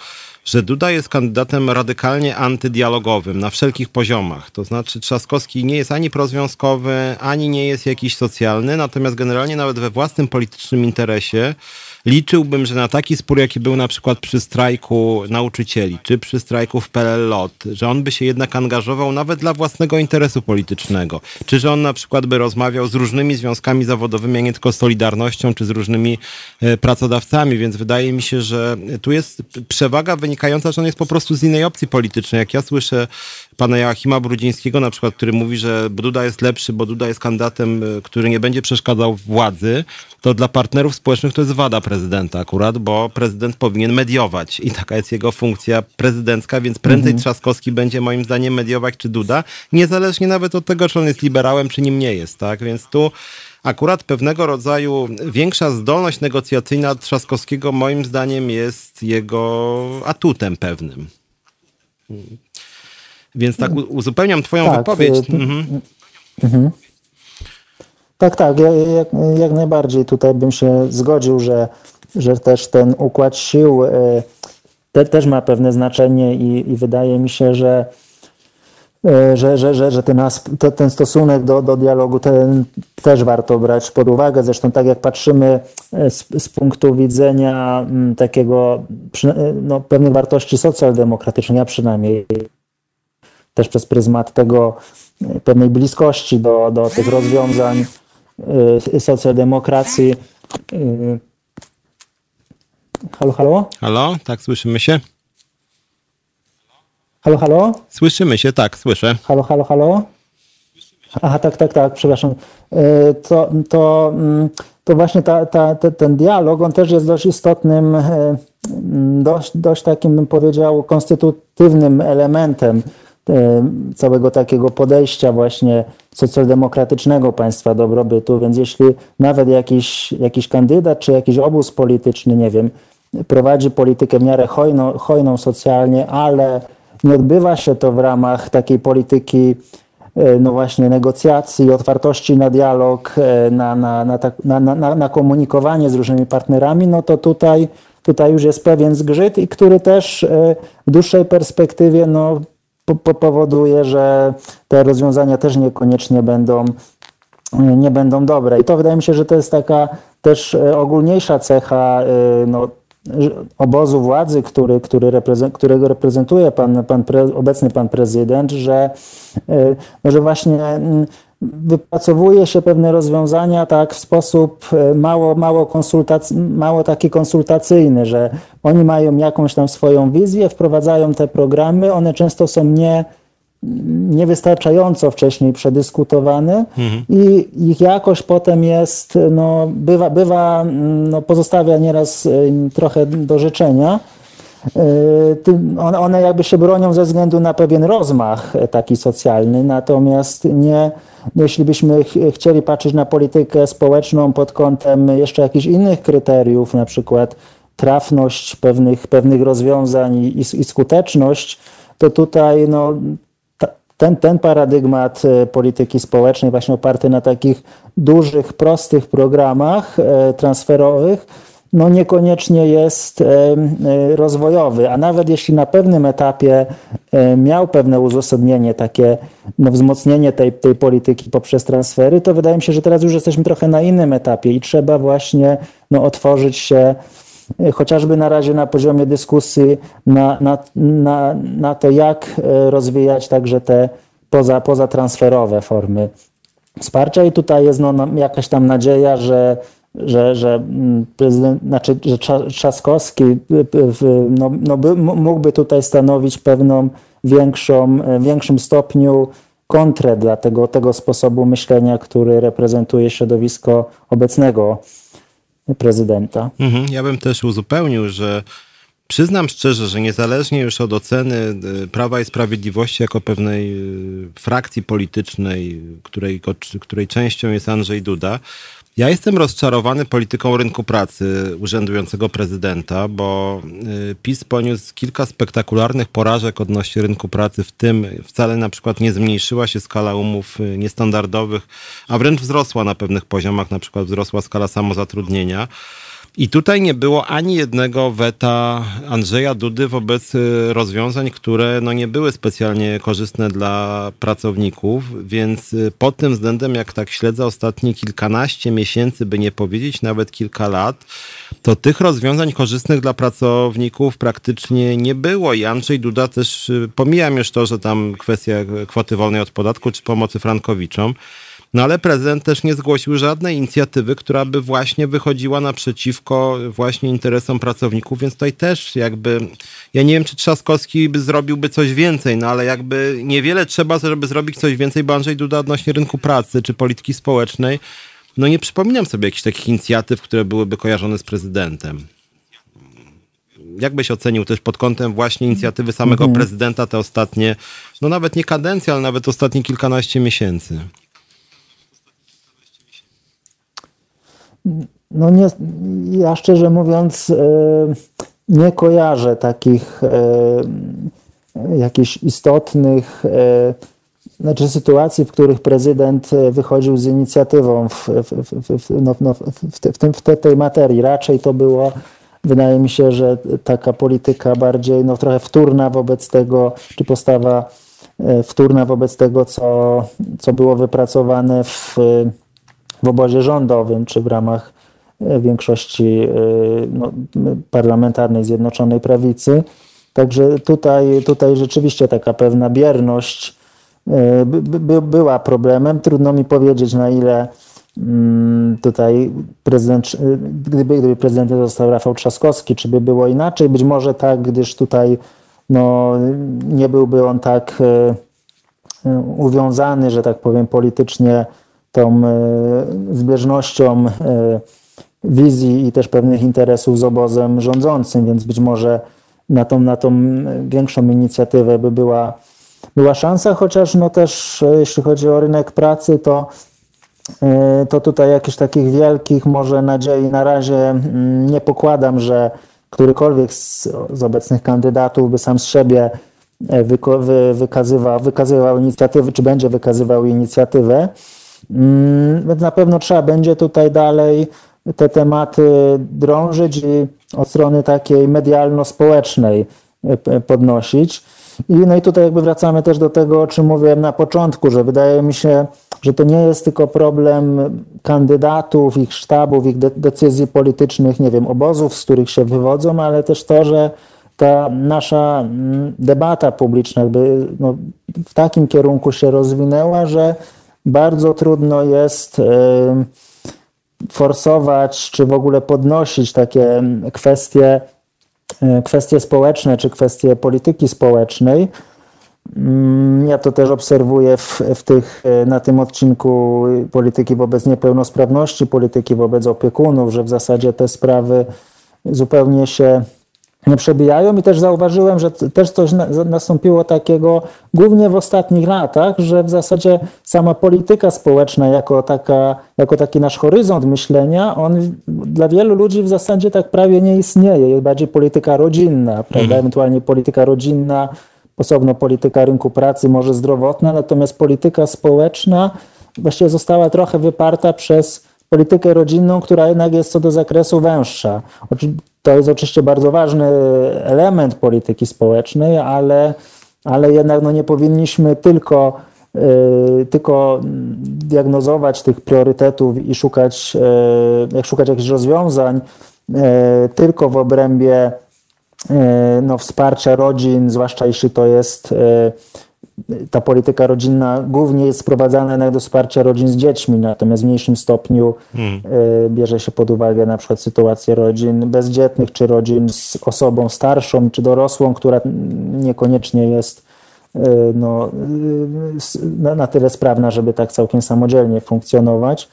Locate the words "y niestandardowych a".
290.61-292.19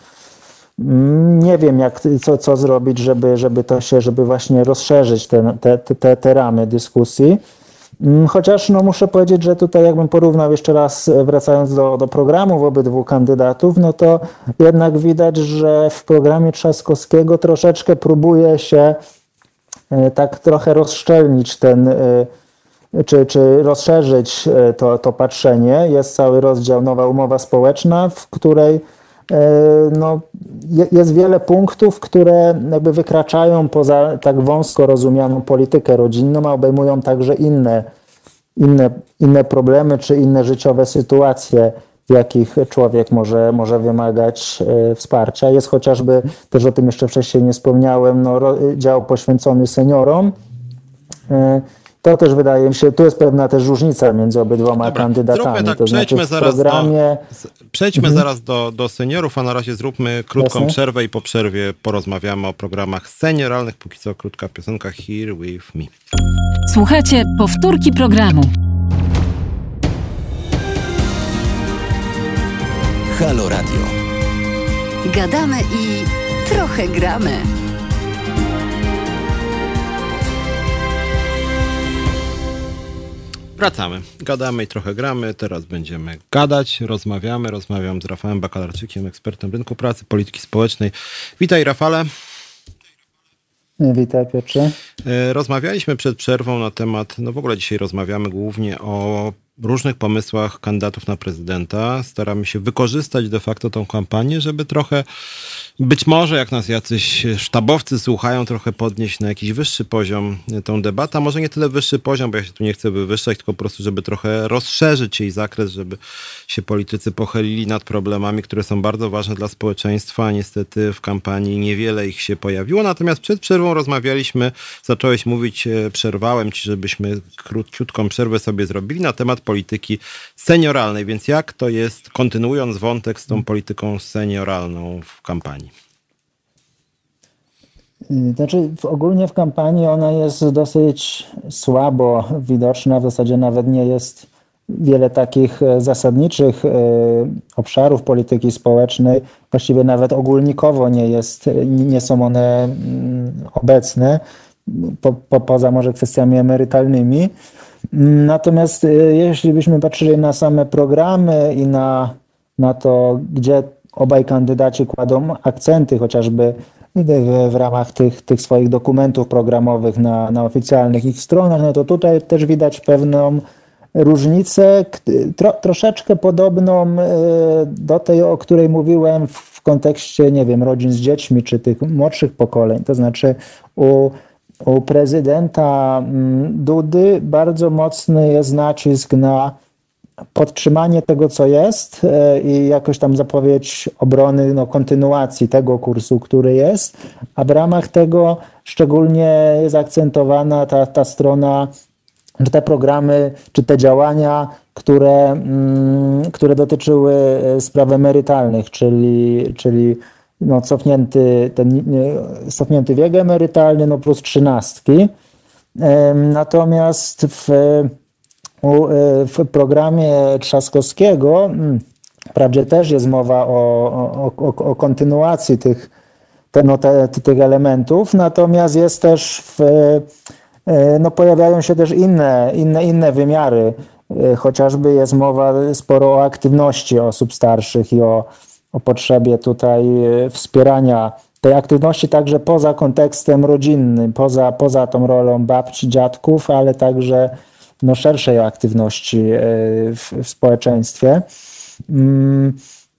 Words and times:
Nie 1.40 1.58
wiem, 1.58 1.80
jak, 1.80 2.02
co, 2.24 2.38
co 2.38 2.58
zrobić, 2.58 2.98
żeby, 2.98 3.38
żeby 3.38 3.64
to 3.64 3.82
się, 3.82 4.02
żeby 4.02 4.26
właśnie 4.26 4.64
rozszerzyć 4.64 5.28
te, 5.28 5.58
te, 5.62 5.78
te, 5.78 6.18
te 6.18 6.34
ramy 6.34 6.68
dyskusji. 6.68 7.38
Mm, 8.02 8.28
chociaż 8.28 8.70
no, 8.70 8.84
muszę 8.84 9.08
powiedzieć, 9.08 9.44
że 9.44 9.56
tutaj 9.56 9.84
jakbym 9.84 10.08
porównał 10.08 10.52
jeszcze 10.52 10.74
raz, 10.74 11.08
e, 11.08 11.24
wracając 11.24 11.76
do, 11.76 11.98
do 11.98 12.08
programów 12.08 12.64
obydwu 12.64 13.04
kandydatów, 13.04 13.78
no 13.78 13.94
to 13.94 14.20
jednak 14.60 14.98
widać, 14.98 15.38
że 15.38 15.90
w 15.90 16.04
programie 16.04 16.52
Trzaskowskiego 16.52 17.38
troszeczkę 17.38 17.96
próbuje 17.96 18.60
się 18.60 18.96
e, 19.92 20.12
tak 20.12 20.40
trochę 20.40 20.74
rozszczelnić 20.74 21.58
ten, 21.58 21.88
e, 21.88 22.26
czy, 23.06 23.26
czy 23.26 23.64
rozszerzyć 23.64 24.50
to, 24.78 24.98
to 24.98 25.14
patrzenie. 25.14 25.88
Jest 25.90 26.16
cały 26.16 26.42
rozdział 26.42 26.82
Nowa 26.82 27.08
Umowa 27.08 27.40
Społeczna, 27.40 28.10
w 28.10 28.28
której 28.30 28.80
no, 30.00 30.20
jest 30.92 31.14
wiele 31.14 31.40
punktów, 31.40 32.00
które 32.00 32.62
jakby 32.72 32.94
wykraczają 32.94 33.70
poza 33.70 34.18
tak 34.22 34.42
wąsko 34.42 34.86
rozumianą 34.86 35.42
politykę 35.42 35.98
rodzinną, 35.98 36.42
a 36.46 36.54
obejmują 36.54 37.02
także 37.02 37.36
inne, 37.36 37.84
inne, 38.58 38.90
inne 39.20 39.44
problemy 39.44 39.98
czy 39.98 40.18
inne 40.18 40.44
życiowe 40.44 40.86
sytuacje, 40.86 41.72
w 42.10 42.14
jakich 42.14 42.56
człowiek 42.70 43.12
może, 43.12 43.52
może 43.52 43.80
wymagać 43.80 44.64
e, 44.92 44.96
wsparcia. 44.96 45.50
Jest 45.50 45.68
chociażby, 45.68 46.22
też 46.50 46.66
o 46.66 46.72
tym 46.72 46.86
jeszcze 46.86 47.08
wcześniej 47.08 47.44
nie 47.44 47.54
wspomniałem, 47.54 48.22
no, 48.22 48.40
dział 48.76 49.06
poświęcony 49.06 49.68
seniorom. 49.68 50.32
To 52.02 52.18
też 52.18 52.36
wydaje 52.36 52.68
mi 52.68 52.76
się, 52.76 52.92
tu 52.92 53.04
jest 53.04 53.20
pewna 53.20 53.48
też 53.48 53.66
różnica 53.66 54.14
między 54.14 54.40
obydwoma 54.40 54.86
Dobra, 54.86 55.04
kandydatami. 55.04 55.66
Tak, 55.66 55.78
to 55.78 55.86
przejdźmy 55.86 56.26
znaczy 56.26 56.30
zaraz, 56.30 56.56
programie... 56.56 57.18
do, 57.44 57.50
przejdźmy 57.72 58.08
mhm. 58.08 58.16
zaraz 58.16 58.42
do, 58.42 58.72
do 58.72 58.90
seniorów, 58.90 59.38
a 59.38 59.44
na 59.44 59.54
razie 59.54 59.76
zróbmy 59.76 60.24
krótką 60.28 60.60
Jasne. 60.60 60.74
przerwę 60.74 61.04
i 61.04 61.10
po 61.10 61.22
przerwie 61.22 61.74
porozmawiamy 61.82 62.48
o 62.48 62.54
programach 62.54 63.10
senioralnych. 63.10 63.76
Póki 63.76 64.00
co 64.00 64.16
krótka 64.16 64.50
piosenka 64.50 64.92
Here 64.92 65.36
With 65.36 65.76
Me. 65.76 65.84
Słuchajcie, 66.74 67.24
powtórki 67.38 67.92
programu. 67.92 68.42
Halo 73.20 73.50
Radio. 73.50 73.80
Gadamy 75.16 75.58
i 75.62 76.04
trochę 76.50 76.88
gramy. 76.88 77.32
Wracamy. 83.62 84.02
Gadamy 84.20 84.64
i 84.64 84.68
trochę 84.68 84.96
gramy. 84.96 85.34
Teraz 85.34 85.66
będziemy 85.66 86.18
gadać, 86.32 86.82
rozmawiamy. 86.82 87.52
Rozmawiam 87.52 88.02
z 88.02 88.06
Rafałem 88.06 88.40
Bakalarczykiem, 88.40 89.08
ekspertem 89.08 89.52
rynku 89.52 89.76
pracy, 89.76 90.06
polityki 90.06 90.40
społecznej. 90.40 90.92
Witaj, 91.40 91.64
Rafale. 91.64 92.06
Witaj, 93.80 94.26
Piotrze. 94.34 94.72
E, 95.06 95.34
rozmawialiśmy 95.34 95.96
przed 95.96 96.18
przerwą 96.18 96.60
na 96.60 96.72
temat, 96.72 97.16
no 97.18 97.32
w 97.32 97.38
ogóle 97.38 97.58
dzisiaj 97.58 97.78
rozmawiamy 97.78 98.30
głównie 98.30 98.80
o 98.80 99.34
różnych 99.66 99.96
pomysłach 99.96 100.60
kandydatów 100.60 101.08
na 101.08 101.18
prezydenta. 101.18 102.04
Staramy 102.04 102.46
się 102.46 102.60
wykorzystać 102.60 103.30
de 103.30 103.40
facto 103.40 103.70
tą 103.70 103.86
kampanię, 103.86 104.42
żeby 104.42 104.66
trochę, 104.66 105.04
być 105.80 106.08
może 106.08 106.36
jak 106.36 106.52
nas 106.52 106.68
jacyś 106.68 107.26
sztabowcy 107.38 108.00
słuchają, 108.00 108.46
trochę 108.46 108.72
podnieść 108.72 109.20
na 109.20 109.28
jakiś 109.28 109.54
wyższy 109.54 109.86
poziom 109.86 110.38
tą 110.64 110.82
debatę. 110.82 111.20
Może 111.20 111.42
nie 111.42 111.50
tyle 111.50 111.70
wyższy 111.70 112.00
poziom, 112.00 112.32
bo 112.32 112.38
ja 112.38 112.44
się 112.44 112.54
tu 112.54 112.64
nie 112.64 112.74
chcę 112.74 112.92
wywyższać, 112.92 113.38
tylko 113.38 113.54
po 113.54 113.60
prostu, 113.60 113.84
żeby 113.84 114.02
trochę 114.02 114.48
rozszerzyć 114.48 115.20
jej 115.20 115.32
zakres, 115.32 115.72
żeby 115.72 115.98
się 116.48 116.62
politycy 116.62 117.12
pochylili 117.12 117.68
nad 117.68 117.84
problemami, 117.84 118.42
które 118.42 118.64
są 118.64 118.82
bardzo 118.82 119.10
ważne 119.10 119.36
dla 119.36 119.48
społeczeństwa. 119.48 120.32
Niestety 120.32 120.94
w 120.94 121.02
kampanii 121.02 121.60
niewiele 121.60 122.08
ich 122.08 122.22
się 122.22 122.36
pojawiło. 122.36 122.84
Natomiast 122.84 123.22
przed 123.22 123.40
przerwą 123.40 123.74
rozmawialiśmy, 123.74 124.52
zacząłeś 124.84 125.26
mówić, 125.26 125.68
e, 125.68 125.92
przerwałem 125.92 126.52
ci, 126.52 126.64
żebyśmy 126.64 127.22
króciutką 127.36 128.10
przerwę 128.10 128.40
sobie 128.40 128.66
zrobili 128.66 129.02
na 129.02 129.14
temat 129.14 129.42
polityki 129.52 130.00
senioralnej. 130.36 131.06
Więc 131.06 131.28
jak 131.28 131.54
to 131.54 131.70
jest, 131.70 132.10
kontynuując 132.10 132.78
wątek 132.78 133.20
z 133.20 133.26
tą 133.26 133.44
polityką 133.44 134.00
senioralną 134.00 135.02
w 135.04 135.22
kampanii? 135.22 135.72
Znaczy, 138.36 138.70
ogólnie 138.84 139.28
w 139.28 139.34
kampanii 139.34 139.86
ona 139.86 140.12
jest 140.12 140.50
dosyć 140.50 141.28
słabo 141.50 142.24
widoczna, 142.40 143.00
w 143.00 143.04
zasadzie 143.04 143.38
nawet 143.38 143.68
nie 143.68 143.86
jest 143.86 144.28
wiele 144.70 145.10
takich 145.10 145.64
e, 145.64 145.82
zasadniczych 145.82 146.66
e, 146.66 146.70
obszarów 147.56 148.02
polityki 148.02 148.52
społecznej, 148.52 149.22
właściwie 149.52 149.84
nawet 149.84 150.14
ogólnikowo 150.14 150.90
nie, 150.90 151.10
jest, 151.10 151.50
nie 151.66 152.02
są 152.02 152.26
one 152.26 152.64
mm, 152.64 153.34
obecne, 153.54 154.20
po, 155.02 155.14
po, 155.14 155.40
poza 155.40 155.72
może 155.72 155.94
kwestiami 155.94 156.38
emerytalnymi. 156.38 157.30
Natomiast 157.94 158.84
y, 158.84 159.16
jeśli 159.16 159.54
byśmy 159.54 159.80
patrzyli 159.80 160.18
na 160.18 160.34
same 160.34 160.66
programy 160.66 161.54
i 161.54 161.68
na, 161.68 162.14
na 162.60 162.74
to, 162.74 163.20
gdzie 163.34 163.64
obaj 163.94 164.26
kandydaci 164.26 164.86
kładą 164.86 165.36
akcenty, 165.44 165.98
chociażby 165.98 166.54
w, 167.50 167.56
ramach 167.56 167.92
tych, 167.92 168.22
tych 168.22 168.42
swoich 168.42 168.70
dokumentów 168.70 169.28
programowych 169.28 169.98
na, 169.98 170.32
na 170.32 170.44
oficjalnych 170.44 171.06
ich 171.06 171.22
stronach, 171.22 171.62
no 171.62 171.74
to 171.74 171.84
tutaj 171.84 172.22
też 172.22 172.46
widać 172.46 172.80
pewną 172.80 173.40
różnicę, 173.94 174.86
tro, 175.36 175.54
troszeczkę 175.54 176.16
podobną 176.16 176.86
y, 176.86 176.96
do 177.66 178.00
tej, 178.00 178.22
o 178.22 178.38
której 178.38 178.70
mówiłem 178.70 179.28
w 179.28 179.62
kontekście, 179.62 180.32
nie 180.32 180.46
wiem, 180.46 180.64
rodzin 180.64 180.92
z 180.92 180.98
dziećmi, 180.98 181.44
czy 181.44 181.60
tych 181.60 181.82
młodszych 181.82 182.34
pokoleń. 182.34 182.84
To 182.84 182.96
znaczy 182.96 183.36
u 183.76 184.12
u 184.66 184.82
prezydenta 184.82 185.98
mm, 185.98 186.66
Dudy 186.66 187.20
bardzo 187.22 187.70
mocny 187.70 188.34
jest 188.34 188.54
nacisk 188.54 189.14
na 189.14 189.52
podtrzymanie 190.34 191.02
tego, 191.02 191.30
co 191.30 191.48
jest 191.48 192.02
i 192.44 192.68
jakoś 192.68 193.00
tam 193.00 193.16
zapowiedź 193.16 193.90
obrony, 194.00 194.54
no, 194.54 194.68
kontynuacji 194.68 195.50
tego 195.50 195.80
kursu, 195.80 196.20
który 196.20 196.54
jest, 196.54 196.98
a 197.36 197.44
w 197.44 197.50
ramach 197.50 197.88
tego 197.88 198.38
szczególnie 198.64 199.60
jest 199.64 199.76
akcentowana 199.76 200.66
ta, 200.66 200.86
ta 200.86 201.04
strona, 201.04 201.68
czy 202.44 202.52
te 202.52 202.62
programy, 202.62 203.32
czy 203.52 203.64
te 203.64 203.78
działania, 203.78 204.48
które, 204.74 205.32
mm, 205.32 206.32
które 206.32 206.56
dotyczyły 206.56 207.14
spraw 207.60 207.92
emerytalnych, 207.92 208.70
czyli, 208.70 209.54
czyli 209.58 209.96
no, 210.42 210.62
cofnięty, 210.62 211.52
ten, 211.56 211.84
cofnięty 212.50 212.96
wiek 212.96 213.16
emerytalny, 213.16 213.88
no 213.88 213.98
plus 213.98 214.22
trzynastki. 214.22 215.10
Natomiast 216.16 217.26
w, 217.30 217.50
w 219.28 219.46
programie 219.52 220.14
Trzaskowskiego 220.40 221.46
mm, 221.46 221.80
wprawdzie 222.30 222.66
też 222.66 222.92
jest 222.92 223.08
mowa 223.08 223.48
o, 223.48 224.32
o, 224.38 224.54
o, 224.56 224.76
kontynuacji 224.76 225.58
tych, 225.58 225.90
no, 226.64 226.78
te, 226.78 227.08
tych 227.08 227.40
elementów, 227.40 228.14
natomiast 228.14 228.76
jest 228.76 229.02
też 229.02 229.44
w, 229.46 229.62
e, 230.68 231.00
no, 231.00 231.12
pojawiają 231.12 231.62
się 231.62 231.76
też 231.76 231.92
inne, 231.92 232.52
inne, 232.56 232.84
inne 232.84 233.12
wymiary. 233.12 233.74
E, 234.24 234.36
chociażby 234.36 234.94
jest 234.94 235.14
mowa 235.14 235.54
sporo 235.74 236.14
o 236.14 236.24
aktywności 236.24 237.00
osób 237.00 237.34
starszych 237.34 237.94
i 237.94 238.02
o, 238.02 238.26
o 238.74 238.80
potrzebie 238.80 239.38
tutaj 239.38 239.84
e, 240.06 240.30
wspierania 240.30 241.12
tej 241.42 241.54
aktywności 241.54 242.10
także 242.10 242.40
poza 242.40 242.74
kontekstem 242.74 243.46
rodzinnym, 243.46 244.14
poza, 244.14 244.52
poza 244.52 244.88
tą 244.88 245.08
rolą 245.08 245.46
babci, 245.46 245.90
dziadków, 245.90 246.50
ale 246.50 246.76
także 246.76 247.30
no, 247.84 247.96
szerszej 247.96 248.40
aktywności 248.40 249.24
w, 249.96 250.14
w 250.24 250.28
społeczeństwie. 250.28 251.22
Mm, 251.90 252.54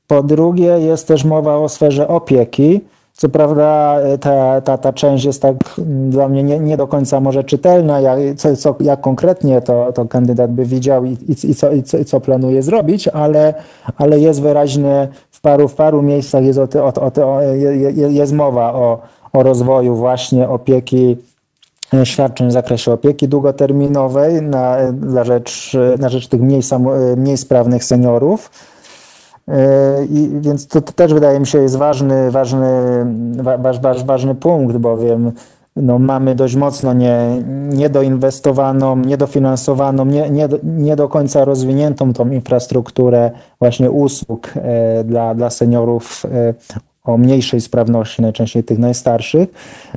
po 0.06 0.22
drugie, 0.22 0.78
jest 0.80 1.08
też 1.08 1.24
mowa 1.24 1.56
o 1.56 1.68
sferze 1.68 2.08
opieki. 2.08 2.80
Co 3.12 3.28
prawda 3.28 3.98
ta, 4.20 4.60
ta, 4.60 4.78
ta 4.78 4.92
część 4.92 5.24
jest 5.24 5.42
tak 5.42 5.54
mm, 5.78 6.10
dla 6.10 6.28
mnie 6.28 6.42
nie, 6.42 6.58
nie 6.58 6.76
do 6.76 6.86
końca 6.86 7.20
może 7.20 7.44
czytelna, 7.44 8.00
jak, 8.00 8.18
co, 8.36 8.56
co, 8.56 8.76
jak 8.80 9.00
konkretnie 9.00 9.60
to, 9.60 9.92
to 9.92 10.04
kandydat 10.04 10.52
by 10.52 10.64
widział 10.64 11.04
i, 11.04 11.10
i, 11.10 11.50
i, 11.50 11.54
co, 11.54 11.72
i, 11.72 11.82
co, 11.82 11.98
i 11.98 12.04
co 12.04 12.20
planuje 12.20 12.62
zrobić, 12.62 13.08
ale, 13.08 13.54
ale 13.96 14.20
jest 14.20 14.42
wyraźnie 14.42 15.08
paru, 15.42 15.68
w 15.68 15.74
paru 15.74 16.02
miejscach 16.02 16.44
jest, 16.44 16.58
o, 16.58 16.68
o, 16.84 17.12
o, 17.24 17.42
jest 18.10 18.32
mowa 18.32 18.72
o, 18.72 18.98
o 19.32 19.42
rozwoju 19.42 19.96
właśnie 19.96 20.48
opieki 20.48 21.16
e, 21.94 22.06
świadczeń 22.06 22.48
w 22.48 22.52
zakresie 22.52 22.92
opieki 22.92 23.28
długoterminowej 23.28 24.42
na, 24.42 24.76
na, 24.92 25.24
rzecz, 25.24 25.76
na 25.98 26.08
rzecz 26.08 26.28
tych 26.28 26.40
mniej, 26.40 26.62
samo, 26.62 26.98
e, 26.98 27.16
mniej 27.16 27.36
sprawnych 27.36 27.84
seniorów. 27.84 28.50
E, 29.48 30.04
I 30.04 30.30
więc 30.40 30.66
to, 30.66 30.80
to, 30.80 30.92
też 30.92 31.14
wydaje 31.14 31.40
mi 31.40 31.46
się 31.46 31.62
jest 31.62 31.76
ważny, 31.76 32.30
ważny, 32.30 32.68
waż, 33.58 33.80
waż, 33.80 34.04
ważny 34.04 34.34
punkt, 34.34 34.76
bowiem 34.76 35.32
no, 35.76 35.98
mamy 35.98 36.34
dość 36.34 36.56
mocno 36.56 36.92
nie, 36.92 37.42
niedoinwestowaną, 37.68 38.96
niedofinansowaną, 38.96 40.04
nie, 40.04 40.30
nie, 40.30 40.48
nie 40.62 40.96
do 40.96 41.08
końca 41.08 41.44
rozwiniętą 41.44 42.12
tą 42.12 42.30
infrastrukturę 42.30 43.30
właśnie 43.58 43.90
usług 43.90 44.52
e, 44.56 45.04
dla, 45.04 45.34
dla 45.34 45.50
seniorów 45.50 46.22
e, 46.24 46.54
o 47.04 47.18
mniejszej 47.18 47.60
sprawności, 47.60 48.22
najczęściej 48.22 48.64
tych 48.64 48.78
najstarszych. 48.78 49.48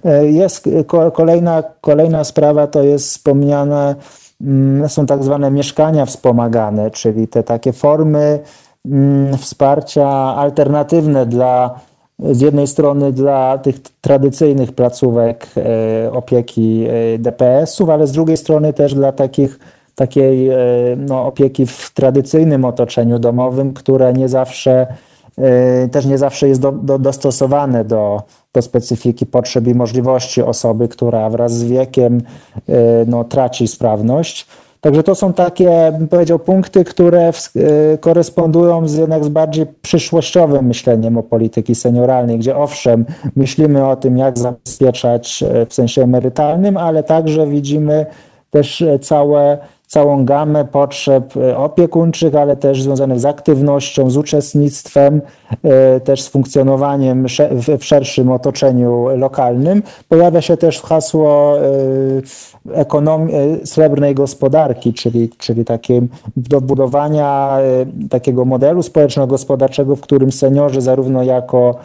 E, 0.05 0.25
jest 0.25 0.69
ko, 0.87 1.11
kolejna, 1.11 1.63
kolejna 1.81 2.23
sprawa 2.23 2.67
to 2.67 2.83
jest 2.83 3.07
wspomniane, 3.09 3.95
m, 4.41 4.75
mm, 4.75 4.89
są 4.89 5.05
tak 5.05 5.23
zwane 5.23 5.51
mieszkania 5.51 6.05
wspomagane, 6.05 6.91
czyli 6.91 7.27
te 7.27 7.43
takie 7.43 7.73
formy 7.73 8.39
Mm, 8.85 9.37
wsparcia 9.37 10.07
alternatywne 10.35 11.25
dla 11.25 11.79
z 12.19 12.41
jednej 12.41 12.67
strony 12.67 13.11
dla 13.11 13.57
tych 13.57 13.79
tradycyjnych 14.01 14.71
placówek 14.71 15.47
e, 15.57 16.11
opieki 16.11 16.85
e, 16.87 17.17
DPS-ów, 17.19 17.89
ale 17.89 18.07
z 18.07 18.11
drugiej 18.11 18.37
strony 18.37 18.73
też 18.73 18.93
dla 18.93 19.11
takich, 19.11 19.59
takiej 19.95 20.49
e, 20.49 20.55
no, 20.97 21.25
opieki 21.25 21.65
w 21.65 21.91
tradycyjnym 21.93 22.65
otoczeniu 22.65 23.19
domowym, 23.19 23.73
które 23.73 24.13
nie 24.13 24.29
zawsze 24.29 24.87
też 25.91 26.05
nie 26.05 26.17
zawsze 26.17 26.47
jest 26.47 26.61
do, 26.61 26.71
do, 26.71 26.99
dostosowane 26.99 27.85
do, 27.85 28.21
do 28.53 28.61
specyfiki 28.61 29.25
potrzeb 29.25 29.67
i 29.67 29.75
możliwości 29.75 30.41
osoby, 30.41 30.87
która 30.87 31.29
wraz 31.29 31.53
z 31.53 31.63
wiekiem 31.63 32.21
no, 33.07 33.23
traci 33.23 33.67
sprawność. 33.67 34.47
Także 34.85 35.03
to 35.03 35.15
są 35.15 35.33
takie, 35.33 35.93
bym 35.97 36.07
powiedział, 36.07 36.39
punkty, 36.39 36.83
które 36.83 37.31
w, 37.31 37.55
y, 37.55 37.97
korespondują 38.01 38.87
z 38.87 38.93
jednak 38.93 39.25
z 39.25 39.29
bardziej 39.29 39.65
przyszłościowym 39.81 40.65
myśleniem 40.65 41.17
o 41.17 41.23
polityki 41.23 41.75
senioralnej, 41.75 42.39
gdzie 42.39 42.57
owszem, 42.57 43.05
myślimy 43.35 43.87
o 43.87 43.95
tym, 43.95 44.17
jak 44.17 44.39
zabezpieczać 44.39 45.43
y, 45.63 45.65
w 45.65 45.73
sensie 45.73 46.01
emerytalnym, 46.01 46.77
ale 46.77 47.03
także 47.03 47.47
widzimy 47.47 48.05
też 48.49 48.81
y, 48.81 48.99
całe 48.99 49.57
całą 49.87 50.25
gamę 50.25 50.65
potrzeb 50.65 51.37
e, 51.37 51.57
opiekuńczych, 51.57 52.35
ale 52.35 52.55
też 52.55 52.83
związanych 52.83 53.19
z 53.19 53.25
aktywnością, 53.25 54.09
z 54.09 54.17
uczestnictwem, 54.17 55.21
e, 55.63 55.99
też 55.99 56.21
z 56.21 56.27
funkcjonowaniem 56.27 57.25
w 57.79 57.85
szerszym 57.85 58.31
otoczeniu 58.31 59.07
lokalnym. 59.17 59.83
Pojawia 60.09 60.41
się 60.41 60.57
też 60.57 60.81
hasło 60.81 61.57
e, 61.57 61.61
ekonomii, 62.73 63.35
srebrnej 63.63 64.15
gospodarki, 64.15 64.93
czyli, 64.93 65.29
czyli 65.37 65.65
takiej 65.65 66.01
do 66.37 66.61
budowania 66.61 67.57
takiego 68.09 68.45
modelu 68.45 68.83
społeczno-gospodarczego, 68.83 69.95
w 69.95 70.01
którym 70.01 70.31
seniorzy 70.31 70.81
zarówno 70.81 71.23
jako 71.23 71.75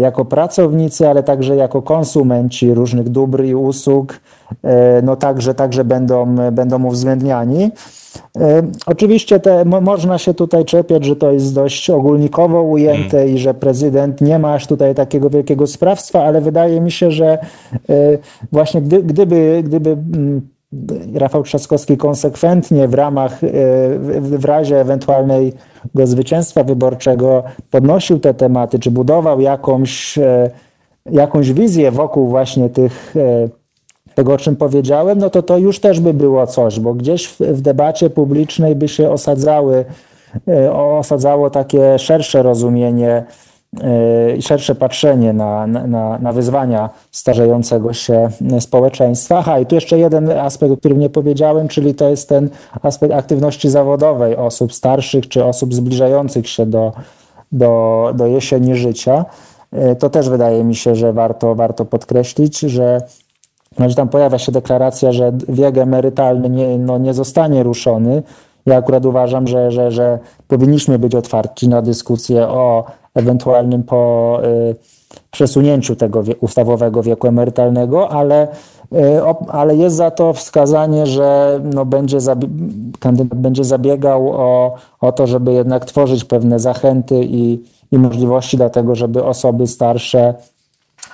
jako 0.00 0.24
pracownicy, 0.24 1.08
ale 1.08 1.22
także 1.22 1.56
jako 1.56 1.82
konsumenci 1.82 2.74
różnych 2.74 3.08
dóbr 3.08 3.44
i 3.44 3.54
usług, 3.54 4.20
e, 4.64 5.02
no 5.02 5.16
także, 5.16 5.54
także 5.54 5.84
będą, 5.84 6.36
będą 6.52 6.84
uwzględniani. 6.84 7.70
E, 8.40 8.62
oczywiście 8.86 9.40
te, 9.40 9.64
można 9.64 10.18
się 10.18 10.34
tutaj 10.34 10.64
czepiać, 10.64 11.04
że 11.04 11.16
to 11.16 11.32
jest 11.32 11.54
dość 11.54 11.90
ogólnikowo 11.90 12.62
ujęte 12.62 13.16
hmm. 13.16 13.34
i 13.34 13.38
że 13.38 13.54
prezydent 13.54 14.20
nie 14.20 14.38
ma 14.38 14.54
aż 14.54 14.66
tutaj 14.66 14.94
takiego 14.94 15.30
wielkiego 15.30 15.66
sprawstwa, 15.66 16.24
ale 16.24 16.40
wydaje 16.40 16.80
mi 16.80 16.90
się, 16.90 17.10
że 17.10 17.38
właśnie 18.52 18.82
gdy, 18.82 19.02
gdyby, 19.02 19.62
gdyby 19.64 19.90
mm, 19.90 20.48
Rafał 21.14 21.42
Trzaskowski 21.42 21.96
konsekwentnie 21.96 22.88
w 22.88 22.94
ramach, 22.94 23.38
w 24.20 24.44
razie 24.44 24.80
ewentualnej 24.80 25.52
go 25.94 26.06
zwycięstwa 26.06 26.64
wyborczego 26.64 27.42
podnosił 27.70 28.18
te 28.18 28.34
tematy, 28.34 28.78
czy 28.78 28.90
budował 28.90 29.40
jakąś, 29.40 30.18
e, 30.18 30.50
jakąś 31.10 31.52
wizję 31.52 31.90
wokół 31.90 32.28
właśnie 32.28 32.68
tych, 32.68 33.14
e, 33.16 33.48
tego, 34.14 34.32
o 34.32 34.38
czym 34.38 34.56
powiedziałem, 34.56 35.18
no 35.18 35.30
to 35.30 35.42
to 35.42 35.58
już 35.58 35.80
też 35.80 36.00
by 36.00 36.14
było 36.14 36.46
coś, 36.46 36.80
bo 36.80 36.94
gdzieś 36.94 37.28
w, 37.28 37.40
w 37.40 37.60
debacie 37.60 38.10
publicznej 38.10 38.76
by 38.76 38.88
się 38.88 39.10
osadzały, 39.10 39.84
e, 40.48 40.72
osadzało 40.72 41.50
takie 41.50 41.98
szersze 41.98 42.42
rozumienie 42.42 43.06
E, 43.06 43.51
szersze 44.40 44.74
patrzenie 44.74 45.32
na, 45.32 45.66
na, 45.66 46.18
na 46.18 46.32
wyzwania 46.32 46.90
starzejącego 47.10 47.92
się 47.92 48.28
społeczeństwa. 48.60 49.38
Aha, 49.38 49.58
i 49.58 49.66
tu 49.66 49.74
jeszcze 49.74 49.98
jeden 49.98 50.30
aspekt, 50.30 50.72
o 50.72 50.76
którym 50.76 50.98
nie 50.98 51.10
powiedziałem, 51.10 51.68
czyli 51.68 51.94
to 51.94 52.08
jest 52.08 52.28
ten 52.28 52.48
aspekt 52.82 53.14
aktywności 53.14 53.70
zawodowej 53.70 54.36
osób 54.36 54.72
starszych 54.72 55.28
czy 55.28 55.44
osób 55.44 55.74
zbliżających 55.74 56.48
się 56.48 56.66
do, 56.66 56.92
do, 57.52 58.12
do 58.14 58.26
jesieni 58.26 58.76
życia. 58.76 59.24
E, 59.72 59.96
to 59.96 60.10
też 60.10 60.28
wydaje 60.28 60.64
mi 60.64 60.74
się, 60.74 60.94
że 60.94 61.12
warto, 61.12 61.54
warto 61.54 61.84
podkreślić, 61.84 62.60
że 62.60 63.00
że 63.78 63.94
tam 63.94 64.08
pojawia 64.08 64.38
się 64.38 64.52
deklaracja, 64.52 65.12
że 65.12 65.32
wiek 65.48 65.78
emerytalny 65.78 66.50
nie, 66.50 66.78
no, 66.78 66.98
nie 66.98 67.14
zostanie 67.14 67.62
ruszony. 67.62 68.22
Ja 68.66 68.76
akurat 68.76 69.06
uważam, 69.06 69.46
że, 69.46 69.70
że, 69.70 69.90
że 69.90 70.18
powinniśmy 70.48 70.98
być 70.98 71.14
otwarci 71.14 71.68
na 71.68 71.82
dyskusję 71.82 72.48
o 72.48 72.84
ewentualnym 73.14 73.82
po 73.82 74.40
y, 74.44 74.74
przesunięciu 75.30 75.96
tego 75.96 76.22
ustawowego 76.40 77.02
wieku 77.02 77.26
emerytalnego, 77.26 78.08
ale, 78.08 78.48
y, 78.92 78.98
ale 79.48 79.76
jest 79.76 79.96
za 79.96 80.10
to 80.10 80.32
wskazanie, 80.32 81.06
że 81.06 81.60
no 81.74 81.84
będzie 81.84 82.18
kandydat 83.00 83.38
będzie 83.38 83.64
zabiegał 83.64 84.28
o, 84.30 84.74
o 85.00 85.12
to, 85.12 85.26
żeby 85.26 85.52
jednak 85.52 85.84
tworzyć 85.84 86.24
pewne 86.24 86.58
zachęty 86.58 87.20
i, 87.24 87.62
i 87.92 87.98
możliwości 87.98 88.56
do 88.56 88.70
tego, 88.70 88.94
żeby 88.94 89.24
osoby 89.24 89.66
starsze 89.66 90.34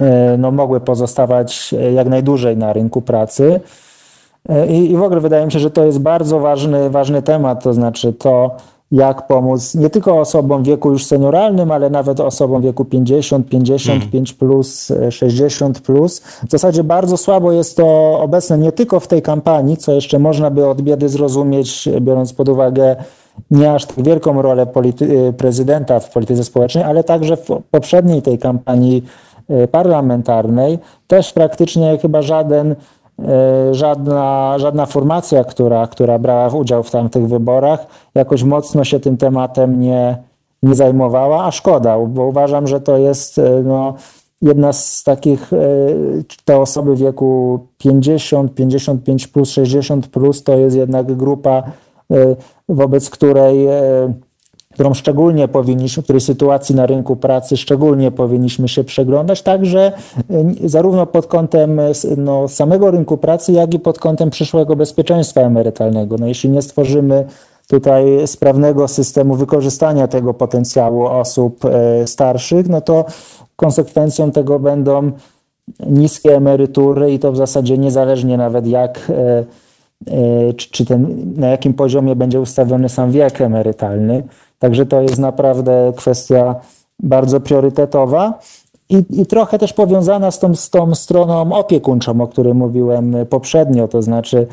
y, 0.00 0.04
no, 0.38 0.50
mogły 0.50 0.80
pozostawać 0.80 1.74
jak 1.94 2.08
najdłużej 2.08 2.56
na 2.56 2.72
rynku 2.72 3.02
pracy. 3.02 3.60
I, 4.68 4.90
I 4.90 4.96
w 4.96 5.02
ogóle 5.02 5.20
wydaje 5.20 5.46
mi 5.46 5.52
się, 5.52 5.58
że 5.58 5.70
to 5.70 5.84
jest 5.84 6.00
bardzo 6.00 6.40
ważny, 6.40 6.90
ważny 6.90 7.22
temat, 7.22 7.62
to 7.62 7.74
znaczy 7.74 8.12
to, 8.12 8.56
jak 8.93 9.27
pomóc 9.27 9.74
nie 9.74 9.90
tylko 9.90 10.20
osobom 10.20 10.62
w 10.62 10.66
wieku 10.66 10.90
już 10.90 11.06
senioralnym, 11.06 11.70
ale 11.70 11.90
nawet 11.90 12.20
osobom 12.20 12.60
w 12.60 12.65
wieku 12.65 12.85
50, 12.85 13.48
55 13.48 14.32
plus, 14.32 14.93
60 15.10 15.81
plus. 15.81 16.20
W 16.20 16.51
zasadzie 16.51 16.85
bardzo 16.85 17.16
słabo 17.16 17.52
jest 17.52 17.77
to 17.77 18.19
obecne 18.20 18.59
nie 18.59 18.73
tylko 18.73 19.01
w 19.01 19.06
tej 19.06 19.23
kampanii, 19.23 19.77
co 19.77 19.93
jeszcze 19.93 20.19
można 20.19 20.51
by 20.51 20.66
od 20.66 20.82
biedy 20.82 21.09
zrozumieć, 21.09 21.89
biorąc 22.01 22.32
pod 22.32 22.48
uwagę 22.48 22.97
nie 23.51 23.73
aż 23.73 23.86
tak 23.86 24.02
wielką 24.02 24.43
rolę 24.43 24.66
prezydenta 25.36 26.01
w 26.01 26.10
polityce 26.10 26.44
społecznej, 26.44 26.85
ale 26.85 27.05
także 27.05 27.36
w 27.36 27.47
poprzedniej 27.70 28.23
tej 28.23 28.39
kampanii 28.39 29.05
parlamentarnej 29.70 30.78
też 31.06 31.32
praktycznie 31.32 31.98
chyba 31.98 32.23
żaden 32.23 32.74
E, 32.74 32.97
żadna, 33.72 34.54
żadna 34.58 34.86
formacja, 34.86 35.44
która, 35.44 35.86
która 35.86 36.18
brała 36.18 36.48
udział 36.48 36.82
w 36.82 36.90
tamtych 36.90 37.28
wyborach, 37.28 37.86
jakoś 38.14 38.42
mocno 38.42 38.84
się 38.84 39.00
tym 39.00 39.16
tematem 39.16 39.80
nie, 39.80 40.18
nie 40.62 40.74
zajmowała, 40.74 41.44
a 41.44 41.50
szkoda, 41.50 41.98
bo 41.98 42.26
uważam, 42.26 42.66
że 42.66 42.80
to 42.80 42.98
jest 42.98 43.38
e, 43.38 43.62
no, 43.64 43.94
jedna 44.42 44.72
z 44.72 45.02
takich, 45.04 45.52
e, 45.52 45.56
te 46.44 46.58
osoby 46.58 46.96
w 46.96 46.98
wieku 46.98 47.58
50, 47.78 48.54
55 48.54 49.26
plus, 49.26 49.50
60 49.50 50.06
plus, 50.06 50.42
to 50.42 50.58
jest 50.58 50.76
jednak 50.76 51.16
grupa, 51.16 51.62
wobec 52.68 53.10
której 53.10 53.66
którą 54.78 54.94
szczególnie 54.94 55.48
powinniśmy, 55.48 56.02
której 56.02 56.20
sytuacji 56.20 56.74
na 56.74 56.86
rynku 56.86 57.16
pracy 57.16 57.56
szczególnie 57.56 58.10
powinniśmy 58.10 58.68
się 58.68 58.84
przeglądać, 58.84 59.42
także 59.42 59.92
y, 60.62 60.68
zarówno 60.68 61.06
pod 61.06 61.26
kątem 61.26 61.78
y, 61.80 61.92
no, 62.16 62.48
samego 62.48 62.90
rynku 62.90 63.16
pracy, 63.16 63.52
jak 63.52 63.74
i 63.74 63.78
pod 63.78 63.98
kątem 63.98 64.30
przyszłego 64.30 64.76
bezpieczeństwa 64.76 65.40
emerytalnego. 65.40 66.16
No, 66.18 66.26
jeśli 66.26 66.50
nie 66.50 66.62
stworzymy 66.62 67.24
tutaj 67.68 68.26
sprawnego 68.26 68.88
systemu 68.88 69.34
wykorzystania 69.34 70.09
tego 70.09 70.34
potencjału 70.34 71.06
osób 71.06 71.64
y, 71.64 72.06
starszych, 72.06 72.68
no 72.68 72.80
to 72.80 73.05
konsekwencją 73.56 74.30
tego 74.30 74.59
będą 74.59 75.12
niskie 75.86 76.36
emerytury 76.36 77.12
i 77.12 77.18
to 77.18 77.32
w 77.32 77.36
zasadzie 77.36 77.78
niezależnie 77.78 78.36
nawet 78.36 78.66
jak 78.66 79.12
czy, 80.56 80.70
czy 80.70 80.84
ten, 80.84 81.32
na 81.36 81.48
jakim 81.48 81.74
poziomie 81.74 82.16
będzie 82.16 82.40
ustawiony 82.40 82.88
sam 82.88 83.10
wiek 83.10 83.40
emerytalny. 83.40 84.22
Także 84.58 84.86
to 84.86 85.02
jest 85.02 85.18
naprawdę 85.18 85.92
kwestia 85.96 86.54
bardzo 87.02 87.40
priorytetowa. 87.40 88.38
I, 88.90 89.20
I, 89.20 89.26
trochę 89.26 89.58
też 89.58 89.72
powiązana 89.72 90.30
z 90.30 90.38
tą, 90.38 90.54
z 90.54 90.70
tą 90.70 90.94
stroną 90.94 91.52
opiekuńczą, 91.52 92.20
o 92.20 92.26
której 92.26 92.54
mówiłem 92.54 93.16
poprzednio, 93.30 93.88
to 93.88 94.02
znaczy 94.02 94.46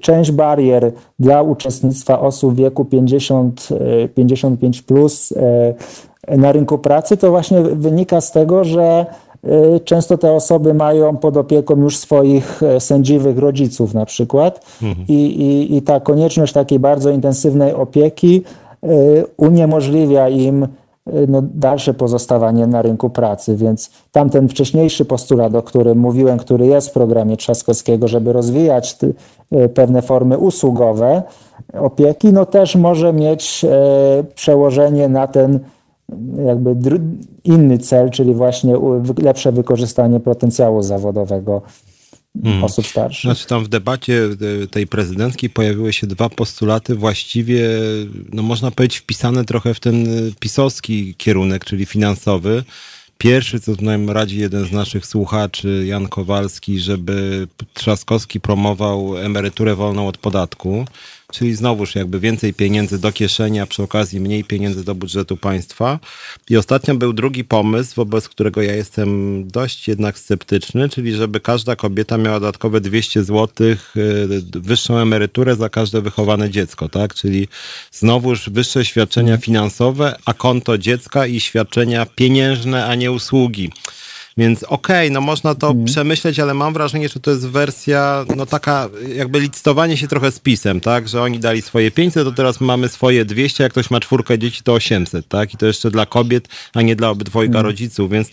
część 0.00 0.32
barier 0.32 0.92
dla 1.18 1.42
uczestnictwa 1.42 2.20
osób 2.20 2.54
w 2.54 2.56
wieku 2.56 2.84
50, 2.84 3.68
55 4.14 4.82
plus 4.82 5.32
e, 5.32 6.36
na 6.36 6.52
rynku 6.52 6.78
pracy, 6.78 7.16
to 7.16 7.30
właśnie 7.30 7.62
wynika 7.62 8.20
z 8.20 8.32
tego, 8.32 8.64
że 8.64 8.82
e, 8.82 9.06
często 9.84 10.18
te 10.18 10.32
osoby 10.32 10.74
mają 10.74 11.16
pod 11.16 11.36
opieką 11.36 11.76
już 11.76 11.96
swoich 11.96 12.62
e, 12.62 12.80
sędziwych 12.80 13.38
rodziców 13.38 13.94
na 13.94 14.06
przykład 14.06 14.66
mhm. 14.82 15.06
I, 15.08 15.14
i, 15.14 15.76
i 15.76 15.82
ta 15.82 16.00
konieczność 16.00 16.52
takiej 16.52 16.78
bardzo 16.78 17.10
intensywnej 17.10 17.74
opieki 17.74 18.42
Y, 18.84 19.26
uniemożliwia 19.36 20.28
im 20.28 20.62
y, 20.62 20.68
no, 21.28 21.42
dalsze 21.42 21.94
pozostawanie 21.94 22.66
na 22.66 22.82
rynku 22.82 23.10
pracy. 23.10 23.56
Więc 23.56 23.90
tamten 24.12 24.48
wcześniejszy 24.48 25.04
postulat, 25.04 25.54
o 25.54 25.62
którym 25.62 25.98
mówiłem, 25.98 26.38
który 26.38 26.66
jest 26.66 26.88
w 26.88 26.92
programie 26.92 27.36
Trzaskowskiego, 27.36 28.08
żeby 28.08 28.32
rozwijać 28.32 28.96
y, 29.52 29.68
pewne 29.68 30.02
formy 30.02 30.38
usługowe 30.38 31.22
opieki, 31.80 32.32
no 32.32 32.46
też 32.46 32.76
może 32.76 33.12
mieć 33.12 33.64
przełożenie 34.34 35.08
na 35.08 35.26
ten 35.26 35.60
jakby 36.46 37.00
inny 37.44 37.78
cel, 37.78 38.10
czyli 38.10 38.34
właśnie 38.34 38.74
lepsze 39.22 39.52
wykorzystanie 39.52 40.20
potencjału 40.20 40.82
zawodowego 40.82 41.62
hmm. 42.42 42.64
osób 42.64 42.86
starszych. 42.86 43.22
Znaczy 43.22 43.46
tam 43.46 43.64
w 43.64 43.68
debacie 43.68 44.28
e, 44.62 44.66
tej 44.66 44.86
prezydenckiej 44.86 45.50
pojawiły 45.50 45.92
się 45.92 46.06
dwa 46.06 46.28
postulaty 46.28 46.94
właściwie, 46.94 47.68
no 48.32 48.42
można 48.42 48.70
powiedzieć, 48.70 48.98
wpisane 48.98 49.44
trochę 49.44 49.74
w 49.74 49.80
ten 49.80 50.06
e, 50.06 50.08
pisowski 50.40 51.14
kierunek, 51.14 51.64
czyli 51.64 51.86
finansowy. 51.86 52.64
Pierwszy, 53.18 53.60
co 53.60 53.72
nam 53.80 54.10
radzi 54.10 54.38
jeden 54.38 54.64
z 54.64 54.72
naszych 54.72 55.06
słuchaczy, 55.06 55.84
Jan 55.86 56.08
Kowalski, 56.08 56.80
żeby 56.80 57.46
Trzaskowski 57.74 58.40
promował 58.40 59.18
emeryturę 59.18 59.74
wolną 59.74 60.08
od 60.08 60.18
podatku 60.18 60.84
czyli 61.34 61.54
znowuż 61.54 61.94
jakby 61.94 62.20
więcej 62.20 62.54
pieniędzy 62.54 62.98
do 62.98 63.12
kieszeni, 63.12 63.60
a 63.60 63.66
przy 63.66 63.82
okazji 63.82 64.20
mniej 64.20 64.44
pieniędzy 64.44 64.84
do 64.84 64.94
budżetu 64.94 65.36
państwa. 65.36 65.98
I 66.50 66.56
ostatnio 66.56 66.94
był 66.94 67.12
drugi 67.12 67.44
pomysł, 67.44 67.94
wobec 67.94 68.28
którego 68.28 68.62
ja 68.62 68.74
jestem 68.74 69.42
dość 69.48 69.88
jednak 69.88 70.18
sceptyczny, 70.18 70.88
czyli 70.88 71.12
żeby 71.12 71.40
każda 71.40 71.76
kobieta 71.76 72.18
miała 72.18 72.40
dodatkowe 72.40 72.80
200 72.80 73.24
zł 73.24 73.48
y, 73.68 73.76
wyższą 74.52 74.98
emeryturę 74.98 75.56
za 75.56 75.68
każde 75.68 76.00
wychowane 76.00 76.50
dziecko, 76.50 76.88
tak? 76.88 77.14
Czyli 77.14 77.48
znowuż 77.92 78.50
wyższe 78.50 78.84
świadczenia 78.84 79.36
finansowe, 79.36 80.16
a 80.24 80.34
konto 80.34 80.78
dziecka 80.78 81.26
i 81.26 81.40
świadczenia 81.40 82.06
pieniężne, 82.06 82.86
a 82.86 82.94
nie 82.94 83.12
usługi. 83.12 83.70
Więc 84.36 84.62
okej, 84.62 85.06
okay, 85.06 85.10
no 85.10 85.20
można 85.20 85.54
to 85.54 85.66
mhm. 85.66 85.84
przemyśleć, 85.84 86.40
ale 86.40 86.54
mam 86.54 86.72
wrażenie, 86.72 87.08
że 87.08 87.20
to 87.20 87.30
jest 87.30 87.48
wersja, 87.48 88.24
no 88.36 88.46
taka 88.46 88.88
jakby 89.16 89.40
licytowanie 89.40 89.96
się 89.96 90.08
trochę 90.08 90.32
z 90.32 90.38
pisem, 90.38 90.80
tak? 90.80 91.08
Że 91.08 91.22
oni 91.22 91.38
dali 91.38 91.62
swoje 91.62 91.90
500, 91.90 92.24
to 92.24 92.32
teraz 92.32 92.60
mamy 92.60 92.88
swoje 92.88 93.24
200, 93.24 93.62
jak 93.62 93.72
ktoś 93.72 93.90
ma 93.90 94.00
czwórkę 94.00 94.38
dzieci, 94.38 94.62
to 94.62 94.72
800, 94.72 95.28
tak? 95.28 95.54
I 95.54 95.56
to 95.56 95.66
jeszcze 95.66 95.90
dla 95.90 96.06
kobiet, 96.06 96.48
a 96.74 96.82
nie 96.82 96.96
dla 96.96 97.10
obydwojga 97.10 97.58
mhm. 97.58 97.66
rodziców, 97.66 98.10
więc, 98.10 98.30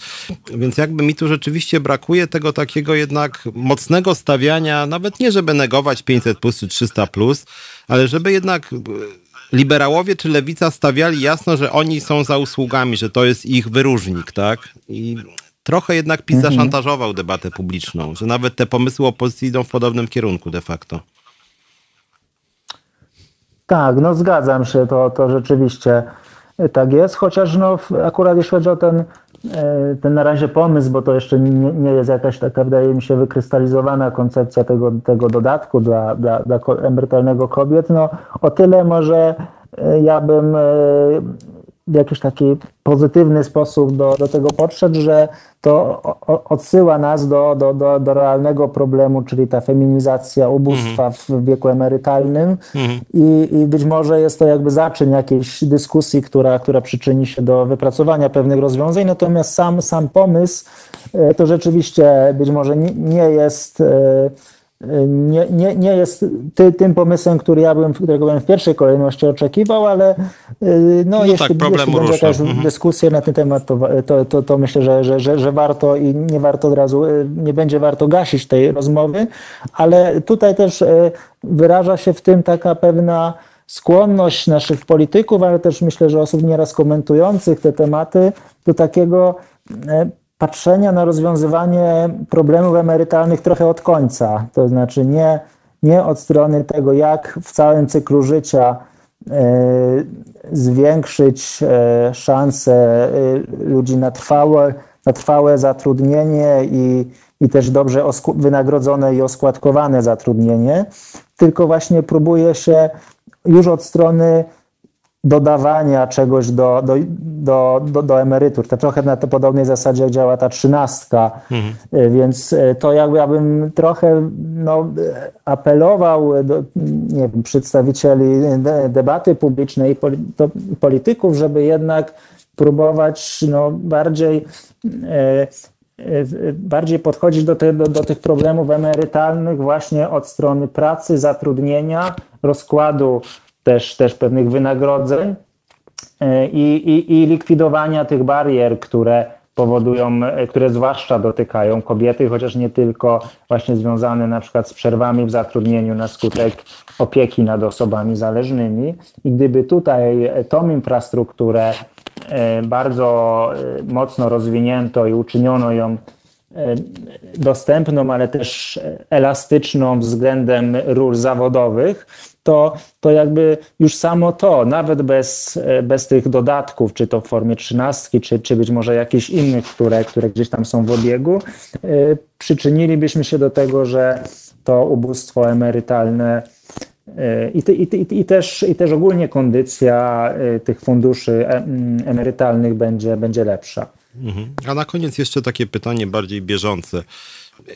więc 0.56 0.78
jakby 0.78 1.04
mi 1.04 1.16
tu 1.16 1.28
rzeczywiście 1.28 1.80
brakuje 1.80 2.28
tego 2.28 2.54
takiego 2.54 2.96
jednak 2.96 3.44
mocnego 3.54 4.16
stawiania, 4.16 4.86
nawet 4.86 5.20
nie 5.20 5.32
żeby 5.32 5.54
negować 5.54 6.04
500 6.04 6.40
plus 6.40 6.60
czy 6.60 6.68
300 6.68 7.08
plus, 7.08 7.46
ale 7.88 8.08
żeby 8.08 8.32
jednak 8.32 8.70
liberałowie 9.54 10.16
czy 10.16 10.30
lewica 10.30 10.72
stawiali 10.72 11.22
jasno, 11.22 11.58
że 11.58 11.72
oni 11.72 12.02
są 12.02 12.24
za 12.24 12.38
usługami, 12.38 12.98
że 12.98 13.10
to 13.10 13.26
jest 13.26 13.46
ich 13.46 13.70
wyróżnik, 13.70 14.32
tak? 14.32 14.70
I 14.90 15.16
trochę 15.64 15.96
jednak 15.96 16.22
PiS 16.22 16.36
mhm. 16.36 16.54
zaszantażował 16.54 17.14
debatę 17.14 17.52
publiczną, 17.52 18.16
że 18.16 18.26
nawet 18.26 18.56
te 18.56 18.66
pomysły 18.66 19.08
opozycji 19.08 19.48
idą 19.48 19.64
w 19.64 19.70
podobnym 19.70 20.08
kierunku 20.08 20.50
de 20.50 20.62
facto. 20.62 21.00
Tak, 23.66 23.96
no 23.96 24.14
zgadzam 24.14 24.66
się, 24.66 24.88
to, 24.88 25.10
to 25.10 25.30
rzeczywiście 25.30 26.04
tak 26.74 26.94
jest, 26.94 27.16
chociaż 27.16 27.58
no 27.58 27.78
akurat 28.04 28.38
jeśli 28.38 28.50
chodzi 28.50 28.70
o 28.70 28.76
ten, 28.76 29.04
e, 29.54 29.96
ten 30.02 30.14
na 30.14 30.24
razie 30.24 30.48
pomysł, 30.48 30.92
bo 30.92 31.02
to 31.02 31.14
jeszcze 31.14 31.40
nie, 31.40 31.74
nie 31.74 31.92
jest 31.92 32.10
jakaś 32.10 32.40
taka, 32.40 32.64
wydaje 32.64 32.94
mi 32.94 33.02
się, 33.02 33.16
wykrystalizowana 33.16 34.12
koncepcja 34.12 34.64
tego, 34.64 34.92
tego 35.04 35.28
dodatku 35.28 35.82
dla, 35.82 36.16
dla, 36.16 36.40
dla 36.40 36.60
emerytalnego 36.84 37.48
kobiet, 37.48 37.90
no 37.90 38.10
o 38.42 38.52
tyle 38.52 38.84
może 38.84 39.36
e, 39.78 40.02
ja 40.02 40.22
bym 40.22 40.56
e, 40.56 40.60
jakiś 41.88 42.20
taki 42.20 42.58
pozytywny 42.84 43.44
sposób 43.44 43.98
do, 43.98 44.16
do 44.20 44.28
tego 44.28 44.50
podszedł, 44.50 45.02
że 45.02 45.28
to 45.62 46.02
odsyła 46.50 46.98
nas 46.98 47.28
do, 47.28 47.56
do, 47.58 47.74
do, 47.74 48.00
do 48.00 48.14
realnego 48.14 48.68
problemu, 48.68 49.22
czyli 49.22 49.48
ta 49.48 49.62
feminizacja 49.62 50.50
ubóstwa 50.50 51.04
mm. 51.04 51.14
w 51.42 51.46
wieku 51.46 51.70
emerytalnym 51.70 52.58
mm. 52.76 53.00
I, 53.14 53.50
i 53.52 53.66
być 53.66 53.86
może 53.86 54.22
jest 54.22 54.40
to 54.40 54.48
jakby 54.48 54.72
zaczyn 54.72 55.12
jakiejś 55.12 55.64
dyskusji, 55.64 56.22
która, 56.22 56.60
która 56.60 56.82
przyczyni 56.82 57.28
się 57.28 57.42
do 57.42 57.66
wypracowania 57.66 58.30
pewnych 58.30 58.60
rozwiązań, 58.60 59.06
natomiast 59.06 59.54
sam, 59.54 59.82
sam 59.82 60.10
pomysł 60.10 60.66
e, 61.14 61.34
to 61.34 61.46
rzeczywiście 61.46 62.36
być 62.38 62.50
może 62.50 62.78
nie, 62.78 62.92
nie 62.92 63.30
jest 63.30 63.82
e, 63.82 64.30
nie, 65.08 65.48
nie, 65.50 65.76
nie 65.76 65.96
jest 65.96 66.26
ty, 66.56 66.72
tym 66.72 66.96
pomysłem, 66.96 67.38
który 67.38 67.62
ja 67.62 67.76
bym, 67.76 67.94
którego 67.94 68.26
bym 68.26 68.40
w 68.40 68.46
pierwszej 68.46 68.76
kolejności 68.76 69.28
oczekiwał, 69.28 69.86
ale 69.86 70.16
y, 70.64 71.04
no, 71.06 71.20
no 71.20 71.26
jeśli, 71.26 71.56
tak, 71.56 71.72
jeśli 71.72 71.94
będzie 71.94 72.14
jakaś 72.14 72.40
mhm. 72.40 72.62
dyskusja 72.64 73.10
na 73.10 73.22
ten 73.22 73.34
temat, 73.34 73.66
to, 73.66 73.80
to, 74.06 74.26
to, 74.26 74.42
to 74.42 74.58
myślę, 74.58 74.82
że, 74.82 75.04
że, 75.04 75.20
że, 75.20 75.40
że, 75.40 75.52
warto 75.52 75.96
i 75.96 76.16
nie 76.16 76.40
warto 76.40 76.68
od 76.68 76.74
razu, 76.74 77.06
y, 77.06 77.28
nie 77.38 77.54
będzie 77.54 77.80
warto 77.80 78.08
gasić 78.08 78.48
tej 78.48 78.72
rozmowy, 78.72 79.28
ale 79.74 80.22
tutaj 80.22 80.56
też 80.56 80.82
y, 80.82 81.12
wyraża 81.44 81.98
się 81.98 82.14
w 82.14 82.22
tym 82.22 82.44
taka 82.44 82.76
pewna 82.76 83.34
skłonność 83.68 84.48
naszych 84.48 84.86
polityków, 84.86 85.44
ale 85.44 85.60
też 85.60 85.82
myślę, 85.82 86.10
że 86.10 86.22
osób 86.22 86.44
nieraz 86.44 86.74
komentujących 86.74 87.60
te 87.60 87.74
tematy 87.74 88.32
do 88.66 88.74
takiego 88.74 89.36
patrzenia 90.42 90.92
na 90.92 91.06
rozwiązywanie 91.06 92.10
problemów 92.30 92.76
emerytalnych 92.76 93.42
trochę 93.42 93.68
od 93.68 93.82
końca. 93.82 94.46
To 94.54 94.68
znaczy 94.68 95.06
nie, 95.06 95.40
nie 95.84 96.04
od 96.04 96.20
strony 96.20 96.64
tego, 96.64 96.94
jak 96.94 97.40
w 97.44 97.52
całym 97.52 97.88
cyklu 97.88 98.24
życia 98.24 98.76
y, 99.28 99.32
zwiększyć 100.52 101.64
y, 102.12 102.14
szanse 102.14 103.08
y, 103.14 103.44
ludzi 103.66 103.98
na 103.98 104.12
trwałe, 104.12 104.74
na 105.06 105.14
trwałe 105.14 105.58
zatrudnienie 105.58 106.62
i, 106.64 107.06
i 107.42 107.50
też 107.50 107.70
dobrze 107.70 108.04
wynagrodzone 108.36 109.16
i 109.16 109.22
oskładkowane 109.22 110.02
zatrudnienie, 110.02 110.86
tylko 111.38 111.68
właśnie 111.68 112.04
próbuje 112.04 112.56
się 112.56 112.90
już 113.46 113.68
od 113.68 113.84
strony 113.84 114.44
dodawania 115.24 116.08
czegoś 116.08 116.52
do, 116.52 116.82
do, 116.86 116.96
do, 117.20 117.82
do, 117.86 118.04
do 118.04 118.22
emerytur. 118.22 118.68
To 118.68 118.78
trochę 118.78 119.02
na 119.04 119.18
to 119.18 119.28
podobnej 119.28 119.66
zasadzie 119.66 120.12
działa 120.12 120.38
ta 120.38 120.50
trzynastka, 120.50 121.32
mhm. 121.52 121.74
więc 122.12 122.56
to 122.80 122.94
jakby 122.94 123.18
ja 123.18 123.28
bym 123.28 123.72
trochę 123.76 124.30
no, 124.56 124.88
apelował 125.46 126.44
do 126.44 126.64
nie 127.10 127.28
wiem, 127.28 127.44
przedstawicieli 127.44 128.26
debaty 128.90 129.36
publicznej 129.36 129.92
i 129.92 129.98
polityków, 130.80 131.36
żeby 131.36 131.64
jednak 131.64 132.14
próbować 132.56 133.46
no, 133.50 133.72
bardziej 133.72 134.46
bardziej 136.54 137.00
podchodzić 137.00 137.44
do, 137.44 137.56
te, 137.56 137.74
do, 137.74 137.84
do, 137.84 138.04
tych 138.04 138.20
problemów 138.20 138.70
emerytalnych 138.70 139.58
właśnie 139.58 140.10
od 140.10 140.28
strony 140.28 140.68
pracy, 140.68 141.18
zatrudnienia, 141.18 142.16
rozkładu 142.44 143.22
też, 143.64 143.96
też 143.96 144.14
pewnych 144.14 144.52
wynagrodzeń 144.52 145.36
e, 146.20 146.48
i, 146.48 146.90
i, 146.90 147.22
i 147.22 147.26
likwidowania 147.26 148.06
tych 148.06 148.24
barier, 148.24 148.80
które 148.80 149.26
powodują, 149.56 150.24
e, 150.24 150.48
które 150.48 150.70
zwłaszcza 150.70 151.20
dotykają 151.20 151.82
kobiety, 151.82 152.30
chociaż 152.30 152.56
nie 152.56 152.70
tylko 152.70 153.20
właśnie 153.48 153.76
związane 153.76 154.28
na 154.28 154.40
przykład 154.40 154.70
z 154.70 154.74
przerwami 154.74 155.26
w 155.26 155.32
zatrudnieniu 155.32 155.96
na 155.96 156.08
skutek 156.08 156.64
opieki 157.00 157.44
nad 157.44 157.64
osobami 157.64 158.16
zależnymi. 158.16 158.96
I 159.24 159.32
gdyby 159.32 159.64
tutaj 159.64 160.32
tą 160.50 160.70
infrastrukturę 160.70 161.74
e, 162.30 162.62
bardzo 162.62 163.50
mocno 163.88 164.30
rozwinięto 164.30 165.06
i 165.06 165.14
uczyniono 165.14 165.72
ją 165.72 165.98
dostępną, 167.38 168.14
ale 168.14 168.28
też 168.28 168.80
elastyczną 169.10 170.00
względem 170.00 170.78
ról 170.86 171.16
zawodowych, 171.16 172.08
to, 172.44 172.74
to 173.00 173.12
jakby 173.12 173.58
już 173.80 173.96
samo 173.96 174.32
to, 174.32 174.66
nawet 174.66 175.02
bez, 175.02 175.60
bez 175.84 176.08
tych 176.08 176.30
dodatków, 176.30 176.94
czy 176.94 177.08
to 177.08 177.22
w 177.22 177.28
formie 177.28 177.56
trzynastki, 177.56 178.22
czy, 178.22 178.40
czy 178.40 178.56
być 178.56 178.70
może 178.70 178.96
jakichś 178.96 179.30
innych, 179.30 179.66
które, 179.66 180.06
które 180.06 180.30
gdzieś 180.30 180.50
tam 180.50 180.66
są 180.66 180.86
w 180.86 180.92
obiegu, 180.92 181.40
yy, 181.84 182.18
przyczynilibyśmy 182.38 183.24
się 183.24 183.38
do 183.38 183.50
tego, 183.50 183.86
że 183.86 184.24
to 184.64 184.86
ubóstwo 184.86 185.52
emerytalne 185.52 186.44
y, 187.08 187.52
i, 187.54 187.72
i, 187.72 188.20
i, 188.20 188.26
też, 188.26 188.64
I 188.64 188.76
też 188.76 188.92
ogólnie 188.92 189.30
kondycja 189.30 190.30
tych 190.64 190.82
funduszy 190.82 191.48
e, 191.48 191.66
emerytalnych 192.06 192.74
będzie, 192.74 193.18
będzie 193.18 193.44
lepsza. 193.44 193.88
Mhm. 194.22 194.54
A 194.68 194.74
na 194.74 194.86
koniec 194.86 195.18
jeszcze 195.18 195.42
takie 195.42 195.68
pytanie 195.68 196.08
bardziej 196.08 196.42
bieżące. 196.42 197.04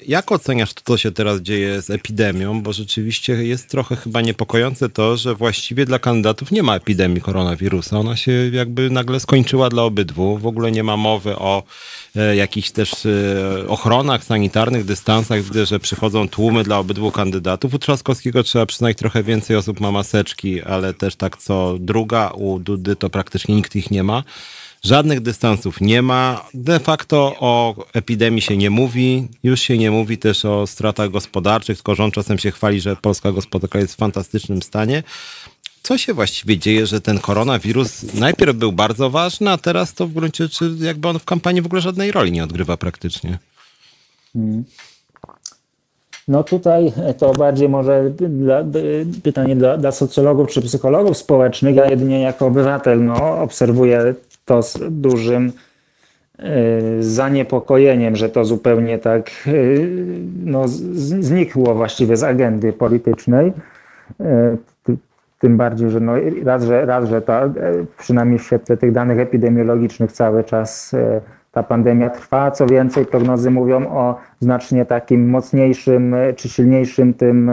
Jak 0.07 0.31
oceniasz 0.31 0.73
to, 0.73 0.81
co 0.85 0.97
się 0.97 1.11
teraz 1.11 1.41
dzieje 1.41 1.81
z 1.81 1.89
epidemią? 1.89 2.61
Bo 2.61 2.73
rzeczywiście 2.73 3.33
jest 3.33 3.69
trochę 3.69 3.95
chyba 3.95 4.21
niepokojące 4.21 4.89
to, 4.89 5.17
że 5.17 5.35
właściwie 5.35 5.85
dla 5.85 5.99
kandydatów 5.99 6.51
nie 6.51 6.63
ma 6.63 6.75
epidemii 6.75 7.21
koronawirusa. 7.21 7.99
Ona 7.99 8.15
się 8.15 8.31
jakby 8.53 8.89
nagle 8.89 9.19
skończyła 9.19 9.69
dla 9.69 9.83
obydwu. 9.83 10.37
W 10.37 10.47
ogóle 10.47 10.71
nie 10.71 10.83
ma 10.83 10.97
mowy 10.97 11.35
o 11.35 11.63
e, 12.15 12.35
jakichś 12.35 12.71
też 12.71 13.05
e, 13.05 13.67
ochronach 13.67 14.23
sanitarnych, 14.23 14.85
dystansach. 14.85 15.41
Widzę, 15.41 15.65
że 15.65 15.79
przychodzą 15.79 16.29
tłumy 16.29 16.63
dla 16.63 16.79
obydwu 16.79 17.11
kandydatów. 17.11 17.73
U 17.73 17.79
Trzaskowskiego 17.79 18.43
trzeba 18.43 18.65
przyznać 18.65 18.97
trochę 18.97 19.23
więcej 19.23 19.55
osób 19.55 19.79
ma 19.79 19.91
maseczki, 19.91 20.61
ale 20.61 20.93
też 20.93 21.15
tak 21.15 21.37
co 21.37 21.77
druga. 21.79 22.29
U 22.29 22.59
Dudy 22.59 22.95
to 22.95 23.09
praktycznie 23.09 23.55
nikt 23.55 23.75
ich 23.75 23.91
nie 23.91 24.03
ma. 24.03 24.23
Żadnych 24.85 25.21
dystansów 25.21 25.81
nie 25.81 26.01
ma. 26.01 26.45
De 26.53 26.79
facto 26.79 27.35
o 27.39 27.75
epidemii 27.93 28.41
się 28.41 28.57
nie 28.57 28.69
mówi. 28.69 29.27
Już 29.43 29.61
się 29.61 29.77
nie 29.77 29.91
mówi 29.91 30.17
też 30.17 30.45
o 30.45 30.67
stratach 30.67 31.09
gospodarczych, 31.09 31.77
tylko 31.77 31.95
rząd 31.95 32.13
czasem 32.13 32.37
się 32.37 32.51
chwali, 32.51 32.81
że 32.81 32.95
polska 32.95 33.31
gospodarka 33.31 33.79
jest 33.79 33.93
w 33.93 33.97
fantastycznym 33.97 34.61
stanie. 34.61 35.03
Co 35.83 35.97
się 35.97 36.13
właściwie 36.13 36.57
dzieje, 36.57 36.85
że 36.85 37.01
ten 37.01 37.19
koronawirus 37.19 38.13
najpierw 38.13 38.55
był 38.55 38.71
bardzo 38.71 39.09
ważny, 39.09 39.51
a 39.51 39.57
teraz 39.57 39.93
to 39.93 40.07
w 40.07 40.13
gruncie 40.13 40.43
rzeczy 40.43 40.75
jakby 40.79 41.07
on 41.07 41.19
w 41.19 41.25
kampanii 41.25 41.61
w 41.61 41.65
ogóle 41.65 41.81
żadnej 41.81 42.11
roli 42.11 42.31
nie 42.31 42.43
odgrywa 42.43 42.77
praktycznie? 42.77 43.39
Hmm. 44.33 44.63
No 46.27 46.43
tutaj 46.43 46.93
to 47.17 47.33
bardziej 47.33 47.69
może 47.69 48.11
dla, 48.29 48.63
pytanie 49.23 49.55
dla, 49.55 49.77
dla, 49.77 49.91
socjologów 49.91 50.49
czy 50.49 50.61
psychologów 50.61 51.17
społecznych. 51.17 51.75
Ja 51.75 51.89
jedynie 51.89 52.21
jako 52.21 52.45
obywatel 52.45 53.05
no, 53.05 53.41
obserwuję 53.41 54.15
to 54.45 54.63
z 54.63 54.79
dużym 54.89 55.51
y, 56.39 57.03
zaniepokojeniem, 57.03 58.15
że 58.15 58.29
to 58.29 58.45
zupełnie 58.45 58.97
tak 58.97 59.31
y, 59.47 59.89
no, 60.45 60.67
znikło 60.67 61.75
właściwie 61.75 62.17
z 62.17 62.23
agendy 62.23 62.73
politycznej. 62.73 63.53
Y, 64.21 64.25
tym 65.39 65.57
bardziej, 65.57 65.89
że 65.89 65.99
no, 65.99 66.13
raz, 66.43 66.63
że, 66.63 66.85
raz, 66.85 67.09
że 67.09 67.21
ta, 67.21 67.49
przynajmniej 67.97 68.39
w 68.39 68.43
świetle 68.43 68.77
tych 68.77 68.91
danych 68.91 69.19
epidemiologicznych 69.19 70.11
cały 70.11 70.43
czas 70.43 70.95
ta 71.51 71.63
pandemia 71.63 72.09
trwa. 72.09 72.51
Co 72.51 72.65
więcej, 72.65 73.05
prognozy 73.05 73.51
mówią 73.51 73.87
o 73.87 74.19
znacznie 74.39 74.85
takim 74.85 75.29
mocniejszym 75.29 76.15
czy 76.35 76.49
silniejszym 76.49 77.13
tym 77.13 77.51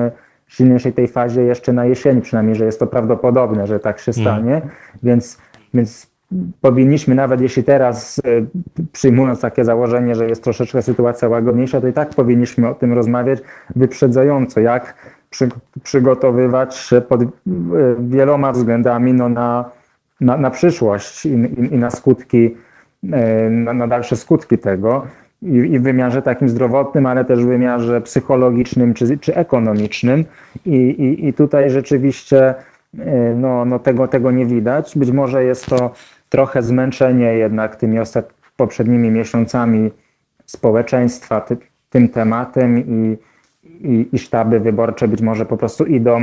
silniejszej 0.53 0.93
tej 0.93 1.09
fazie 1.09 1.43
jeszcze 1.43 1.73
na 1.73 1.85
jesieni, 1.85 2.21
przynajmniej, 2.21 2.57
że 2.57 2.65
jest 2.65 2.79
to 2.79 2.87
prawdopodobne, 2.87 3.67
że 3.67 3.81
tak 3.81 3.99
się 3.99 4.13
mm. 4.17 4.25
stanie. 4.25 4.57
Mm. 4.57 4.69
Więc, 5.03 5.39
więc 5.75 6.12
powinniśmy 6.61 7.15
nawet 7.15 7.41
jeśli 7.41 7.65
teraz 7.65 8.21
e, 8.25 8.47
przyjmując 8.93 9.41
takie 9.41 9.65
założenie, 9.65 10.15
że 10.15 10.29
jest 10.29 10.45
troszeczkę 10.45 10.83
sytuacja 10.83 11.29
łagodniejsza, 11.29 11.81
to 11.81 11.89
i 11.89 11.93
tak 11.93 12.11
powinniśmy 12.11 12.69
o 12.69 12.75
tym 12.75 12.93
rozmawiać 12.93 13.39
wyprzedzająco, 13.77 14.61
jak 14.61 14.95
przy, 15.31 15.49
przygotowywać 15.83 16.77
się 16.77 17.01
pod 17.01 17.23
e, 17.23 17.27
wieloma 17.99 18.53
względami 18.53 19.13
no, 19.13 19.29
na, 19.29 19.71
na, 20.21 20.37
na 20.37 20.51
przyszłość 20.51 21.27
i, 21.27 21.29
i, 21.29 21.75
i, 21.75 21.79
na 21.79 21.91
skutki, 21.91 22.57
e, 23.13 23.51
na, 23.51 23.73
na, 23.73 23.87
dalsze 23.87 24.17
skutki 24.17 24.59
tego. 24.59 25.07
I, 25.43 25.47
I, 25.57 25.79
w 25.79 25.83
wymiarze 25.83 26.23
takim 26.23 26.49
zdrowotnym, 26.49 27.07
ale 27.07 27.25
też 27.25 27.45
w 27.45 27.49
wymiarze 27.49 28.01
psychologicznym 28.01 28.95
czy, 28.95 29.19
czy 29.19 29.35
ekonomicznym. 29.35 30.25
I, 30.67 30.77
i, 30.77 31.29
I 31.29 31.33
tutaj 31.33 31.71
rzeczywiście 31.71 32.55
no, 33.37 33.65
no 33.65 33.79
tego, 33.79 34.09
tego 34.09 34.31
nie 34.31 34.47
widać. 34.47 34.99
Być 34.99 35.11
może 35.11 35.45
jest 35.45 35.67
to 35.67 35.93
trochę 36.33 36.63
zmęczenie 36.63 37.35
jednak 37.35 37.77
tymi 37.77 37.99
poprzednimi 38.57 39.11
miesiącami 39.11 39.91
społeczeństwa 40.47 41.41
ty, 41.41 41.57
tym 41.91 42.09
tematem 42.09 42.79
i, 42.79 43.19
i, 43.65 44.09
i, 44.13 44.19
sztaby 44.19 44.61
wyborcze 44.61 45.09
być 45.09 45.21
może 45.21 45.47
po 45.47 45.57
prostu 45.57 45.85
idą, 45.85 46.21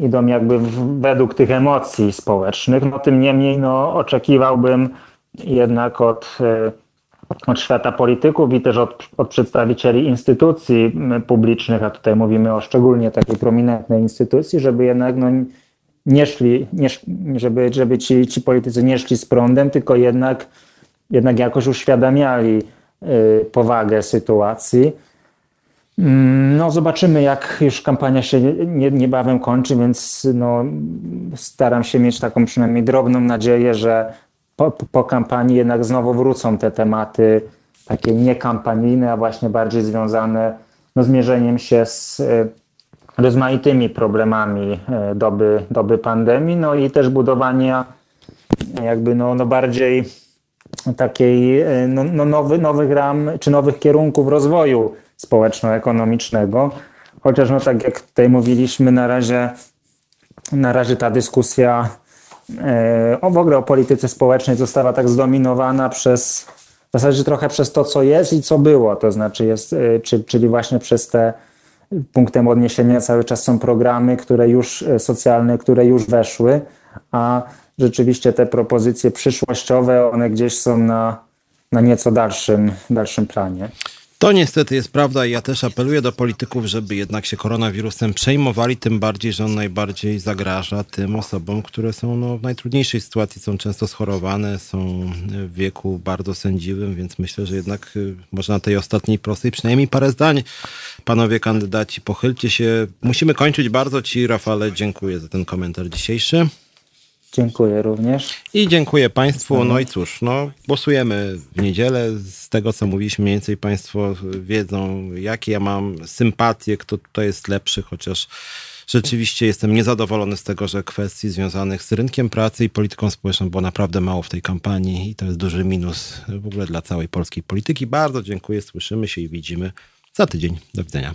idą 0.00 0.26
jakby 0.26 0.58
według 1.00 1.34
tych 1.34 1.50
emocji 1.50 2.12
społecznych. 2.12 2.82
No 2.90 2.98
tym 2.98 3.20
niemniej 3.20 3.58
no, 3.58 3.94
oczekiwałbym 3.94 4.88
jednak 5.44 6.00
od, 6.00 6.38
e, 6.40 6.72
od 7.46 7.60
świata 7.60 7.92
polityków 7.92 8.52
i 8.52 8.60
też 8.60 8.76
od, 8.76 9.08
od 9.16 9.28
przedstawicieli 9.28 10.06
instytucji 10.06 10.96
publicznych, 11.26 11.82
a 11.82 11.90
tutaj 11.90 12.16
mówimy 12.16 12.54
o 12.54 12.60
szczególnie 12.60 13.10
takiej 13.10 13.36
prominentnej 13.36 14.02
instytucji, 14.02 14.60
żeby 14.60 14.84
jednak 14.84 15.16
no, 15.16 15.26
nie 16.06 16.26
szli, 16.26 16.66
nie, 16.72 16.88
żeby, 17.36 17.72
żeby 17.72 17.98
ci, 17.98 18.26
ci 18.26 18.40
politycy 18.40 18.82
nie 18.82 18.98
szli 18.98 19.16
z 19.16 19.24
prądem, 19.24 19.70
tylko 19.70 19.96
jednak, 19.96 20.46
jednak 21.10 21.38
jakoś 21.38 21.66
uświadamiali 21.66 22.62
y, 23.02 23.44
powagę 23.52 24.02
sytuacji. 24.02 24.92
Mm, 25.98 26.56
no, 26.56 26.70
zobaczymy, 26.70 27.22
jak 27.22 27.58
już 27.60 27.82
kampania 27.82 28.22
się 28.22 28.40
nie, 28.66 28.90
niebawem 28.90 29.40
kończy, 29.40 29.76
więc 29.76 30.28
no, 30.34 30.64
staram 31.36 31.84
się 31.84 31.98
mieć 31.98 32.20
taką 32.20 32.44
przynajmniej 32.44 32.82
drobną 32.82 33.20
nadzieję, 33.20 33.74
że 33.74 34.12
po, 34.56 34.70
po 34.70 35.04
kampanii 35.04 35.56
jednak 35.56 35.84
znowu 35.84 36.14
wrócą 36.14 36.58
te 36.58 36.70
tematy 36.70 37.40
takie 37.86 38.14
niekampanijne, 38.14 39.12
a 39.12 39.16
właśnie 39.16 39.50
bardziej 39.50 39.82
związane 39.82 40.54
no, 40.96 41.02
z 41.02 41.08
mierzeniem 41.08 41.58
się 41.58 41.86
z 41.86 42.20
y, 42.20 42.48
rozmaitymi 43.18 43.88
problemami 43.88 44.80
e, 44.88 45.14
doby, 45.14 45.62
doby 45.70 45.98
pandemii, 45.98 46.56
no 46.56 46.74
i 46.74 46.90
też 46.90 47.08
budowania 47.08 47.84
jakby 48.82 49.14
no, 49.14 49.34
no 49.34 49.46
bardziej 49.46 50.04
takiej 50.96 51.60
e, 51.60 51.88
no, 51.88 52.04
no 52.04 52.24
nowy, 52.24 52.58
nowych 52.58 52.90
ram 52.90 53.30
czy 53.40 53.50
nowych 53.50 53.78
kierunków 53.78 54.28
rozwoju 54.28 54.94
społeczno-ekonomicznego. 55.16 56.70
Chociaż 57.22 57.50
no 57.50 57.60
tak 57.60 57.84
jak 57.84 58.00
tutaj 58.00 58.28
mówiliśmy, 58.28 58.92
na 58.92 59.06
razie, 59.06 59.50
na 60.52 60.72
razie 60.72 60.96
ta 60.96 61.10
dyskusja 61.10 61.88
e, 62.58 63.18
o 63.20 63.30
w 63.30 63.38
ogóle 63.38 63.56
o 63.56 63.62
polityce 63.62 64.08
społecznej 64.08 64.56
została 64.56 64.92
tak 64.92 65.08
zdominowana 65.08 65.88
przez 65.88 66.46
w 66.88 66.92
zasadzie 66.92 67.24
trochę 67.24 67.48
przez 67.48 67.72
to, 67.72 67.84
co 67.84 68.02
jest 68.02 68.32
i 68.32 68.42
co 68.42 68.58
było. 68.58 68.96
To 68.96 69.12
znaczy 69.12 69.44
jest, 69.44 69.74
czy, 70.02 70.24
czyli 70.24 70.48
właśnie 70.48 70.78
przez 70.78 71.08
te 71.08 71.32
punktem 72.12 72.48
odniesienia 72.48 73.00
cały 73.00 73.24
czas 73.24 73.42
są 73.42 73.58
programy, 73.58 74.16
które 74.16 74.48
już 74.48 74.82
e, 74.82 74.98
socjalne, 74.98 75.58
które 75.58 75.86
już 75.86 76.06
weszły, 76.06 76.60
a 77.12 77.42
rzeczywiście 77.78 78.32
te 78.32 78.46
propozycje 78.46 79.10
przyszłościowe, 79.10 80.10
one 80.10 80.30
gdzieś 80.30 80.58
są 80.58 80.78
na, 80.78 81.24
na 81.72 81.80
nieco 81.80 82.10
dalszym, 82.12 82.72
dalszym 82.90 83.26
planie. 83.26 83.68
To 84.22 84.32
niestety 84.32 84.74
jest 84.74 84.92
prawda 84.92 85.26
i 85.26 85.30
ja 85.30 85.42
też 85.42 85.64
apeluję 85.64 86.02
do 86.02 86.12
polityków, 86.12 86.66
żeby 86.66 86.94
jednak 86.96 87.26
się 87.26 87.36
koronawirusem 87.36 88.14
przejmowali, 88.14 88.76
tym 88.76 88.98
bardziej, 89.00 89.32
że 89.32 89.44
on 89.44 89.54
najbardziej 89.54 90.18
zagraża 90.18 90.84
tym 90.84 91.16
osobom, 91.16 91.62
które 91.62 91.92
są 91.92 92.16
no, 92.16 92.38
w 92.38 92.42
najtrudniejszej 92.42 93.00
sytuacji, 93.00 93.40
są 93.40 93.58
często 93.58 93.86
schorowane, 93.86 94.58
są 94.58 95.10
w 95.28 95.54
wieku 95.54 96.00
bardzo 96.04 96.34
sędziwym, 96.34 96.94
więc 96.94 97.18
myślę, 97.18 97.46
że 97.46 97.56
jednak 97.56 97.96
y, 97.96 98.14
może 98.32 98.52
na 98.52 98.60
tej 98.60 98.76
ostatniej 98.76 99.18
prostej 99.18 99.50
przynajmniej 99.50 99.88
parę 99.88 100.10
zdań. 100.10 100.42
Panowie 101.04 101.40
kandydaci, 101.40 102.00
pochylcie 102.00 102.50
się. 102.50 102.86
Musimy 103.02 103.34
kończyć. 103.34 103.68
Bardzo 103.68 104.02
Ci, 104.02 104.26
Rafale, 104.26 104.72
dziękuję 104.72 105.20
za 105.20 105.28
ten 105.28 105.44
komentarz 105.44 105.86
dzisiejszy. 105.86 106.48
Dziękuję 107.32 107.82
również. 107.82 108.34
I 108.54 108.68
dziękuję 108.68 109.10
Państwu. 109.10 109.64
No 109.64 109.78
i 109.78 109.86
cóż, 109.86 110.22
no, 110.22 110.50
głosujemy 110.68 111.36
w 111.56 111.62
niedzielę. 111.62 112.10
Z 112.18 112.48
tego, 112.48 112.72
co 112.72 112.86
mówiliśmy, 112.86 113.22
mniej 113.22 113.34
więcej 113.34 113.56
Państwo 113.56 114.14
wiedzą, 114.40 115.12
jakie 115.12 115.52
ja 115.52 115.60
mam 115.60 115.96
sympatie, 116.06 116.76
kto 116.76 116.98
tutaj 116.98 117.26
jest 117.26 117.48
lepszy, 117.48 117.82
chociaż 117.82 118.28
rzeczywiście 118.86 119.46
jestem 119.46 119.74
niezadowolony 119.74 120.36
z 120.36 120.42
tego, 120.42 120.68
że 120.68 120.82
kwestii 120.82 121.28
związanych 121.28 121.82
z 121.82 121.92
rynkiem 121.92 122.30
pracy 122.30 122.64
i 122.64 122.70
polityką 122.70 123.10
społeczną 123.10 123.50
było 123.50 123.60
naprawdę 123.60 124.00
mało 124.00 124.22
w 124.22 124.28
tej 124.28 124.42
kampanii 124.42 125.10
i 125.10 125.14
to 125.14 125.24
jest 125.24 125.38
duży 125.38 125.64
minus 125.64 126.20
w 126.28 126.46
ogóle 126.46 126.66
dla 126.66 126.82
całej 126.82 127.08
polskiej 127.08 127.42
polityki. 127.42 127.86
Bardzo 127.86 128.22
dziękuję, 128.22 128.62
słyszymy 128.62 129.08
się 129.08 129.20
i 129.20 129.28
widzimy 129.28 129.72
za 130.14 130.26
tydzień. 130.26 130.58
Do 130.74 130.84
widzenia. 130.84 131.14